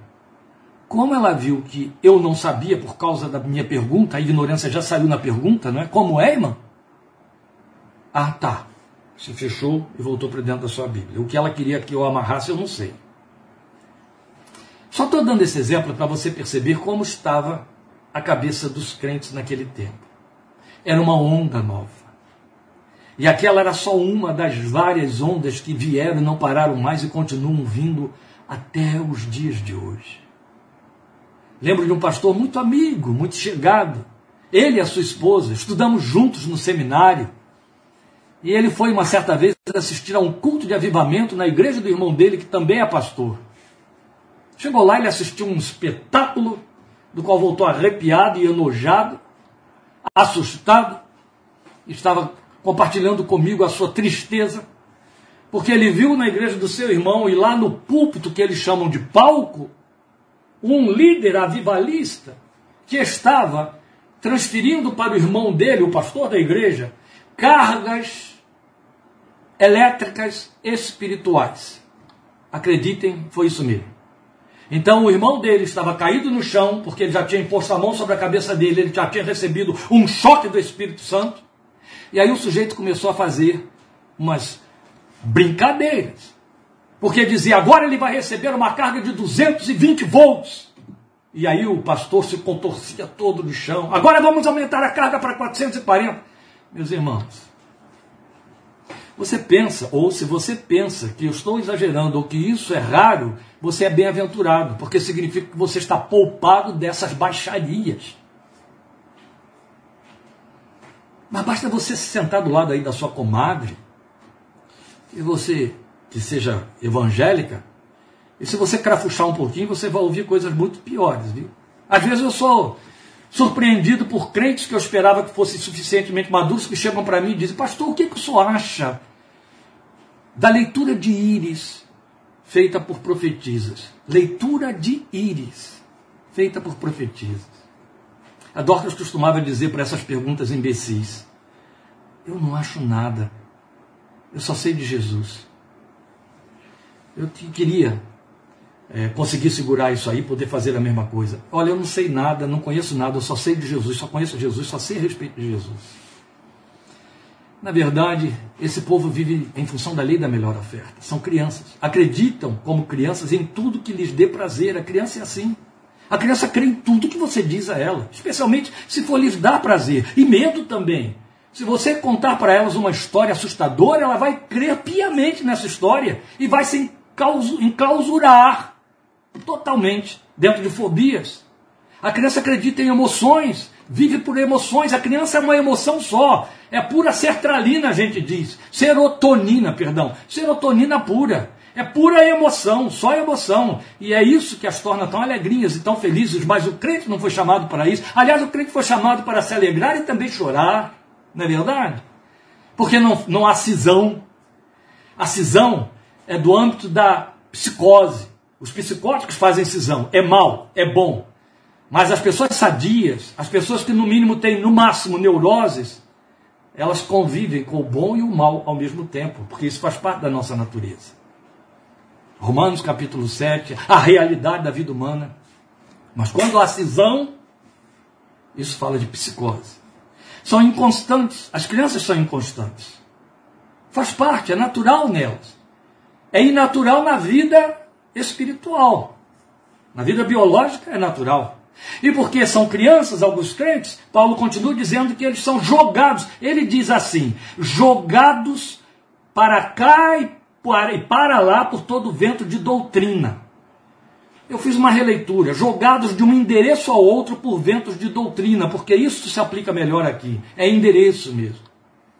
Como 0.88 1.14
ela 1.14 1.32
viu 1.32 1.62
que 1.62 1.92
eu 2.02 2.20
não 2.20 2.34
sabia 2.34 2.78
por 2.78 2.96
causa 2.96 3.28
da 3.28 3.40
minha 3.40 3.64
pergunta, 3.64 4.16
a 4.16 4.20
ignorância 4.20 4.70
já 4.70 4.80
saiu 4.80 5.06
na 5.06 5.18
pergunta, 5.18 5.72
não 5.72 5.80
é? 5.80 5.86
Como 5.86 6.20
é, 6.20 6.32
irmão? 6.32 6.56
Ah, 8.14 8.30
tá. 8.30 8.66
Se 9.16 9.32
fechou 9.32 9.86
e 9.98 10.02
voltou 10.02 10.28
para 10.28 10.40
dentro 10.40 10.62
da 10.62 10.68
sua 10.68 10.86
Bíblia. 10.86 11.20
O 11.20 11.26
que 11.26 11.36
ela 11.36 11.50
queria 11.50 11.80
que 11.80 11.94
eu 11.94 12.04
amarrasse, 12.04 12.50
eu 12.50 12.56
não 12.56 12.66
sei. 12.66 12.94
Só 14.90 15.04
estou 15.04 15.24
dando 15.24 15.42
esse 15.42 15.58
exemplo 15.58 15.94
para 15.94 16.06
você 16.06 16.30
perceber 16.30 16.78
como 16.78 17.02
estava 17.02 17.66
a 18.14 18.20
cabeça 18.20 18.68
dos 18.68 18.94
crentes 18.94 19.32
naquele 19.32 19.66
tempo. 19.66 19.98
Era 20.84 21.00
uma 21.00 21.14
onda 21.14 21.62
nova. 21.62 22.05
E 23.18 23.26
aquela 23.26 23.60
era 23.60 23.72
só 23.72 23.96
uma 23.96 24.32
das 24.32 24.56
várias 24.56 25.22
ondas 25.22 25.60
que 25.60 25.72
vieram 25.72 26.20
e 26.20 26.24
não 26.24 26.36
pararam 26.36 26.76
mais 26.76 27.02
e 27.02 27.08
continuam 27.08 27.64
vindo 27.64 28.12
até 28.48 29.00
os 29.00 29.30
dias 29.30 29.56
de 29.56 29.74
hoje. 29.74 30.20
Lembro 31.60 31.86
de 31.86 31.92
um 31.92 31.98
pastor 31.98 32.36
muito 32.36 32.58
amigo, 32.58 33.12
muito 33.12 33.34
chegado. 33.36 34.04
Ele 34.52 34.76
e 34.76 34.80
a 34.80 34.86
sua 34.86 35.02
esposa, 35.02 35.52
estudamos 35.52 36.02
juntos 36.02 36.46
no 36.46 36.56
seminário. 36.56 37.30
E 38.42 38.50
ele 38.52 38.68
foi 38.68 38.92
uma 38.92 39.04
certa 39.04 39.34
vez 39.34 39.56
assistir 39.74 40.14
a 40.14 40.20
um 40.20 40.32
culto 40.32 40.66
de 40.66 40.74
avivamento 40.74 41.34
na 41.34 41.46
igreja 41.46 41.80
do 41.80 41.88
irmão 41.88 42.14
dele, 42.14 42.36
que 42.36 42.44
também 42.44 42.80
é 42.80 42.86
pastor. 42.86 43.38
Chegou 44.58 44.84
lá, 44.84 44.98
ele 44.98 45.08
assistiu 45.08 45.46
um 45.46 45.56
espetáculo, 45.56 46.58
do 47.12 47.22
qual 47.22 47.38
voltou 47.38 47.66
arrepiado 47.66 48.38
e 48.38 48.44
enojado, 48.44 49.18
assustado. 50.14 51.00
Estava 51.88 52.32
compartilhando 52.66 53.22
comigo 53.22 53.62
a 53.62 53.68
sua 53.68 53.92
tristeza, 53.92 54.66
porque 55.52 55.70
ele 55.70 55.88
viu 55.88 56.16
na 56.16 56.26
igreja 56.26 56.56
do 56.56 56.66
seu 56.66 56.90
irmão 56.90 57.28
e 57.28 57.34
lá 57.36 57.56
no 57.56 57.70
púlpito 57.70 58.32
que 58.32 58.42
eles 58.42 58.58
chamam 58.58 58.90
de 58.90 58.98
palco, 58.98 59.70
um 60.60 60.90
líder 60.90 61.36
avivalista 61.36 62.36
que 62.84 62.96
estava 62.96 63.78
transferindo 64.20 64.90
para 64.90 65.12
o 65.12 65.16
irmão 65.16 65.52
dele, 65.52 65.84
o 65.84 65.92
pastor 65.92 66.28
da 66.28 66.36
igreja, 66.36 66.92
cargas 67.36 68.34
elétricas 69.60 70.52
espirituais. 70.64 71.80
Acreditem, 72.50 73.28
foi 73.30 73.46
isso 73.46 73.62
mesmo. 73.62 73.84
Então 74.68 75.04
o 75.04 75.10
irmão 75.12 75.40
dele 75.40 75.62
estava 75.62 75.94
caído 75.94 76.32
no 76.32 76.42
chão, 76.42 76.82
porque 76.82 77.04
ele 77.04 77.12
já 77.12 77.22
tinha 77.22 77.42
imposto 77.42 77.72
a 77.72 77.78
mão 77.78 77.94
sobre 77.94 78.14
a 78.14 78.18
cabeça 78.18 78.56
dele, 78.56 78.80
ele 78.80 78.92
já 78.92 79.06
tinha 79.06 79.22
recebido 79.22 79.72
um 79.88 80.08
choque 80.08 80.48
do 80.48 80.58
Espírito 80.58 81.00
Santo. 81.00 81.45
E 82.12 82.20
aí 82.20 82.30
o 82.30 82.36
sujeito 82.36 82.74
começou 82.74 83.10
a 83.10 83.14
fazer 83.14 83.68
umas 84.18 84.60
brincadeiras. 85.22 86.34
Porque 87.00 87.24
dizia, 87.26 87.56
agora 87.56 87.84
ele 87.84 87.98
vai 87.98 88.14
receber 88.14 88.54
uma 88.54 88.72
carga 88.72 89.00
de 89.00 89.12
220 89.12 90.04
volts. 90.04 90.72
E 91.34 91.46
aí 91.46 91.66
o 91.66 91.82
pastor 91.82 92.24
se 92.24 92.38
contorcia 92.38 93.06
todo 93.06 93.42
no 93.42 93.52
chão. 93.52 93.94
Agora 93.94 94.20
vamos 94.20 94.46
aumentar 94.46 94.82
a 94.82 94.90
carga 94.90 95.18
para 95.18 95.34
440. 95.34 96.20
Meus 96.72 96.90
irmãos, 96.90 97.46
você 99.16 99.38
pensa, 99.38 99.88
ou 99.92 100.10
se 100.10 100.24
você 100.24 100.54
pensa 100.54 101.08
que 101.08 101.26
eu 101.26 101.30
estou 101.30 101.58
exagerando 101.58 102.18
ou 102.18 102.24
que 102.24 102.36
isso 102.36 102.74
é 102.74 102.78
raro, 102.78 103.36
você 103.60 103.86
é 103.86 103.90
bem-aventurado, 103.90 104.76
porque 104.76 105.00
significa 105.00 105.48
que 105.48 105.56
você 105.56 105.78
está 105.78 105.96
poupado 105.96 106.72
dessas 106.72 107.12
baixarias. 107.12 108.16
Mas 111.30 111.44
basta 111.44 111.68
você 111.68 111.96
se 111.96 112.08
sentar 112.08 112.42
do 112.42 112.50
lado 112.50 112.72
aí 112.72 112.80
da 112.80 112.92
sua 112.92 113.08
comadre, 113.08 113.76
e 115.12 115.20
você, 115.22 115.74
que 116.10 116.20
seja 116.20 116.66
evangélica, 116.82 117.64
e 118.38 118.46
se 118.46 118.56
você 118.56 118.78
crafuchar 118.78 119.26
um 119.26 119.34
pouquinho, 119.34 119.68
você 119.68 119.88
vai 119.88 120.02
ouvir 120.02 120.26
coisas 120.26 120.52
muito 120.52 120.78
piores, 120.80 121.32
viu? 121.32 121.50
Às 121.88 122.02
vezes 122.04 122.22
eu 122.22 122.30
sou 122.30 122.78
surpreendido 123.30 124.06
por 124.06 124.30
crentes 124.30 124.66
que 124.66 124.74
eu 124.74 124.78
esperava 124.78 125.22
que 125.22 125.34
fossem 125.34 125.58
suficientemente 125.58 126.30
maduros, 126.30 126.66
que 126.66 126.76
chegam 126.76 127.04
para 127.04 127.20
mim 127.20 127.32
e 127.32 127.36
dizem, 127.36 127.56
pastor, 127.56 127.88
o 127.88 127.94
que, 127.94 128.06
que 128.06 128.16
o 128.16 128.18
senhor 128.18 128.46
acha 128.46 129.00
da 130.34 130.50
leitura 130.50 130.94
de 130.94 131.10
íris 131.10 131.84
feita 132.44 132.78
por 132.78 132.98
profetisas? 132.98 133.90
Leitura 134.06 134.72
de 134.72 135.02
íris 135.12 135.82
feita 136.32 136.60
por 136.60 136.74
profetisas. 136.74 137.55
A 138.56 138.62
Dorcas 138.62 138.94
costumava 138.94 139.38
dizer 139.38 139.68
para 139.68 139.82
essas 139.82 140.00
perguntas 140.00 140.50
imbecis: 140.50 141.26
Eu 142.26 142.40
não 142.40 142.56
acho 142.56 142.80
nada, 142.80 143.30
eu 144.32 144.40
só 144.40 144.54
sei 144.54 144.72
de 144.72 144.82
Jesus. 144.82 145.46
Eu 147.14 147.28
queria 147.28 148.00
é, 148.88 149.08
conseguir 149.08 149.50
segurar 149.50 149.92
isso 149.92 150.08
aí, 150.08 150.22
poder 150.22 150.46
fazer 150.46 150.74
a 150.74 150.80
mesma 150.80 151.04
coisa. 151.04 151.38
Olha, 151.52 151.68
eu 151.68 151.76
não 151.76 151.84
sei 151.84 152.08
nada, 152.08 152.46
não 152.46 152.58
conheço 152.58 152.96
nada, 152.96 153.18
eu 153.18 153.20
só 153.20 153.36
sei 153.36 153.54
de 153.54 153.66
Jesus, 153.66 153.98
só 153.98 154.06
conheço 154.06 154.38
Jesus, 154.38 154.66
só 154.66 154.78
sei 154.78 154.96
a 154.96 155.00
respeito 155.02 155.38
de 155.38 155.50
Jesus. 155.50 156.06
Na 157.62 157.70
verdade, 157.70 158.32
esse 158.58 158.80
povo 158.82 159.10
vive 159.10 159.50
em 159.54 159.66
função 159.66 159.94
da 159.94 160.02
lei 160.02 160.16
da 160.16 160.28
melhor 160.28 160.56
oferta. 160.56 160.94
São 161.00 161.18
crianças. 161.18 161.76
Acreditam 161.80 162.58
como 162.64 162.86
crianças 162.86 163.34
em 163.34 163.44
tudo 163.44 163.80
que 163.80 163.92
lhes 163.92 164.12
dê 164.12 164.26
prazer. 164.26 164.78
A 164.78 164.82
criança 164.82 165.18
é 165.18 165.22
assim. 165.22 165.54
A 166.08 166.16
criança 166.16 166.48
crê 166.48 166.66
em 166.66 166.74
tudo 166.74 167.08
que 167.08 167.18
você 167.18 167.42
diz 167.42 167.68
a 167.68 167.78
ela, 167.78 168.08
especialmente 168.12 168.72
se 168.88 169.02
for 169.02 169.18
lhes 169.18 169.36
dar 169.36 169.60
prazer 169.60 170.06
e 170.16 170.24
medo 170.24 170.64
também. 170.64 171.16
Se 171.52 171.64
você 171.64 171.94
contar 171.94 172.36
para 172.36 172.52
elas 172.52 172.76
uma 172.76 172.90
história 172.90 173.32
assustadora, 173.32 174.02
ela 174.02 174.16
vai 174.16 174.36
crer 174.36 174.76
piamente 174.76 175.42
nessa 175.42 175.66
história 175.66 176.20
e 176.38 176.46
vai 176.46 176.64
se 176.64 176.90
enclausurar 177.60 178.76
totalmente 179.44 180.20
dentro 180.36 180.62
de 180.62 180.68
fobias. 180.68 181.44
A 182.02 182.12
criança 182.12 182.40
acredita 182.40 182.82
em 182.82 182.88
emoções, 182.88 183.70
vive 183.88 184.18
por 184.18 184.36
emoções. 184.36 184.92
A 184.92 185.00
criança 185.00 185.38
é 185.38 185.40
uma 185.40 185.56
emoção 185.56 186.00
só, 186.00 186.48
é 186.70 186.80
pura 186.80 187.10
sertralina, 187.10 187.88
a 187.88 187.92
gente 187.92 188.20
diz. 188.20 188.58
Serotonina, 188.70 189.72
perdão, 189.72 190.12
serotonina 190.28 191.00
pura. 191.00 191.50
É 191.76 191.84
pura 191.84 192.26
emoção, 192.26 192.88
só 192.88 193.14
emoção. 193.14 193.80
E 194.00 194.14
é 194.14 194.22
isso 194.22 194.56
que 194.56 194.66
as 194.66 194.80
torna 194.80 195.06
tão 195.06 195.20
alegrinhas 195.20 195.76
e 195.76 195.80
tão 195.80 195.94
felizes. 195.94 196.42
Mas 196.42 196.66
o 196.66 196.72
crente 196.72 197.06
não 197.06 197.20
foi 197.20 197.28
chamado 197.28 197.68
para 197.68 197.86
isso. 197.86 198.02
Aliás, 198.14 198.42
o 198.42 198.46
crente 198.46 198.70
foi 198.70 198.82
chamado 198.82 199.24
para 199.24 199.42
se 199.42 199.52
alegrar 199.52 199.94
e 199.94 200.00
também 200.00 200.26
chorar. 200.26 200.94
Não 201.34 201.44
é 201.44 201.48
verdade? 201.48 202.02
Porque 202.74 202.98
não, 202.98 203.22
não 203.28 203.46
há 203.46 203.54
cisão. 203.54 204.22
A 205.18 205.26
cisão 205.26 205.90
é 206.26 206.38
do 206.38 206.56
âmbito 206.56 206.88
da 206.88 207.34
psicose. 207.52 208.26
Os 208.58 208.70
psicóticos 208.70 209.36
fazem 209.36 209.66
cisão. 209.66 210.08
É 210.14 210.22
mal, 210.22 210.70
é 210.74 210.90
bom. 210.90 211.26
Mas 211.90 212.10
as 212.10 212.20
pessoas 212.20 212.56
sadias, 212.56 213.34
as 213.36 213.48
pessoas 213.48 213.84
que 213.84 213.92
no 213.92 214.06
mínimo 214.06 214.36
têm 214.36 214.62
no 214.62 214.70
máximo 214.70 215.18
neuroses, 215.18 216.02
elas 216.74 217.02
convivem 217.02 217.62
com 217.62 217.80
o 217.80 217.84
bom 217.84 218.16
e 218.16 218.22
o 218.22 218.26
mal 218.26 218.62
ao 218.64 218.74
mesmo 218.74 219.04
tempo, 219.04 219.44
porque 219.46 219.66
isso 219.66 219.78
faz 219.78 219.98
parte 219.98 220.22
da 220.22 220.30
nossa 220.30 220.56
natureza. 220.56 221.25
Romanos 222.38 222.80
capítulo 222.82 223.26
7, 223.26 223.76
a 223.88 223.98
realidade 223.98 224.64
da 224.64 224.70
vida 224.70 224.92
humana. 224.92 225.36
Mas 226.14 226.30
quando 226.30 226.58
há 226.58 226.66
cisão, 226.66 227.34
isso 228.56 228.76
fala 228.76 228.98
de 228.98 229.06
psicose. 229.06 229.76
São 230.44 230.62
inconstantes, 230.62 231.50
as 231.52 231.66
crianças 231.66 232.02
são 232.02 232.16
inconstantes. 232.16 232.94
Faz 233.90 234.12
parte, 234.12 234.52
é 234.52 234.56
natural 234.56 235.08
nelas. 235.08 235.56
É 236.32 236.42
inatural 236.42 237.02
na 237.02 237.16
vida 237.16 237.76
espiritual. 238.14 239.18
Na 239.94 240.02
vida 240.02 240.22
biológica 240.24 240.90
é 240.90 240.98
natural. 240.98 241.58
E 242.02 242.12
porque 242.12 242.46
são 242.46 242.68
crianças, 242.68 243.22
alguns 243.22 243.52
crentes, 243.52 243.98
Paulo 244.12 244.36
continua 244.36 244.74
dizendo 244.74 245.14
que 245.14 245.24
eles 245.24 245.42
são 245.42 245.62
jogados. 245.62 246.26
Ele 246.40 246.66
diz 246.66 246.90
assim: 246.90 247.34
jogados 247.58 248.80
para 249.34 249.62
cá 249.62 250.18
e 250.18 250.35
e 250.94 250.98
para 250.98 251.40
lá 251.40 251.64
por 251.64 251.82
todo 251.82 252.12
vento 252.12 252.44
de 252.44 252.58
doutrina. 252.58 253.46
Eu 254.48 254.58
fiz 254.58 254.76
uma 254.76 254.90
releitura, 254.90 255.52
jogados 255.52 256.16
de 256.16 256.22
um 256.22 256.32
endereço 256.32 256.92
ao 256.92 257.02
outro 257.02 257.36
por 257.36 257.58
ventos 257.58 257.98
de 257.98 258.08
doutrina, 258.08 258.68
porque 258.68 258.94
isso 258.94 259.28
se 259.28 259.40
aplica 259.40 259.72
melhor 259.72 260.06
aqui. 260.06 260.40
É 260.56 260.68
endereço 260.68 261.34
mesmo. 261.34 261.66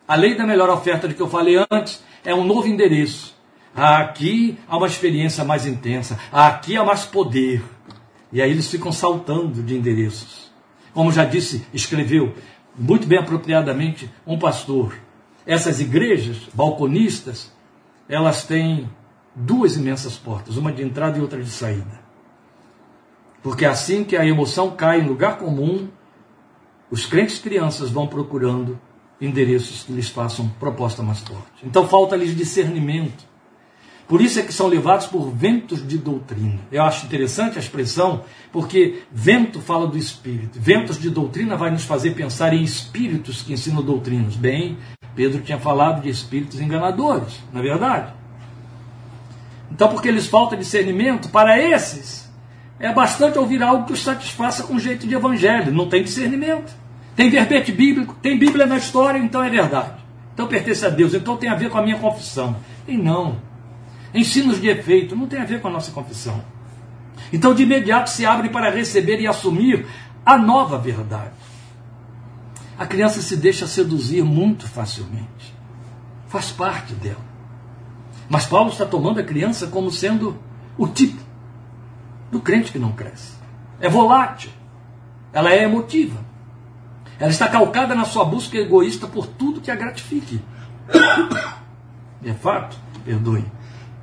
A 0.08 0.16
lei 0.16 0.36
da 0.36 0.44
melhor 0.44 0.68
oferta 0.68 1.06
de 1.06 1.14
que 1.14 1.22
eu 1.22 1.28
falei 1.28 1.56
antes 1.70 2.02
é 2.24 2.34
um 2.34 2.44
novo 2.44 2.66
endereço. 2.66 3.36
Aqui 3.74 4.58
há 4.66 4.76
uma 4.76 4.86
experiência 4.86 5.44
mais 5.44 5.66
intensa, 5.66 6.18
aqui 6.32 6.76
há 6.76 6.84
mais 6.84 7.04
poder. 7.04 7.62
E 8.32 8.42
aí 8.42 8.50
eles 8.50 8.68
ficam 8.68 8.90
saltando 8.90 9.62
de 9.62 9.76
endereços. 9.76 10.50
Como 10.92 11.12
já 11.12 11.24
disse, 11.24 11.64
escreveu 11.72 12.34
muito 12.76 13.06
bem 13.06 13.18
apropriadamente 13.18 14.10
um 14.26 14.38
pastor. 14.38 14.94
Essas 15.46 15.80
igrejas 15.80 16.38
balconistas, 16.52 17.52
elas 18.08 18.44
têm 18.44 18.88
duas 19.34 19.76
imensas 19.76 20.16
portas, 20.16 20.56
uma 20.56 20.72
de 20.72 20.82
entrada 20.82 21.18
e 21.18 21.20
outra 21.20 21.42
de 21.42 21.50
saída. 21.50 22.06
Porque 23.42 23.64
assim 23.64 24.02
que 24.02 24.16
a 24.16 24.26
emoção 24.26 24.70
cai 24.70 25.00
em 25.00 25.06
lugar 25.06 25.38
comum, 25.38 25.88
os 26.90 27.06
crentes 27.06 27.38
crianças 27.38 27.90
vão 27.90 28.06
procurando 28.06 28.78
endereços 29.20 29.84
que 29.84 29.92
lhes 29.92 30.08
façam 30.08 30.48
proposta 30.60 31.02
mais 31.02 31.20
forte. 31.20 31.64
Então 31.64 31.86
falta-lhes 31.86 32.36
discernimento. 32.36 33.24
Por 34.08 34.20
isso 34.20 34.38
é 34.38 34.42
que 34.42 34.52
são 34.52 34.68
levados 34.68 35.06
por 35.06 35.30
ventos 35.30 35.86
de 35.86 35.98
doutrina. 35.98 36.60
Eu 36.70 36.84
acho 36.84 37.06
interessante 37.06 37.56
a 37.56 37.60
expressão, 37.60 38.24
porque 38.52 39.02
vento 39.10 39.60
fala 39.60 39.86
do 39.86 39.98
espírito. 39.98 40.60
Ventos 40.60 40.98
de 40.98 41.10
doutrina 41.10 41.56
vai 41.56 41.72
nos 41.72 41.82
fazer 41.82 42.12
pensar 42.12 42.52
em 42.52 42.62
espíritos 42.62 43.42
que 43.42 43.52
ensinam 43.52 43.82
doutrinas. 43.82 44.36
Bem, 44.36 44.78
Pedro 45.16 45.40
tinha 45.40 45.58
falado 45.58 46.02
de 46.02 46.10
espíritos 46.10 46.60
enganadores, 46.60 47.42
não 47.52 47.60
é 47.60 47.64
verdade? 47.64 48.12
Então, 49.72 49.88
porque 49.88 50.10
lhes 50.10 50.26
falta 50.26 50.56
discernimento, 50.56 51.28
para 51.30 51.58
esses, 51.58 52.30
é 52.78 52.92
bastante 52.92 53.38
ouvir 53.38 53.62
algo 53.62 53.86
que 53.86 53.92
os 53.94 54.02
satisfaça 54.02 54.62
com 54.62 54.78
jeito 54.78 55.06
de 55.06 55.14
evangelho. 55.14 55.72
Não 55.72 55.88
tem 55.88 56.02
discernimento. 56.02 56.72
Tem 57.16 57.30
verbete 57.30 57.72
bíblico, 57.72 58.14
tem 58.20 58.38
Bíblia 58.38 58.66
na 58.66 58.76
história, 58.76 59.18
então 59.18 59.42
é 59.42 59.48
verdade. 59.48 59.92
Então 60.34 60.46
pertence 60.46 60.84
a 60.84 60.90
Deus, 60.90 61.14
então 61.14 61.36
tem 61.38 61.48
a 61.48 61.54
ver 61.54 61.70
com 61.70 61.78
a 61.78 61.82
minha 61.82 61.96
confissão. 61.96 62.54
E 62.86 62.94
não. 62.94 63.38
Ensinos 64.14 64.60
de 64.60 64.68
efeito 64.68 65.16
não 65.16 65.26
tem 65.26 65.40
a 65.40 65.44
ver 65.46 65.62
com 65.62 65.68
a 65.68 65.70
nossa 65.70 65.90
confissão. 65.90 66.44
Então 67.32 67.54
de 67.54 67.62
imediato 67.62 68.10
se 68.10 68.26
abre 68.26 68.50
para 68.50 68.70
receber 68.70 69.18
e 69.18 69.26
assumir 69.26 69.86
a 70.24 70.36
nova 70.36 70.76
verdade. 70.76 71.30
A 72.78 72.86
criança 72.86 73.22
se 73.22 73.36
deixa 73.36 73.66
seduzir 73.66 74.22
muito 74.22 74.68
facilmente. 74.68 75.54
Faz 76.28 76.50
parte 76.50 76.92
dela. 76.94 77.24
Mas 78.28 78.44
Paulo 78.44 78.70
está 78.70 78.84
tomando 78.84 79.20
a 79.20 79.24
criança 79.24 79.68
como 79.68 79.90
sendo 79.90 80.36
o 80.76 80.86
tipo 80.86 81.22
do 82.30 82.40
crente 82.40 82.72
que 82.72 82.78
não 82.78 82.92
cresce. 82.92 83.32
É 83.80 83.88
volátil. 83.88 84.50
Ela 85.32 85.52
é 85.52 85.62
emotiva. 85.62 86.18
Ela 87.18 87.30
está 87.30 87.48
calcada 87.48 87.94
na 87.94 88.04
sua 88.04 88.24
busca 88.24 88.58
egoísta 88.58 89.06
por 89.06 89.26
tudo 89.26 89.60
que 89.60 89.70
a 89.70 89.76
gratifique. 89.76 90.40
É 92.24 92.32
fato, 92.32 92.76
perdoe. 93.04 93.44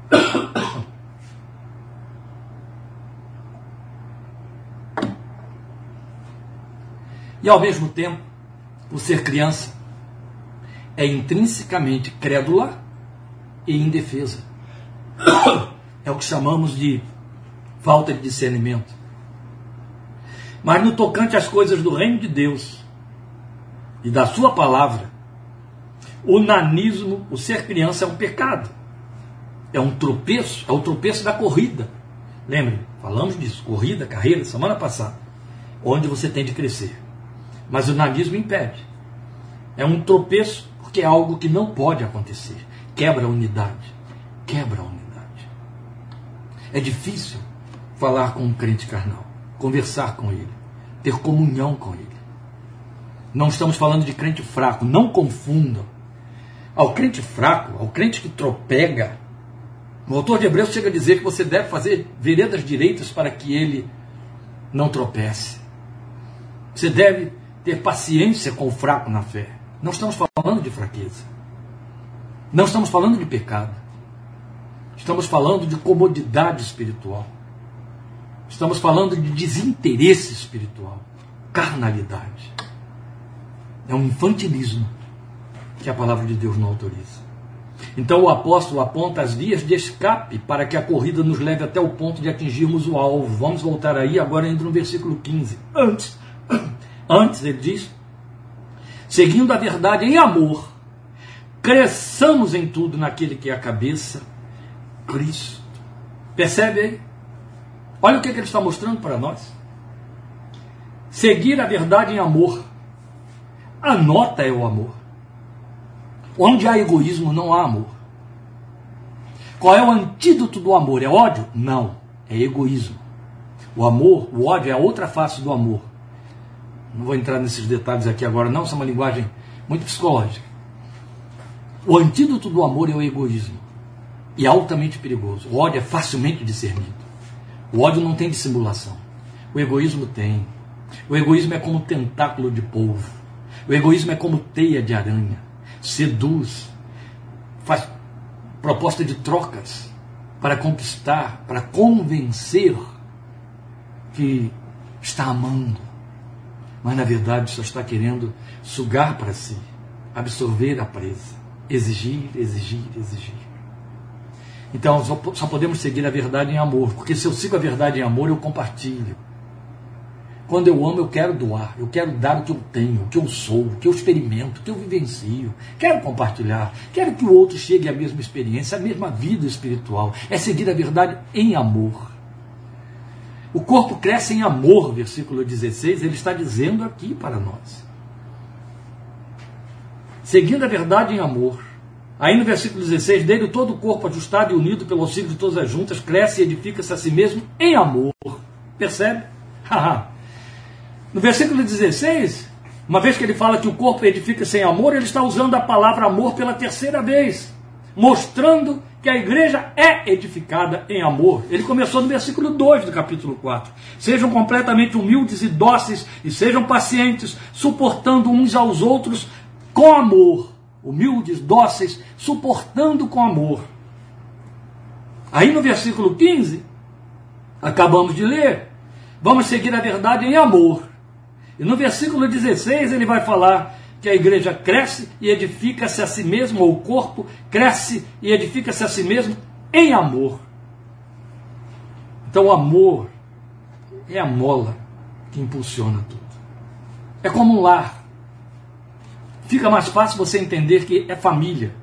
E 7.42 7.50
ao 7.50 7.60
mesmo 7.60 7.90
tempo, 7.90 8.22
o 8.94 9.00
ser 9.00 9.24
criança 9.24 9.74
é 10.96 11.04
intrinsecamente 11.04 12.12
crédula 12.12 12.80
e 13.66 13.76
indefesa. 13.76 14.38
É 16.06 16.12
o 16.12 16.16
que 16.16 16.24
chamamos 16.24 16.78
de 16.78 17.02
falta 17.82 18.14
de 18.14 18.22
discernimento. 18.22 18.94
Mas 20.64 20.84
no 20.84 20.96
tocante 20.96 21.36
às 21.36 21.48
coisas 21.48 21.82
do 21.82 21.94
reino 21.94 22.20
de 22.20 22.28
Deus 22.28 22.84
e 24.04 24.12
da 24.12 24.28
sua 24.28 24.54
palavra, 24.54 25.10
o 26.24 26.40
nanismo, 26.40 27.26
o 27.32 27.38
ser 27.38 27.66
criança 27.66 28.06
é 28.06 28.08
um 28.08 28.16
pecado. 28.16 28.70
É 29.74 29.80
um 29.80 29.90
tropeço, 29.96 30.66
é 30.70 30.72
o 30.72 30.80
tropeço 30.80 31.24
da 31.24 31.34
corrida. 31.34 31.90
Lembre, 32.48 32.80
falamos 33.02 33.40
disso, 33.40 33.64
corrida, 33.64 34.06
carreira, 34.06 34.46
semana 34.46 34.76
passada. 34.76 35.16
Onde 35.84 36.08
você 36.08 36.30
tem 36.30 36.46
de 36.46 36.54
crescer. 36.54 37.03
Mas 37.74 37.90
o 37.90 37.96
nanismo 37.96 38.36
impede. 38.36 38.86
É 39.76 39.84
um 39.84 40.00
tropeço 40.00 40.70
porque 40.80 41.02
é 41.02 41.06
algo 41.06 41.40
que 41.40 41.50
não 41.50 41.72
pode 41.72 42.04
acontecer. 42.04 42.68
Quebra 42.96 43.26
a 43.26 43.28
unidade. 43.28 43.92
Quebra 44.46 44.80
a 44.80 44.86
unidade. 44.86 45.50
É 46.72 46.80
difícil 46.80 47.40
falar 47.96 48.36
com 48.36 48.44
um 48.44 48.54
crente 48.54 48.86
carnal, 48.86 49.26
conversar 49.58 50.16
com 50.16 50.32
ele, 50.32 50.54
ter 51.02 51.18
comunhão 51.18 51.74
com 51.74 51.96
ele. 51.96 52.06
Não 53.34 53.48
estamos 53.48 53.76
falando 53.76 54.06
de 54.06 54.14
crente 54.14 54.44
fraco, 54.44 54.86
não 54.86 55.10
confundam. 55.10 55.84
Ao 56.76 56.94
crente 56.94 57.24
fraco, 57.24 57.82
ao 57.82 57.88
crente 57.88 58.22
que 58.22 58.30
tropega, 58.30 59.18
o 60.08 60.14
autor 60.16 60.38
de 60.38 60.46
Hebreus 60.46 60.72
chega 60.72 60.90
a 60.90 60.92
dizer 60.92 61.18
que 61.18 61.24
você 61.24 61.44
deve 61.44 61.70
fazer 61.70 62.06
veredas 62.22 62.64
direitas 62.64 63.10
para 63.10 63.32
que 63.32 63.56
ele 63.56 63.90
não 64.72 64.90
tropece. 64.90 65.58
Você 66.76 66.92
deve 66.92 67.42
ter 67.64 67.82
paciência 67.82 68.52
com 68.52 68.68
o 68.68 68.72
fraco 68.72 69.10
na 69.10 69.22
fé. 69.22 69.50
Não 69.82 69.92
estamos 69.92 70.16
falando 70.16 70.62
de 70.62 70.70
fraqueza. 70.70 71.24
Não 72.52 72.66
estamos 72.66 72.90
falando 72.90 73.18
de 73.18 73.26
pecado. 73.26 73.74
Estamos 74.96 75.26
falando 75.26 75.66
de 75.66 75.76
comodidade 75.78 76.62
espiritual. 76.62 77.26
Estamos 78.50 78.78
falando 78.78 79.16
de 79.16 79.32
desinteresse 79.32 80.32
espiritual, 80.32 81.02
carnalidade. 81.52 82.54
É 83.88 83.96
um 83.96 84.06
infantilismo 84.06 84.88
que 85.82 85.90
a 85.90 85.94
palavra 85.94 86.26
de 86.26 86.36
Deus 86.36 86.58
não 86.58 86.70
autoriza. 86.70 87.24
Então 87.98 88.22
o 88.22 88.30
apóstolo 88.30 88.80
aponta 88.80 89.22
as 89.22 89.34
vias 89.34 89.66
de 89.66 89.74
escape 89.74 90.40
para 90.40 90.66
que 90.66 90.78
a 90.78 90.82
corrida 90.82 91.24
nos 91.24 91.40
leve 91.40 91.64
até 91.64 91.80
o 91.80 91.90
ponto 91.90 92.22
de 92.22 92.30
atingirmos 92.30 92.88
o 92.88 92.98
alvo. 92.98 93.36
Vamos 93.36 93.62
voltar 93.62 93.98
aí, 93.98 94.20
agora 94.20 94.48
entra 94.48 94.64
no 94.64 94.72
versículo 94.72 95.18
15. 95.18 95.58
Antes, 95.76 96.18
antes 97.10 97.44
ele 97.44 97.60
diz: 97.60 97.90
seguindo 99.08 99.52
a 99.52 99.58
verdade 99.58 100.06
em 100.06 100.18
amor, 100.18 100.70
cresçamos 101.62 102.54
em 102.54 102.68
tudo 102.68 102.98
naquele 102.98 103.36
que 103.36 103.50
é 103.50 103.54
a 103.54 103.60
cabeça, 103.60 104.22
Cristo. 105.08 105.62
Percebe 106.36 106.80
aí? 106.80 107.02
Olha 108.02 108.18
o 108.18 108.22
que, 108.22 108.30
que 108.30 108.40
ele 108.40 108.46
está 108.46 108.60
mostrando 108.60 109.00
para 109.00 109.18
nós. 109.18 109.54
Seguir 111.10 111.62
a 111.62 111.68
verdade 111.68 112.14
em 112.14 112.20
amor. 112.20 112.64
A 113.82 113.96
nota 113.96 114.42
é 114.42 114.52
o 114.52 114.66
amor. 114.66 114.94
Onde 116.38 116.68
há 116.68 116.78
egoísmo, 116.78 117.32
não 117.32 117.54
há 117.54 117.64
amor. 117.64 117.86
Qual 119.60 119.76
é 119.76 119.82
o 119.82 119.92
antídoto 119.92 120.60
do 120.60 120.74
amor? 120.74 121.04
É 121.04 121.08
ódio? 121.08 121.48
Não, 121.54 121.96
é 122.30 122.38
egoísmo. 122.38 122.98
O 123.76 123.86
amor, 123.86 124.28
o 124.34 124.48
ódio 124.48 124.70
é 124.70 124.74
a 124.74 124.78
outra 124.78 125.08
face 125.08 125.42
do 125.42 125.54
amor. 125.54 125.93
Não 126.94 127.06
vou 127.06 127.16
entrar 127.16 127.40
nesses 127.40 127.66
detalhes 127.66 128.08
aqui 128.08 128.24
agora, 128.24 128.50
não, 128.50 128.64
isso 128.64 128.74
é 128.74 128.76
uma 128.76 128.86
linguagem 128.86 129.26
muito 129.68 129.86
psicológica. 129.86 130.46
O 131.86 131.98
antídoto 131.98 132.50
do 132.50 132.64
amor 132.64 132.90
é 132.90 132.96
o 132.96 133.02
egoísmo. 133.02 133.60
E 134.38 134.46
é 134.46 134.50
altamente 134.50 134.98
perigoso. 134.98 135.48
O 135.50 135.58
ódio 135.58 135.80
é 135.80 135.82
facilmente 135.82 136.44
discernido. 136.44 136.94
O 137.72 137.82
ódio 137.82 138.02
não 138.02 138.16
tem 138.16 138.30
dissimulação. 138.30 138.96
O 139.54 139.60
egoísmo 139.60 140.06
tem. 140.06 140.46
O 141.10 141.16
egoísmo 141.16 141.54
é 141.54 141.60
como 141.60 141.82
tentáculo 141.82 142.50
de 142.50 142.62
polvo. 142.62 143.10
O 143.68 143.74
egoísmo 143.74 144.12
é 144.12 144.16
como 144.16 144.40
teia 144.40 144.82
de 144.82 144.94
aranha. 144.94 145.38
Seduz. 145.82 146.70
Faz 147.64 147.88
proposta 148.62 149.04
de 149.04 149.16
trocas 149.16 149.90
para 150.42 150.58
conquistar, 150.58 151.44
para 151.48 151.62
convencer 151.62 152.76
que 154.14 154.52
está 155.02 155.26
amando. 155.26 155.80
Mas 156.84 156.98
na 156.98 157.04
verdade 157.04 157.50
só 157.50 157.62
está 157.62 157.82
querendo 157.82 158.34
sugar 158.62 159.18
para 159.18 159.34
si, 159.34 159.58
absorver 160.14 160.80
a 160.80 160.86
presa, 160.86 161.36
exigir, 161.70 162.30
exigir, 162.36 162.82
exigir. 162.98 163.34
Então 164.74 165.04
só 165.06 165.48
podemos 165.48 165.80
seguir 165.80 166.06
a 166.06 166.10
verdade 166.10 166.52
em 166.52 166.58
amor, 166.58 166.94
porque 166.94 167.16
se 167.16 167.26
eu 167.26 167.32
sigo 167.32 167.56
a 167.56 167.60
verdade 167.60 168.00
em 168.00 168.04
amor, 168.04 168.30
eu 168.30 168.38
compartilho. 168.38 169.16
Quando 170.46 170.68
eu 170.68 170.86
amo, 170.86 171.00
eu 171.00 171.08
quero 171.08 171.34
doar, 171.34 171.74
eu 171.80 171.88
quero 171.88 172.12
dar 172.12 172.42
o 172.42 172.44
que 172.44 172.52
eu 172.52 172.60
tenho, 172.72 173.04
o 173.04 173.08
que 173.08 173.18
eu 173.18 173.28
sou, 173.28 173.62
o 173.62 173.76
que 173.78 173.88
eu 173.88 173.92
experimento, 173.92 174.60
o 174.60 174.64
que 174.64 174.70
eu 174.70 174.76
vivencio. 174.76 175.54
Quero 175.80 176.02
compartilhar, 176.02 176.74
quero 176.92 177.16
que 177.16 177.24
o 177.24 177.34
outro 177.34 177.58
chegue 177.58 177.88
à 177.88 177.94
mesma 177.94 178.20
experiência, 178.20 178.78
à 178.78 178.82
mesma 178.82 179.10
vida 179.10 179.48
espiritual. 179.48 180.14
É 180.30 180.38
seguir 180.38 180.70
a 180.70 180.74
verdade 180.74 181.18
em 181.34 181.56
amor. 181.56 182.13
O 183.54 183.62
corpo 183.62 183.98
cresce 183.98 184.34
em 184.34 184.42
amor, 184.42 184.94
versículo 184.94 185.46
16, 185.46 186.04
ele 186.04 186.16
está 186.16 186.34
dizendo 186.34 186.84
aqui 186.84 187.14
para 187.14 187.40
nós. 187.40 187.84
Seguindo 190.24 190.64
a 190.64 190.68
verdade 190.68 191.14
em 191.14 191.20
amor, 191.20 191.60
Aí 192.20 192.38
no 192.38 192.46
versículo 192.46 192.80
16, 192.80 193.26
dele 193.26 193.50
todo 193.50 193.74
o 193.74 193.78
corpo 193.78 194.08
ajustado 194.08 194.54
e 194.54 194.56
unido 194.56 194.86
pelo 194.86 195.02
auxílio 195.02 195.30
de 195.30 195.36
todas 195.36 195.58
as 195.58 195.70
juntas, 195.70 196.00
cresce 196.00 196.42
e 196.42 196.46
edifica-se 196.46 196.94
a 196.94 196.96
si 196.96 197.12
mesmo 197.12 197.42
em 197.60 197.76
amor. 197.76 198.14
Percebe? 198.78 199.24
no 201.14 201.20
versículo 201.20 201.62
16, 201.64 202.48
uma 202.88 203.02
vez 203.02 203.18
que 203.18 203.24
ele 203.24 203.34
fala 203.34 203.58
que 203.58 203.68
o 203.68 203.74
corpo 203.74 204.06
edifica-se 204.06 204.60
em 204.60 204.64
amor, 204.64 204.96
ele 204.96 205.06
está 205.06 205.22
usando 205.24 205.56
a 205.56 205.60
palavra 205.60 206.06
amor 206.06 206.34
pela 206.34 206.54
terceira 206.54 207.02
vez. 207.02 207.52
mostrando 207.96 208.82
que 209.04 209.10
a 209.10 209.18
igreja 209.18 209.74
é 209.76 210.10
edificada 210.10 210.86
em 210.88 211.02
amor. 211.04 211.44
Ele 211.50 211.64
começou 211.64 212.02
no 212.02 212.08
versículo 212.08 212.52
2 212.52 212.86
do 212.86 212.92
capítulo 212.94 213.36
4. 213.36 213.74
Sejam 214.00 214.30
completamente 214.30 214.98
humildes 214.98 215.42
e 215.42 215.50
dóceis 215.50 216.08
e 216.24 216.32
sejam 216.32 216.64
pacientes, 216.64 217.38
suportando 217.52 218.30
uns 218.32 218.56
aos 218.56 218.82
outros 218.82 219.28
com 219.74 219.94
amor. 219.94 220.54
Humildes, 220.82 221.42
dóceis, 221.42 222.02
suportando 222.16 223.08
com 223.08 223.22
amor. 223.22 223.60
Aí 225.34 225.52
no 225.52 225.62
versículo 225.62 226.16
15, 226.16 226.64
acabamos 227.62 228.16
de 228.16 228.24
ler, 228.24 228.70
vamos 229.22 229.48
seguir 229.48 229.76
a 229.76 229.82
verdade 229.82 230.26
em 230.26 230.38
amor. 230.38 230.84
E 231.60 231.66
no 231.66 231.76
versículo 231.76 232.26
16 232.26 232.94
ele 232.94 233.06
vai 233.06 233.20
falar 233.20 233.83
que 234.04 234.10
a 234.10 234.14
igreja 234.14 234.54
cresce 234.54 235.08
e 235.22 235.30
edifica-se 235.30 236.02
a 236.02 236.08
si 236.08 236.26
mesmo, 236.26 236.60
ou 236.60 236.74
o 236.74 236.82
corpo 236.82 237.26
cresce 237.50 238.06
e 238.22 238.34
edifica-se 238.34 238.84
a 238.84 238.90
si 238.90 239.02
mesmo 239.02 239.38
em 239.72 239.94
amor. 239.94 240.42
Então 242.30 242.48
o 242.48 242.52
amor 242.52 243.10
é 244.10 244.20
a 244.20 244.26
mola 244.26 244.76
que 245.32 245.40
impulsiona 245.40 246.04
tudo. 246.10 246.22
É 247.24 247.30
como 247.30 247.58
um 247.58 247.62
lar. 247.62 248.04
Fica 249.48 249.70
mais 249.70 249.88
fácil 249.88 250.18
você 250.18 250.38
entender 250.38 250.84
que 250.84 251.06
é 251.10 251.16
família. 251.16 251.74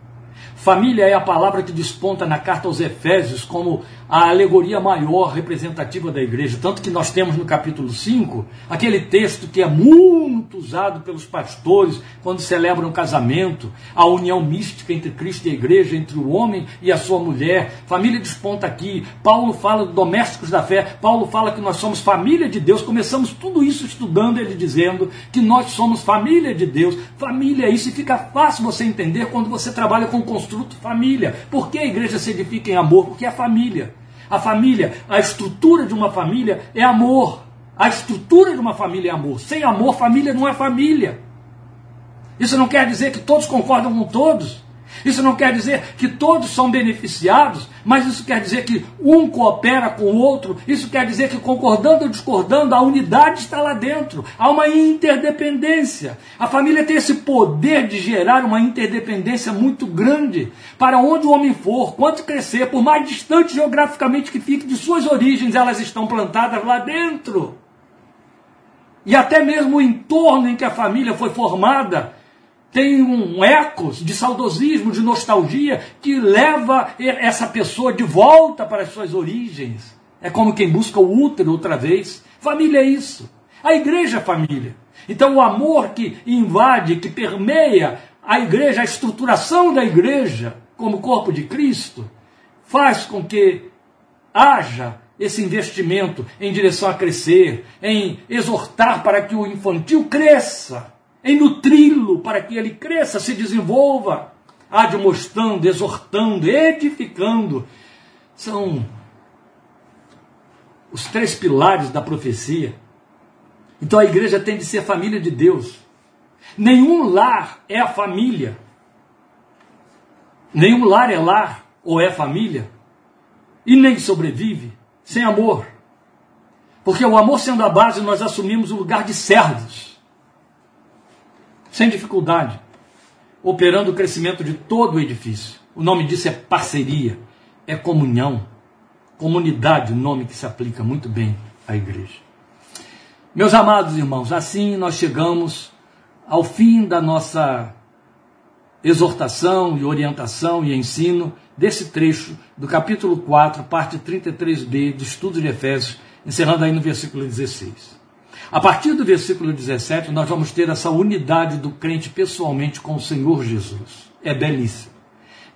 Família 0.61 1.07
é 1.07 1.15
a 1.15 1.21
palavra 1.23 1.63
que 1.63 1.73
desponta 1.73 2.27
na 2.27 2.39
carta 2.39 2.69
aos 2.69 2.81
Efésios 2.81 3.47
como 3.47 3.83
a 4.07 4.29
alegoria 4.29 4.79
maior 4.79 5.33
representativa 5.33 6.11
da 6.11 6.21
igreja. 6.21 6.59
Tanto 6.61 6.83
que 6.83 6.91
nós 6.91 7.11
temos 7.13 7.35
no 7.35 7.47
capítulo 7.47 7.89
5 7.89 8.45
aquele 8.69 9.01
texto 9.01 9.47
que 9.47 9.63
é 9.63 9.67
muito 9.67 10.59
usado 10.59 11.01
pelos 11.01 11.25
pastores 11.25 12.03
quando 12.23 12.41
celebram 12.41 12.91
o 12.91 12.93
casamento, 12.93 13.73
a 13.95 14.05
união 14.05 14.43
mística 14.43 14.93
entre 14.93 15.11
Cristo 15.13 15.47
e 15.47 15.53
a 15.53 15.55
igreja, 15.55 15.97
entre 15.97 16.19
o 16.19 16.29
homem 16.29 16.67
e 16.83 16.93
a 16.93 16.99
sua 16.99 17.21
mulher. 17.21 17.73
Família 17.87 18.21
desponta 18.21 18.67
aqui. 18.67 19.07
Paulo 19.23 19.55
fala 19.55 19.87
de 19.87 19.95
domésticos 19.95 20.51
da 20.51 20.63
fé. 20.63 20.83
Paulo 21.01 21.27
fala 21.29 21.53
que 21.53 21.61
nós 21.61 21.77
somos 21.77 22.01
família 22.01 22.51
de 22.51 22.61
Deus. 22.61 22.83
Começamos 22.83 23.31
tudo 23.31 23.65
isso 23.65 23.87
estudando, 23.87 24.39
ele 24.39 24.55
dizendo 24.55 25.11
que 25.33 25.41
nós 25.41 25.71
somos 25.71 26.03
família 26.03 26.55
de 26.55 26.67
Deus. 26.67 26.99
Família 27.17 27.65
é 27.65 27.71
isso 27.71 27.89
e 27.89 27.93
fica 27.93 28.19
fácil 28.19 28.65
você 28.65 28.85
entender 28.85 29.31
quando 29.31 29.49
você 29.49 29.73
trabalha 29.73 30.07
com 30.09 30.19
o 30.19 30.23
construto 30.51 30.77
família. 30.77 31.37
Por 31.51 31.71
que 31.71 31.79
a 31.79 31.87
igreja 31.87 32.19
se 32.19 32.31
edifica 32.31 32.71
em 32.71 32.77
amor? 32.77 33.07
Porque 33.07 33.25
é 33.25 33.31
família. 33.31 33.95
A 34.29 34.39
família, 34.39 34.95
a 35.09 35.19
estrutura 35.19 35.87
de 35.87 35.95
uma 35.95 36.11
família 36.11 36.63
é 36.75 36.83
amor. 36.83 37.43
A 37.77 37.89
estrutura 37.89 38.53
de 38.53 38.59
uma 38.59 38.75
família 38.75 39.11
é 39.11 39.15
amor. 39.15 39.41
Sem 39.41 39.63
amor, 39.63 39.97
família 39.97 40.35
não 40.35 40.49
é 40.49 40.53
família. 40.53 41.21
Isso 42.39 42.57
não 42.57 42.69
quer 42.69 42.87
dizer 42.87 43.13
que 43.13 43.21
todos 43.21 43.47
concordam 43.47 43.93
com 43.93 44.05
todos. 44.05 44.63
Isso 45.05 45.23
não 45.23 45.35
quer 45.35 45.53
dizer 45.53 45.95
que 45.97 46.09
todos 46.09 46.51
são 46.51 46.71
beneficiados, 46.71 47.69
mas 47.85 48.07
isso 48.07 48.25
quer 48.25 48.41
dizer 48.41 48.65
que 48.65 48.85
um 49.01 49.29
coopera 49.29 49.91
com 49.91 50.05
o 50.05 50.17
outro. 50.17 50.57
Isso 50.67 50.91
quer 50.91 51.07
dizer 51.07 51.29
que, 51.29 51.39
concordando 51.39 52.05
ou 52.05 52.11
discordando, 52.11 52.75
a 52.75 52.83
unidade 52.83 53.41
está 53.41 53.61
lá 53.61 53.75
dentro. 53.75 54.25
Há 54.39 54.51
uma 54.51 54.69
interdependência. 54.69 56.19
A 56.39 56.47
família 56.47 56.85
tem 56.85 56.97
esse 56.97 57.15
poder 57.15 57.89
de 57.89 57.99
gerar 57.99 58.45
uma 58.45 58.61
interdependência 58.61 59.53
muito 59.53 59.87
grande. 59.87 60.53
Para 60.79 60.99
onde 60.99 61.27
o 61.27 61.31
homem 61.31 61.55
for, 61.55 61.95
quanto 61.95 62.25
crescer, 62.25 62.67
por 62.67 62.83
mais 62.83 63.09
distante 63.09 63.55
geograficamente 63.55 64.31
que 64.31 64.41
fique 64.41 64.67
de 64.67 64.77
suas 64.77 65.07
origens, 65.07 65.55
elas 65.55 65.81
estão 65.81 66.07
plantadas 66.07 66.65
lá 66.65 66.79
dentro. 66.79 67.59
E 69.05 69.17
até 69.17 69.43
mesmo 69.43 69.79
o 69.79 69.81
entorno 69.81 70.49
em 70.49 70.57
que 70.57 70.65
a 70.65 70.71
família 70.71 71.15
foi 71.15 71.31
formada 71.31 72.20
tem 72.73 73.03
um 73.03 73.43
eco 73.45 73.91
de 73.93 74.15
saudosismo, 74.15 74.93
de 74.93 75.01
nostalgia, 75.01 75.83
que 76.01 76.21
leva 76.21 76.95
essa 76.99 77.47
pessoa 77.47 77.93
de 77.93 78.05
volta 78.05 78.65
para 78.65 78.83
as 78.83 78.93
suas 78.93 79.13
origens. 79.13 79.99
É 80.23 80.31
como 80.31 80.55
quem 80.55 80.71
busca 80.71 81.01
o 81.01 81.25
útero 81.25 81.51
outra 81.51 81.77
vez. 81.77 82.25
Família 82.39 82.81
é 82.81 82.85
isso. 82.85 83.29
A 83.63 83.75
igreja 83.75 84.19
é 84.19 84.21
família. 84.21 84.77
Então 85.09 85.37
o 85.37 85.41
amor 85.41 85.91
que 85.91 86.19
invade, 86.27 86.97
que 86.97 87.09
permeia 87.09 88.01
a 88.23 88.39
igreja, 88.39 88.83
a 88.83 88.85
estruturação 88.85 89.75
da 89.75 89.85
igreja 89.85 90.57
como 90.77 91.01
corpo 91.01 91.33
de 91.33 91.45
Cristo, 91.45 92.09
faz 92.65 93.05
com 93.05 93.25
que 93.25 93.65
haja 94.33 95.01
esse 95.19 95.43
investimento 95.43 96.25
em 96.41 96.53
direção 96.53 96.89
a 96.89 96.95
crescer, 96.95 97.67
em 97.83 98.21
exortar 98.29 99.03
para 99.03 99.23
que 99.23 99.35
o 99.35 99.47
infantil 99.47 100.05
cresça 100.05 100.95
em 101.23 101.39
nutri-lo 101.39 102.21
para 102.21 102.43
que 102.43 102.57
ele 102.57 102.71
cresça, 102.71 103.21
se 103.21 103.35
desenvolva, 103.35 104.33
admoestando, 104.71 105.69
exortando, 105.69 106.49
edificando. 106.49 107.67
São 108.35 108.85
os 110.91 111.05
três 111.05 111.35
pilares 111.35 111.91
da 111.91 112.01
profecia. 112.01 112.75
Então 113.81 113.99
a 113.99 114.05
igreja 114.05 114.41
tem 114.41 114.57
de 114.57 114.65
ser 114.65 114.83
família 114.83 115.21
de 115.21 115.31
Deus. 115.31 115.79
Nenhum 116.57 117.05
lar 117.05 117.63
é 117.69 117.87
família. 117.87 118.59
Nenhum 120.53 120.85
lar 120.85 121.11
é 121.11 121.19
lar 121.19 121.67
ou 121.85 122.01
é 122.01 122.11
família. 122.11 122.71
E 123.65 123.77
nem 123.77 123.99
sobrevive 123.99 124.73
sem 125.05 125.23
amor. 125.23 125.67
Porque 126.83 127.05
o 127.05 127.17
amor 127.17 127.39
sendo 127.39 127.63
a 127.63 127.69
base, 127.69 128.01
nós 128.01 128.23
assumimos 128.23 128.71
o 128.71 128.77
lugar 128.77 129.05
de 129.05 129.13
servos 129.13 129.90
sem 131.71 131.89
dificuldade, 131.89 132.61
operando 133.43 133.91
o 133.91 133.95
crescimento 133.95 134.43
de 134.45 134.55
todo 134.55 134.97
o 134.97 135.01
edifício. 135.01 135.61
O 135.75 135.83
nome 135.83 136.07
disso 136.07 136.29
é 136.29 136.33
parceria, 136.33 137.19
é 137.67 137.77
comunhão, 137.77 138.47
comunidade, 139.17 139.93
o 139.93 139.97
nome 139.97 140.25
que 140.25 140.35
se 140.35 140.45
aplica 140.45 140.83
muito 140.83 141.09
bem 141.09 141.37
à 141.67 141.77
igreja. 141.77 142.15
Meus 143.35 143.55
amados 143.55 143.97
irmãos, 143.97 144.33
assim 144.33 144.77
nós 144.77 144.97
chegamos 144.97 145.71
ao 146.27 146.43
fim 146.43 146.85
da 146.85 147.01
nossa 147.01 147.75
exortação 148.83 149.77
e 149.79 149.85
orientação 149.85 150.65
e 150.65 150.75
ensino 150.75 151.33
desse 151.57 151.91
trecho 151.91 152.37
do 152.57 152.67
capítulo 152.67 153.19
4, 153.19 153.65
parte 153.65 153.99
33b 153.99 154.97
do 154.97 155.03
estudo 155.03 155.41
de 155.41 155.47
Efésios, 155.47 155.99
encerrando 156.25 156.65
aí 156.65 156.73
no 156.73 156.81
versículo 156.81 157.25
16. 157.25 158.00
A 158.53 158.61
partir 158.61 158.95
do 158.95 159.05
versículo 159.05 159.53
17, 159.53 160.11
nós 160.11 160.29
vamos 160.29 160.51
ter 160.51 160.69
essa 160.69 160.91
unidade 160.91 161.57
do 161.59 161.71
crente 161.71 162.11
pessoalmente 162.11 162.81
com 162.81 162.97
o 162.97 163.01
Senhor 163.01 163.45
Jesus. 163.45 164.11
É 164.25 164.35
belíssimo. 164.35 164.93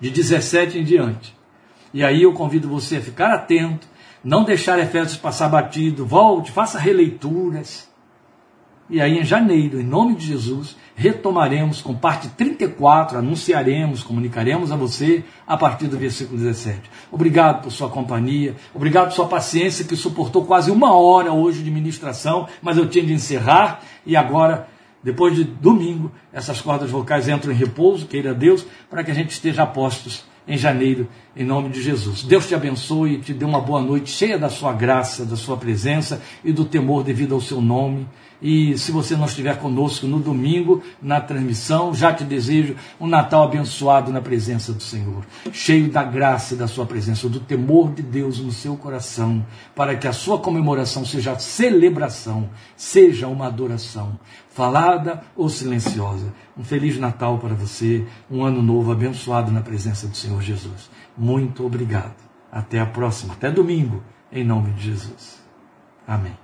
De 0.01 0.11
17 0.11 0.78
em 0.78 0.84
diante. 0.84 1.34
E 1.92 2.05
aí 2.05 2.22
eu 2.22 2.32
convido 2.32 2.68
você 2.68 2.99
a 2.99 3.01
ficar 3.01 3.34
atento, 3.34 3.88
não 4.22 4.45
deixar 4.45 4.78
Efésios 4.78 5.16
passar 5.16 5.49
batido, 5.49 6.07
volte, 6.07 6.53
faça 6.53 6.78
releituras. 6.78 7.90
E 8.88 9.01
aí 9.01 9.18
em 9.18 9.24
janeiro, 9.24 9.80
em 9.80 9.84
nome 9.84 10.14
de 10.14 10.26
Jesus, 10.26 10.76
retomaremos 10.97 11.82
com 11.82 11.95
parte 11.95 12.28
34, 12.28 13.18
anunciaremos, 13.18 14.03
comunicaremos 14.03 14.70
a 14.70 14.76
você 14.76 15.24
a 15.47 15.57
partir 15.57 15.88
do 15.88 15.99
versículo 15.99 16.38
17. 16.38 16.80
Obrigado 17.11 17.62
por 17.62 17.72
sua 17.72 17.88
companhia, 17.88 18.55
obrigado 18.72 19.09
por 19.09 19.14
sua 19.14 19.26
paciência 19.26 19.84
que 19.84 19.97
suportou 19.97 20.45
quase 20.45 20.70
uma 20.70 20.92
hora 20.92 21.32
hoje 21.32 21.62
de 21.62 21.70
ministração, 21.70 22.47
mas 22.62 22.76
eu 22.76 22.88
tinha 22.88 23.05
de 23.05 23.12
encerrar 23.12 23.80
e 24.07 24.16
agora, 24.16 24.68
depois 25.03 25.34
de 25.34 25.45
domingo, 25.45 26.12
essas 26.32 26.61
cordas 26.61 26.90
vocais 26.90 27.28
entram 27.28 27.53
em 27.53 27.57
repouso, 27.57 28.07
queira 28.07 28.32
Deus, 28.32 28.64
para 28.88 29.03
que 29.03 29.11
a 29.11 29.14
gente 29.14 29.30
esteja 29.30 29.64
a 29.64 29.66
postos 29.66 30.24
em 30.47 30.57
janeiro, 30.59 31.09
em 31.34 31.45
nome 31.45 31.70
de 31.70 31.82
Jesus. 31.82 32.22
Deus 32.22 32.47
te 32.47 32.55
abençoe 32.55 33.14
e 33.14 33.18
te 33.18 33.32
dê 33.32 33.45
uma 33.45 33.61
boa 33.61 33.80
noite 33.80 34.11
cheia 34.11 34.38
da 34.38 34.51
sua 34.51 34.72
graça, 34.72 35.24
da 35.24 35.36
sua 35.36 35.57
presença 35.57 36.22
e 36.45 36.53
do 36.53 36.64
temor 36.64 37.03
devido 37.03 37.34
ao 37.34 37.40
seu 37.40 37.61
nome. 37.61 38.07
E 38.45 38.76
se 38.76 38.92
você 38.92 39.16
não 39.16 39.24
estiver 39.24 39.59
conosco 39.59 40.07
no 40.07 40.20
domingo, 40.20 40.82
na 41.01 41.18
transmissão, 41.18 41.95
já 41.95 42.12
te 42.12 42.24
desejo 42.24 42.76
um 43.01 43.07
Natal 43.07 43.45
abençoado 43.45 44.12
na 44.12 44.20
presença 44.20 44.70
do 44.70 44.82
Senhor, 44.82 45.24
cheio 45.51 45.90
da 45.90 46.05
graça 46.05 46.55
da 46.55 46.68
sua 46.68 46.84
presença, 46.84 47.26
do 47.26 47.40
temor 47.40 47.90
de 47.95 48.03
Deus 48.03 48.38
no 48.38 48.53
seu 48.53 48.76
coração, 48.76 49.42
para 49.74 49.97
que 49.97 50.07
a 50.07 50.12
sua 50.12 50.38
comemoração 50.38 51.07
seja 51.07 51.38
celebração, 51.38 52.51
seja 52.76 53.28
uma 53.28 53.47
adoração, 53.47 54.20
falada 54.51 55.22
ou 55.34 55.49
silenciosa. 55.49 56.30
Um 56.55 56.62
feliz 56.62 56.99
Natal 56.99 57.38
para 57.38 57.55
você, 57.55 58.05
um 58.30 58.45
ano 58.45 58.61
novo 58.61 58.92
abençoado 58.92 59.51
na 59.51 59.62
presença 59.62 60.07
do 60.07 60.18
Senhor 60.18 60.42
Jesus. 60.42 60.90
Muito 61.16 61.64
obrigado. 61.64 62.16
Até 62.53 62.78
a 62.78 62.84
próxima, 62.84 63.32
até 63.32 63.51
domingo, 63.51 64.03
em 64.30 64.45
nome 64.45 64.70
de 64.72 64.90
Jesus. 64.90 65.42
Amém. 66.07 66.43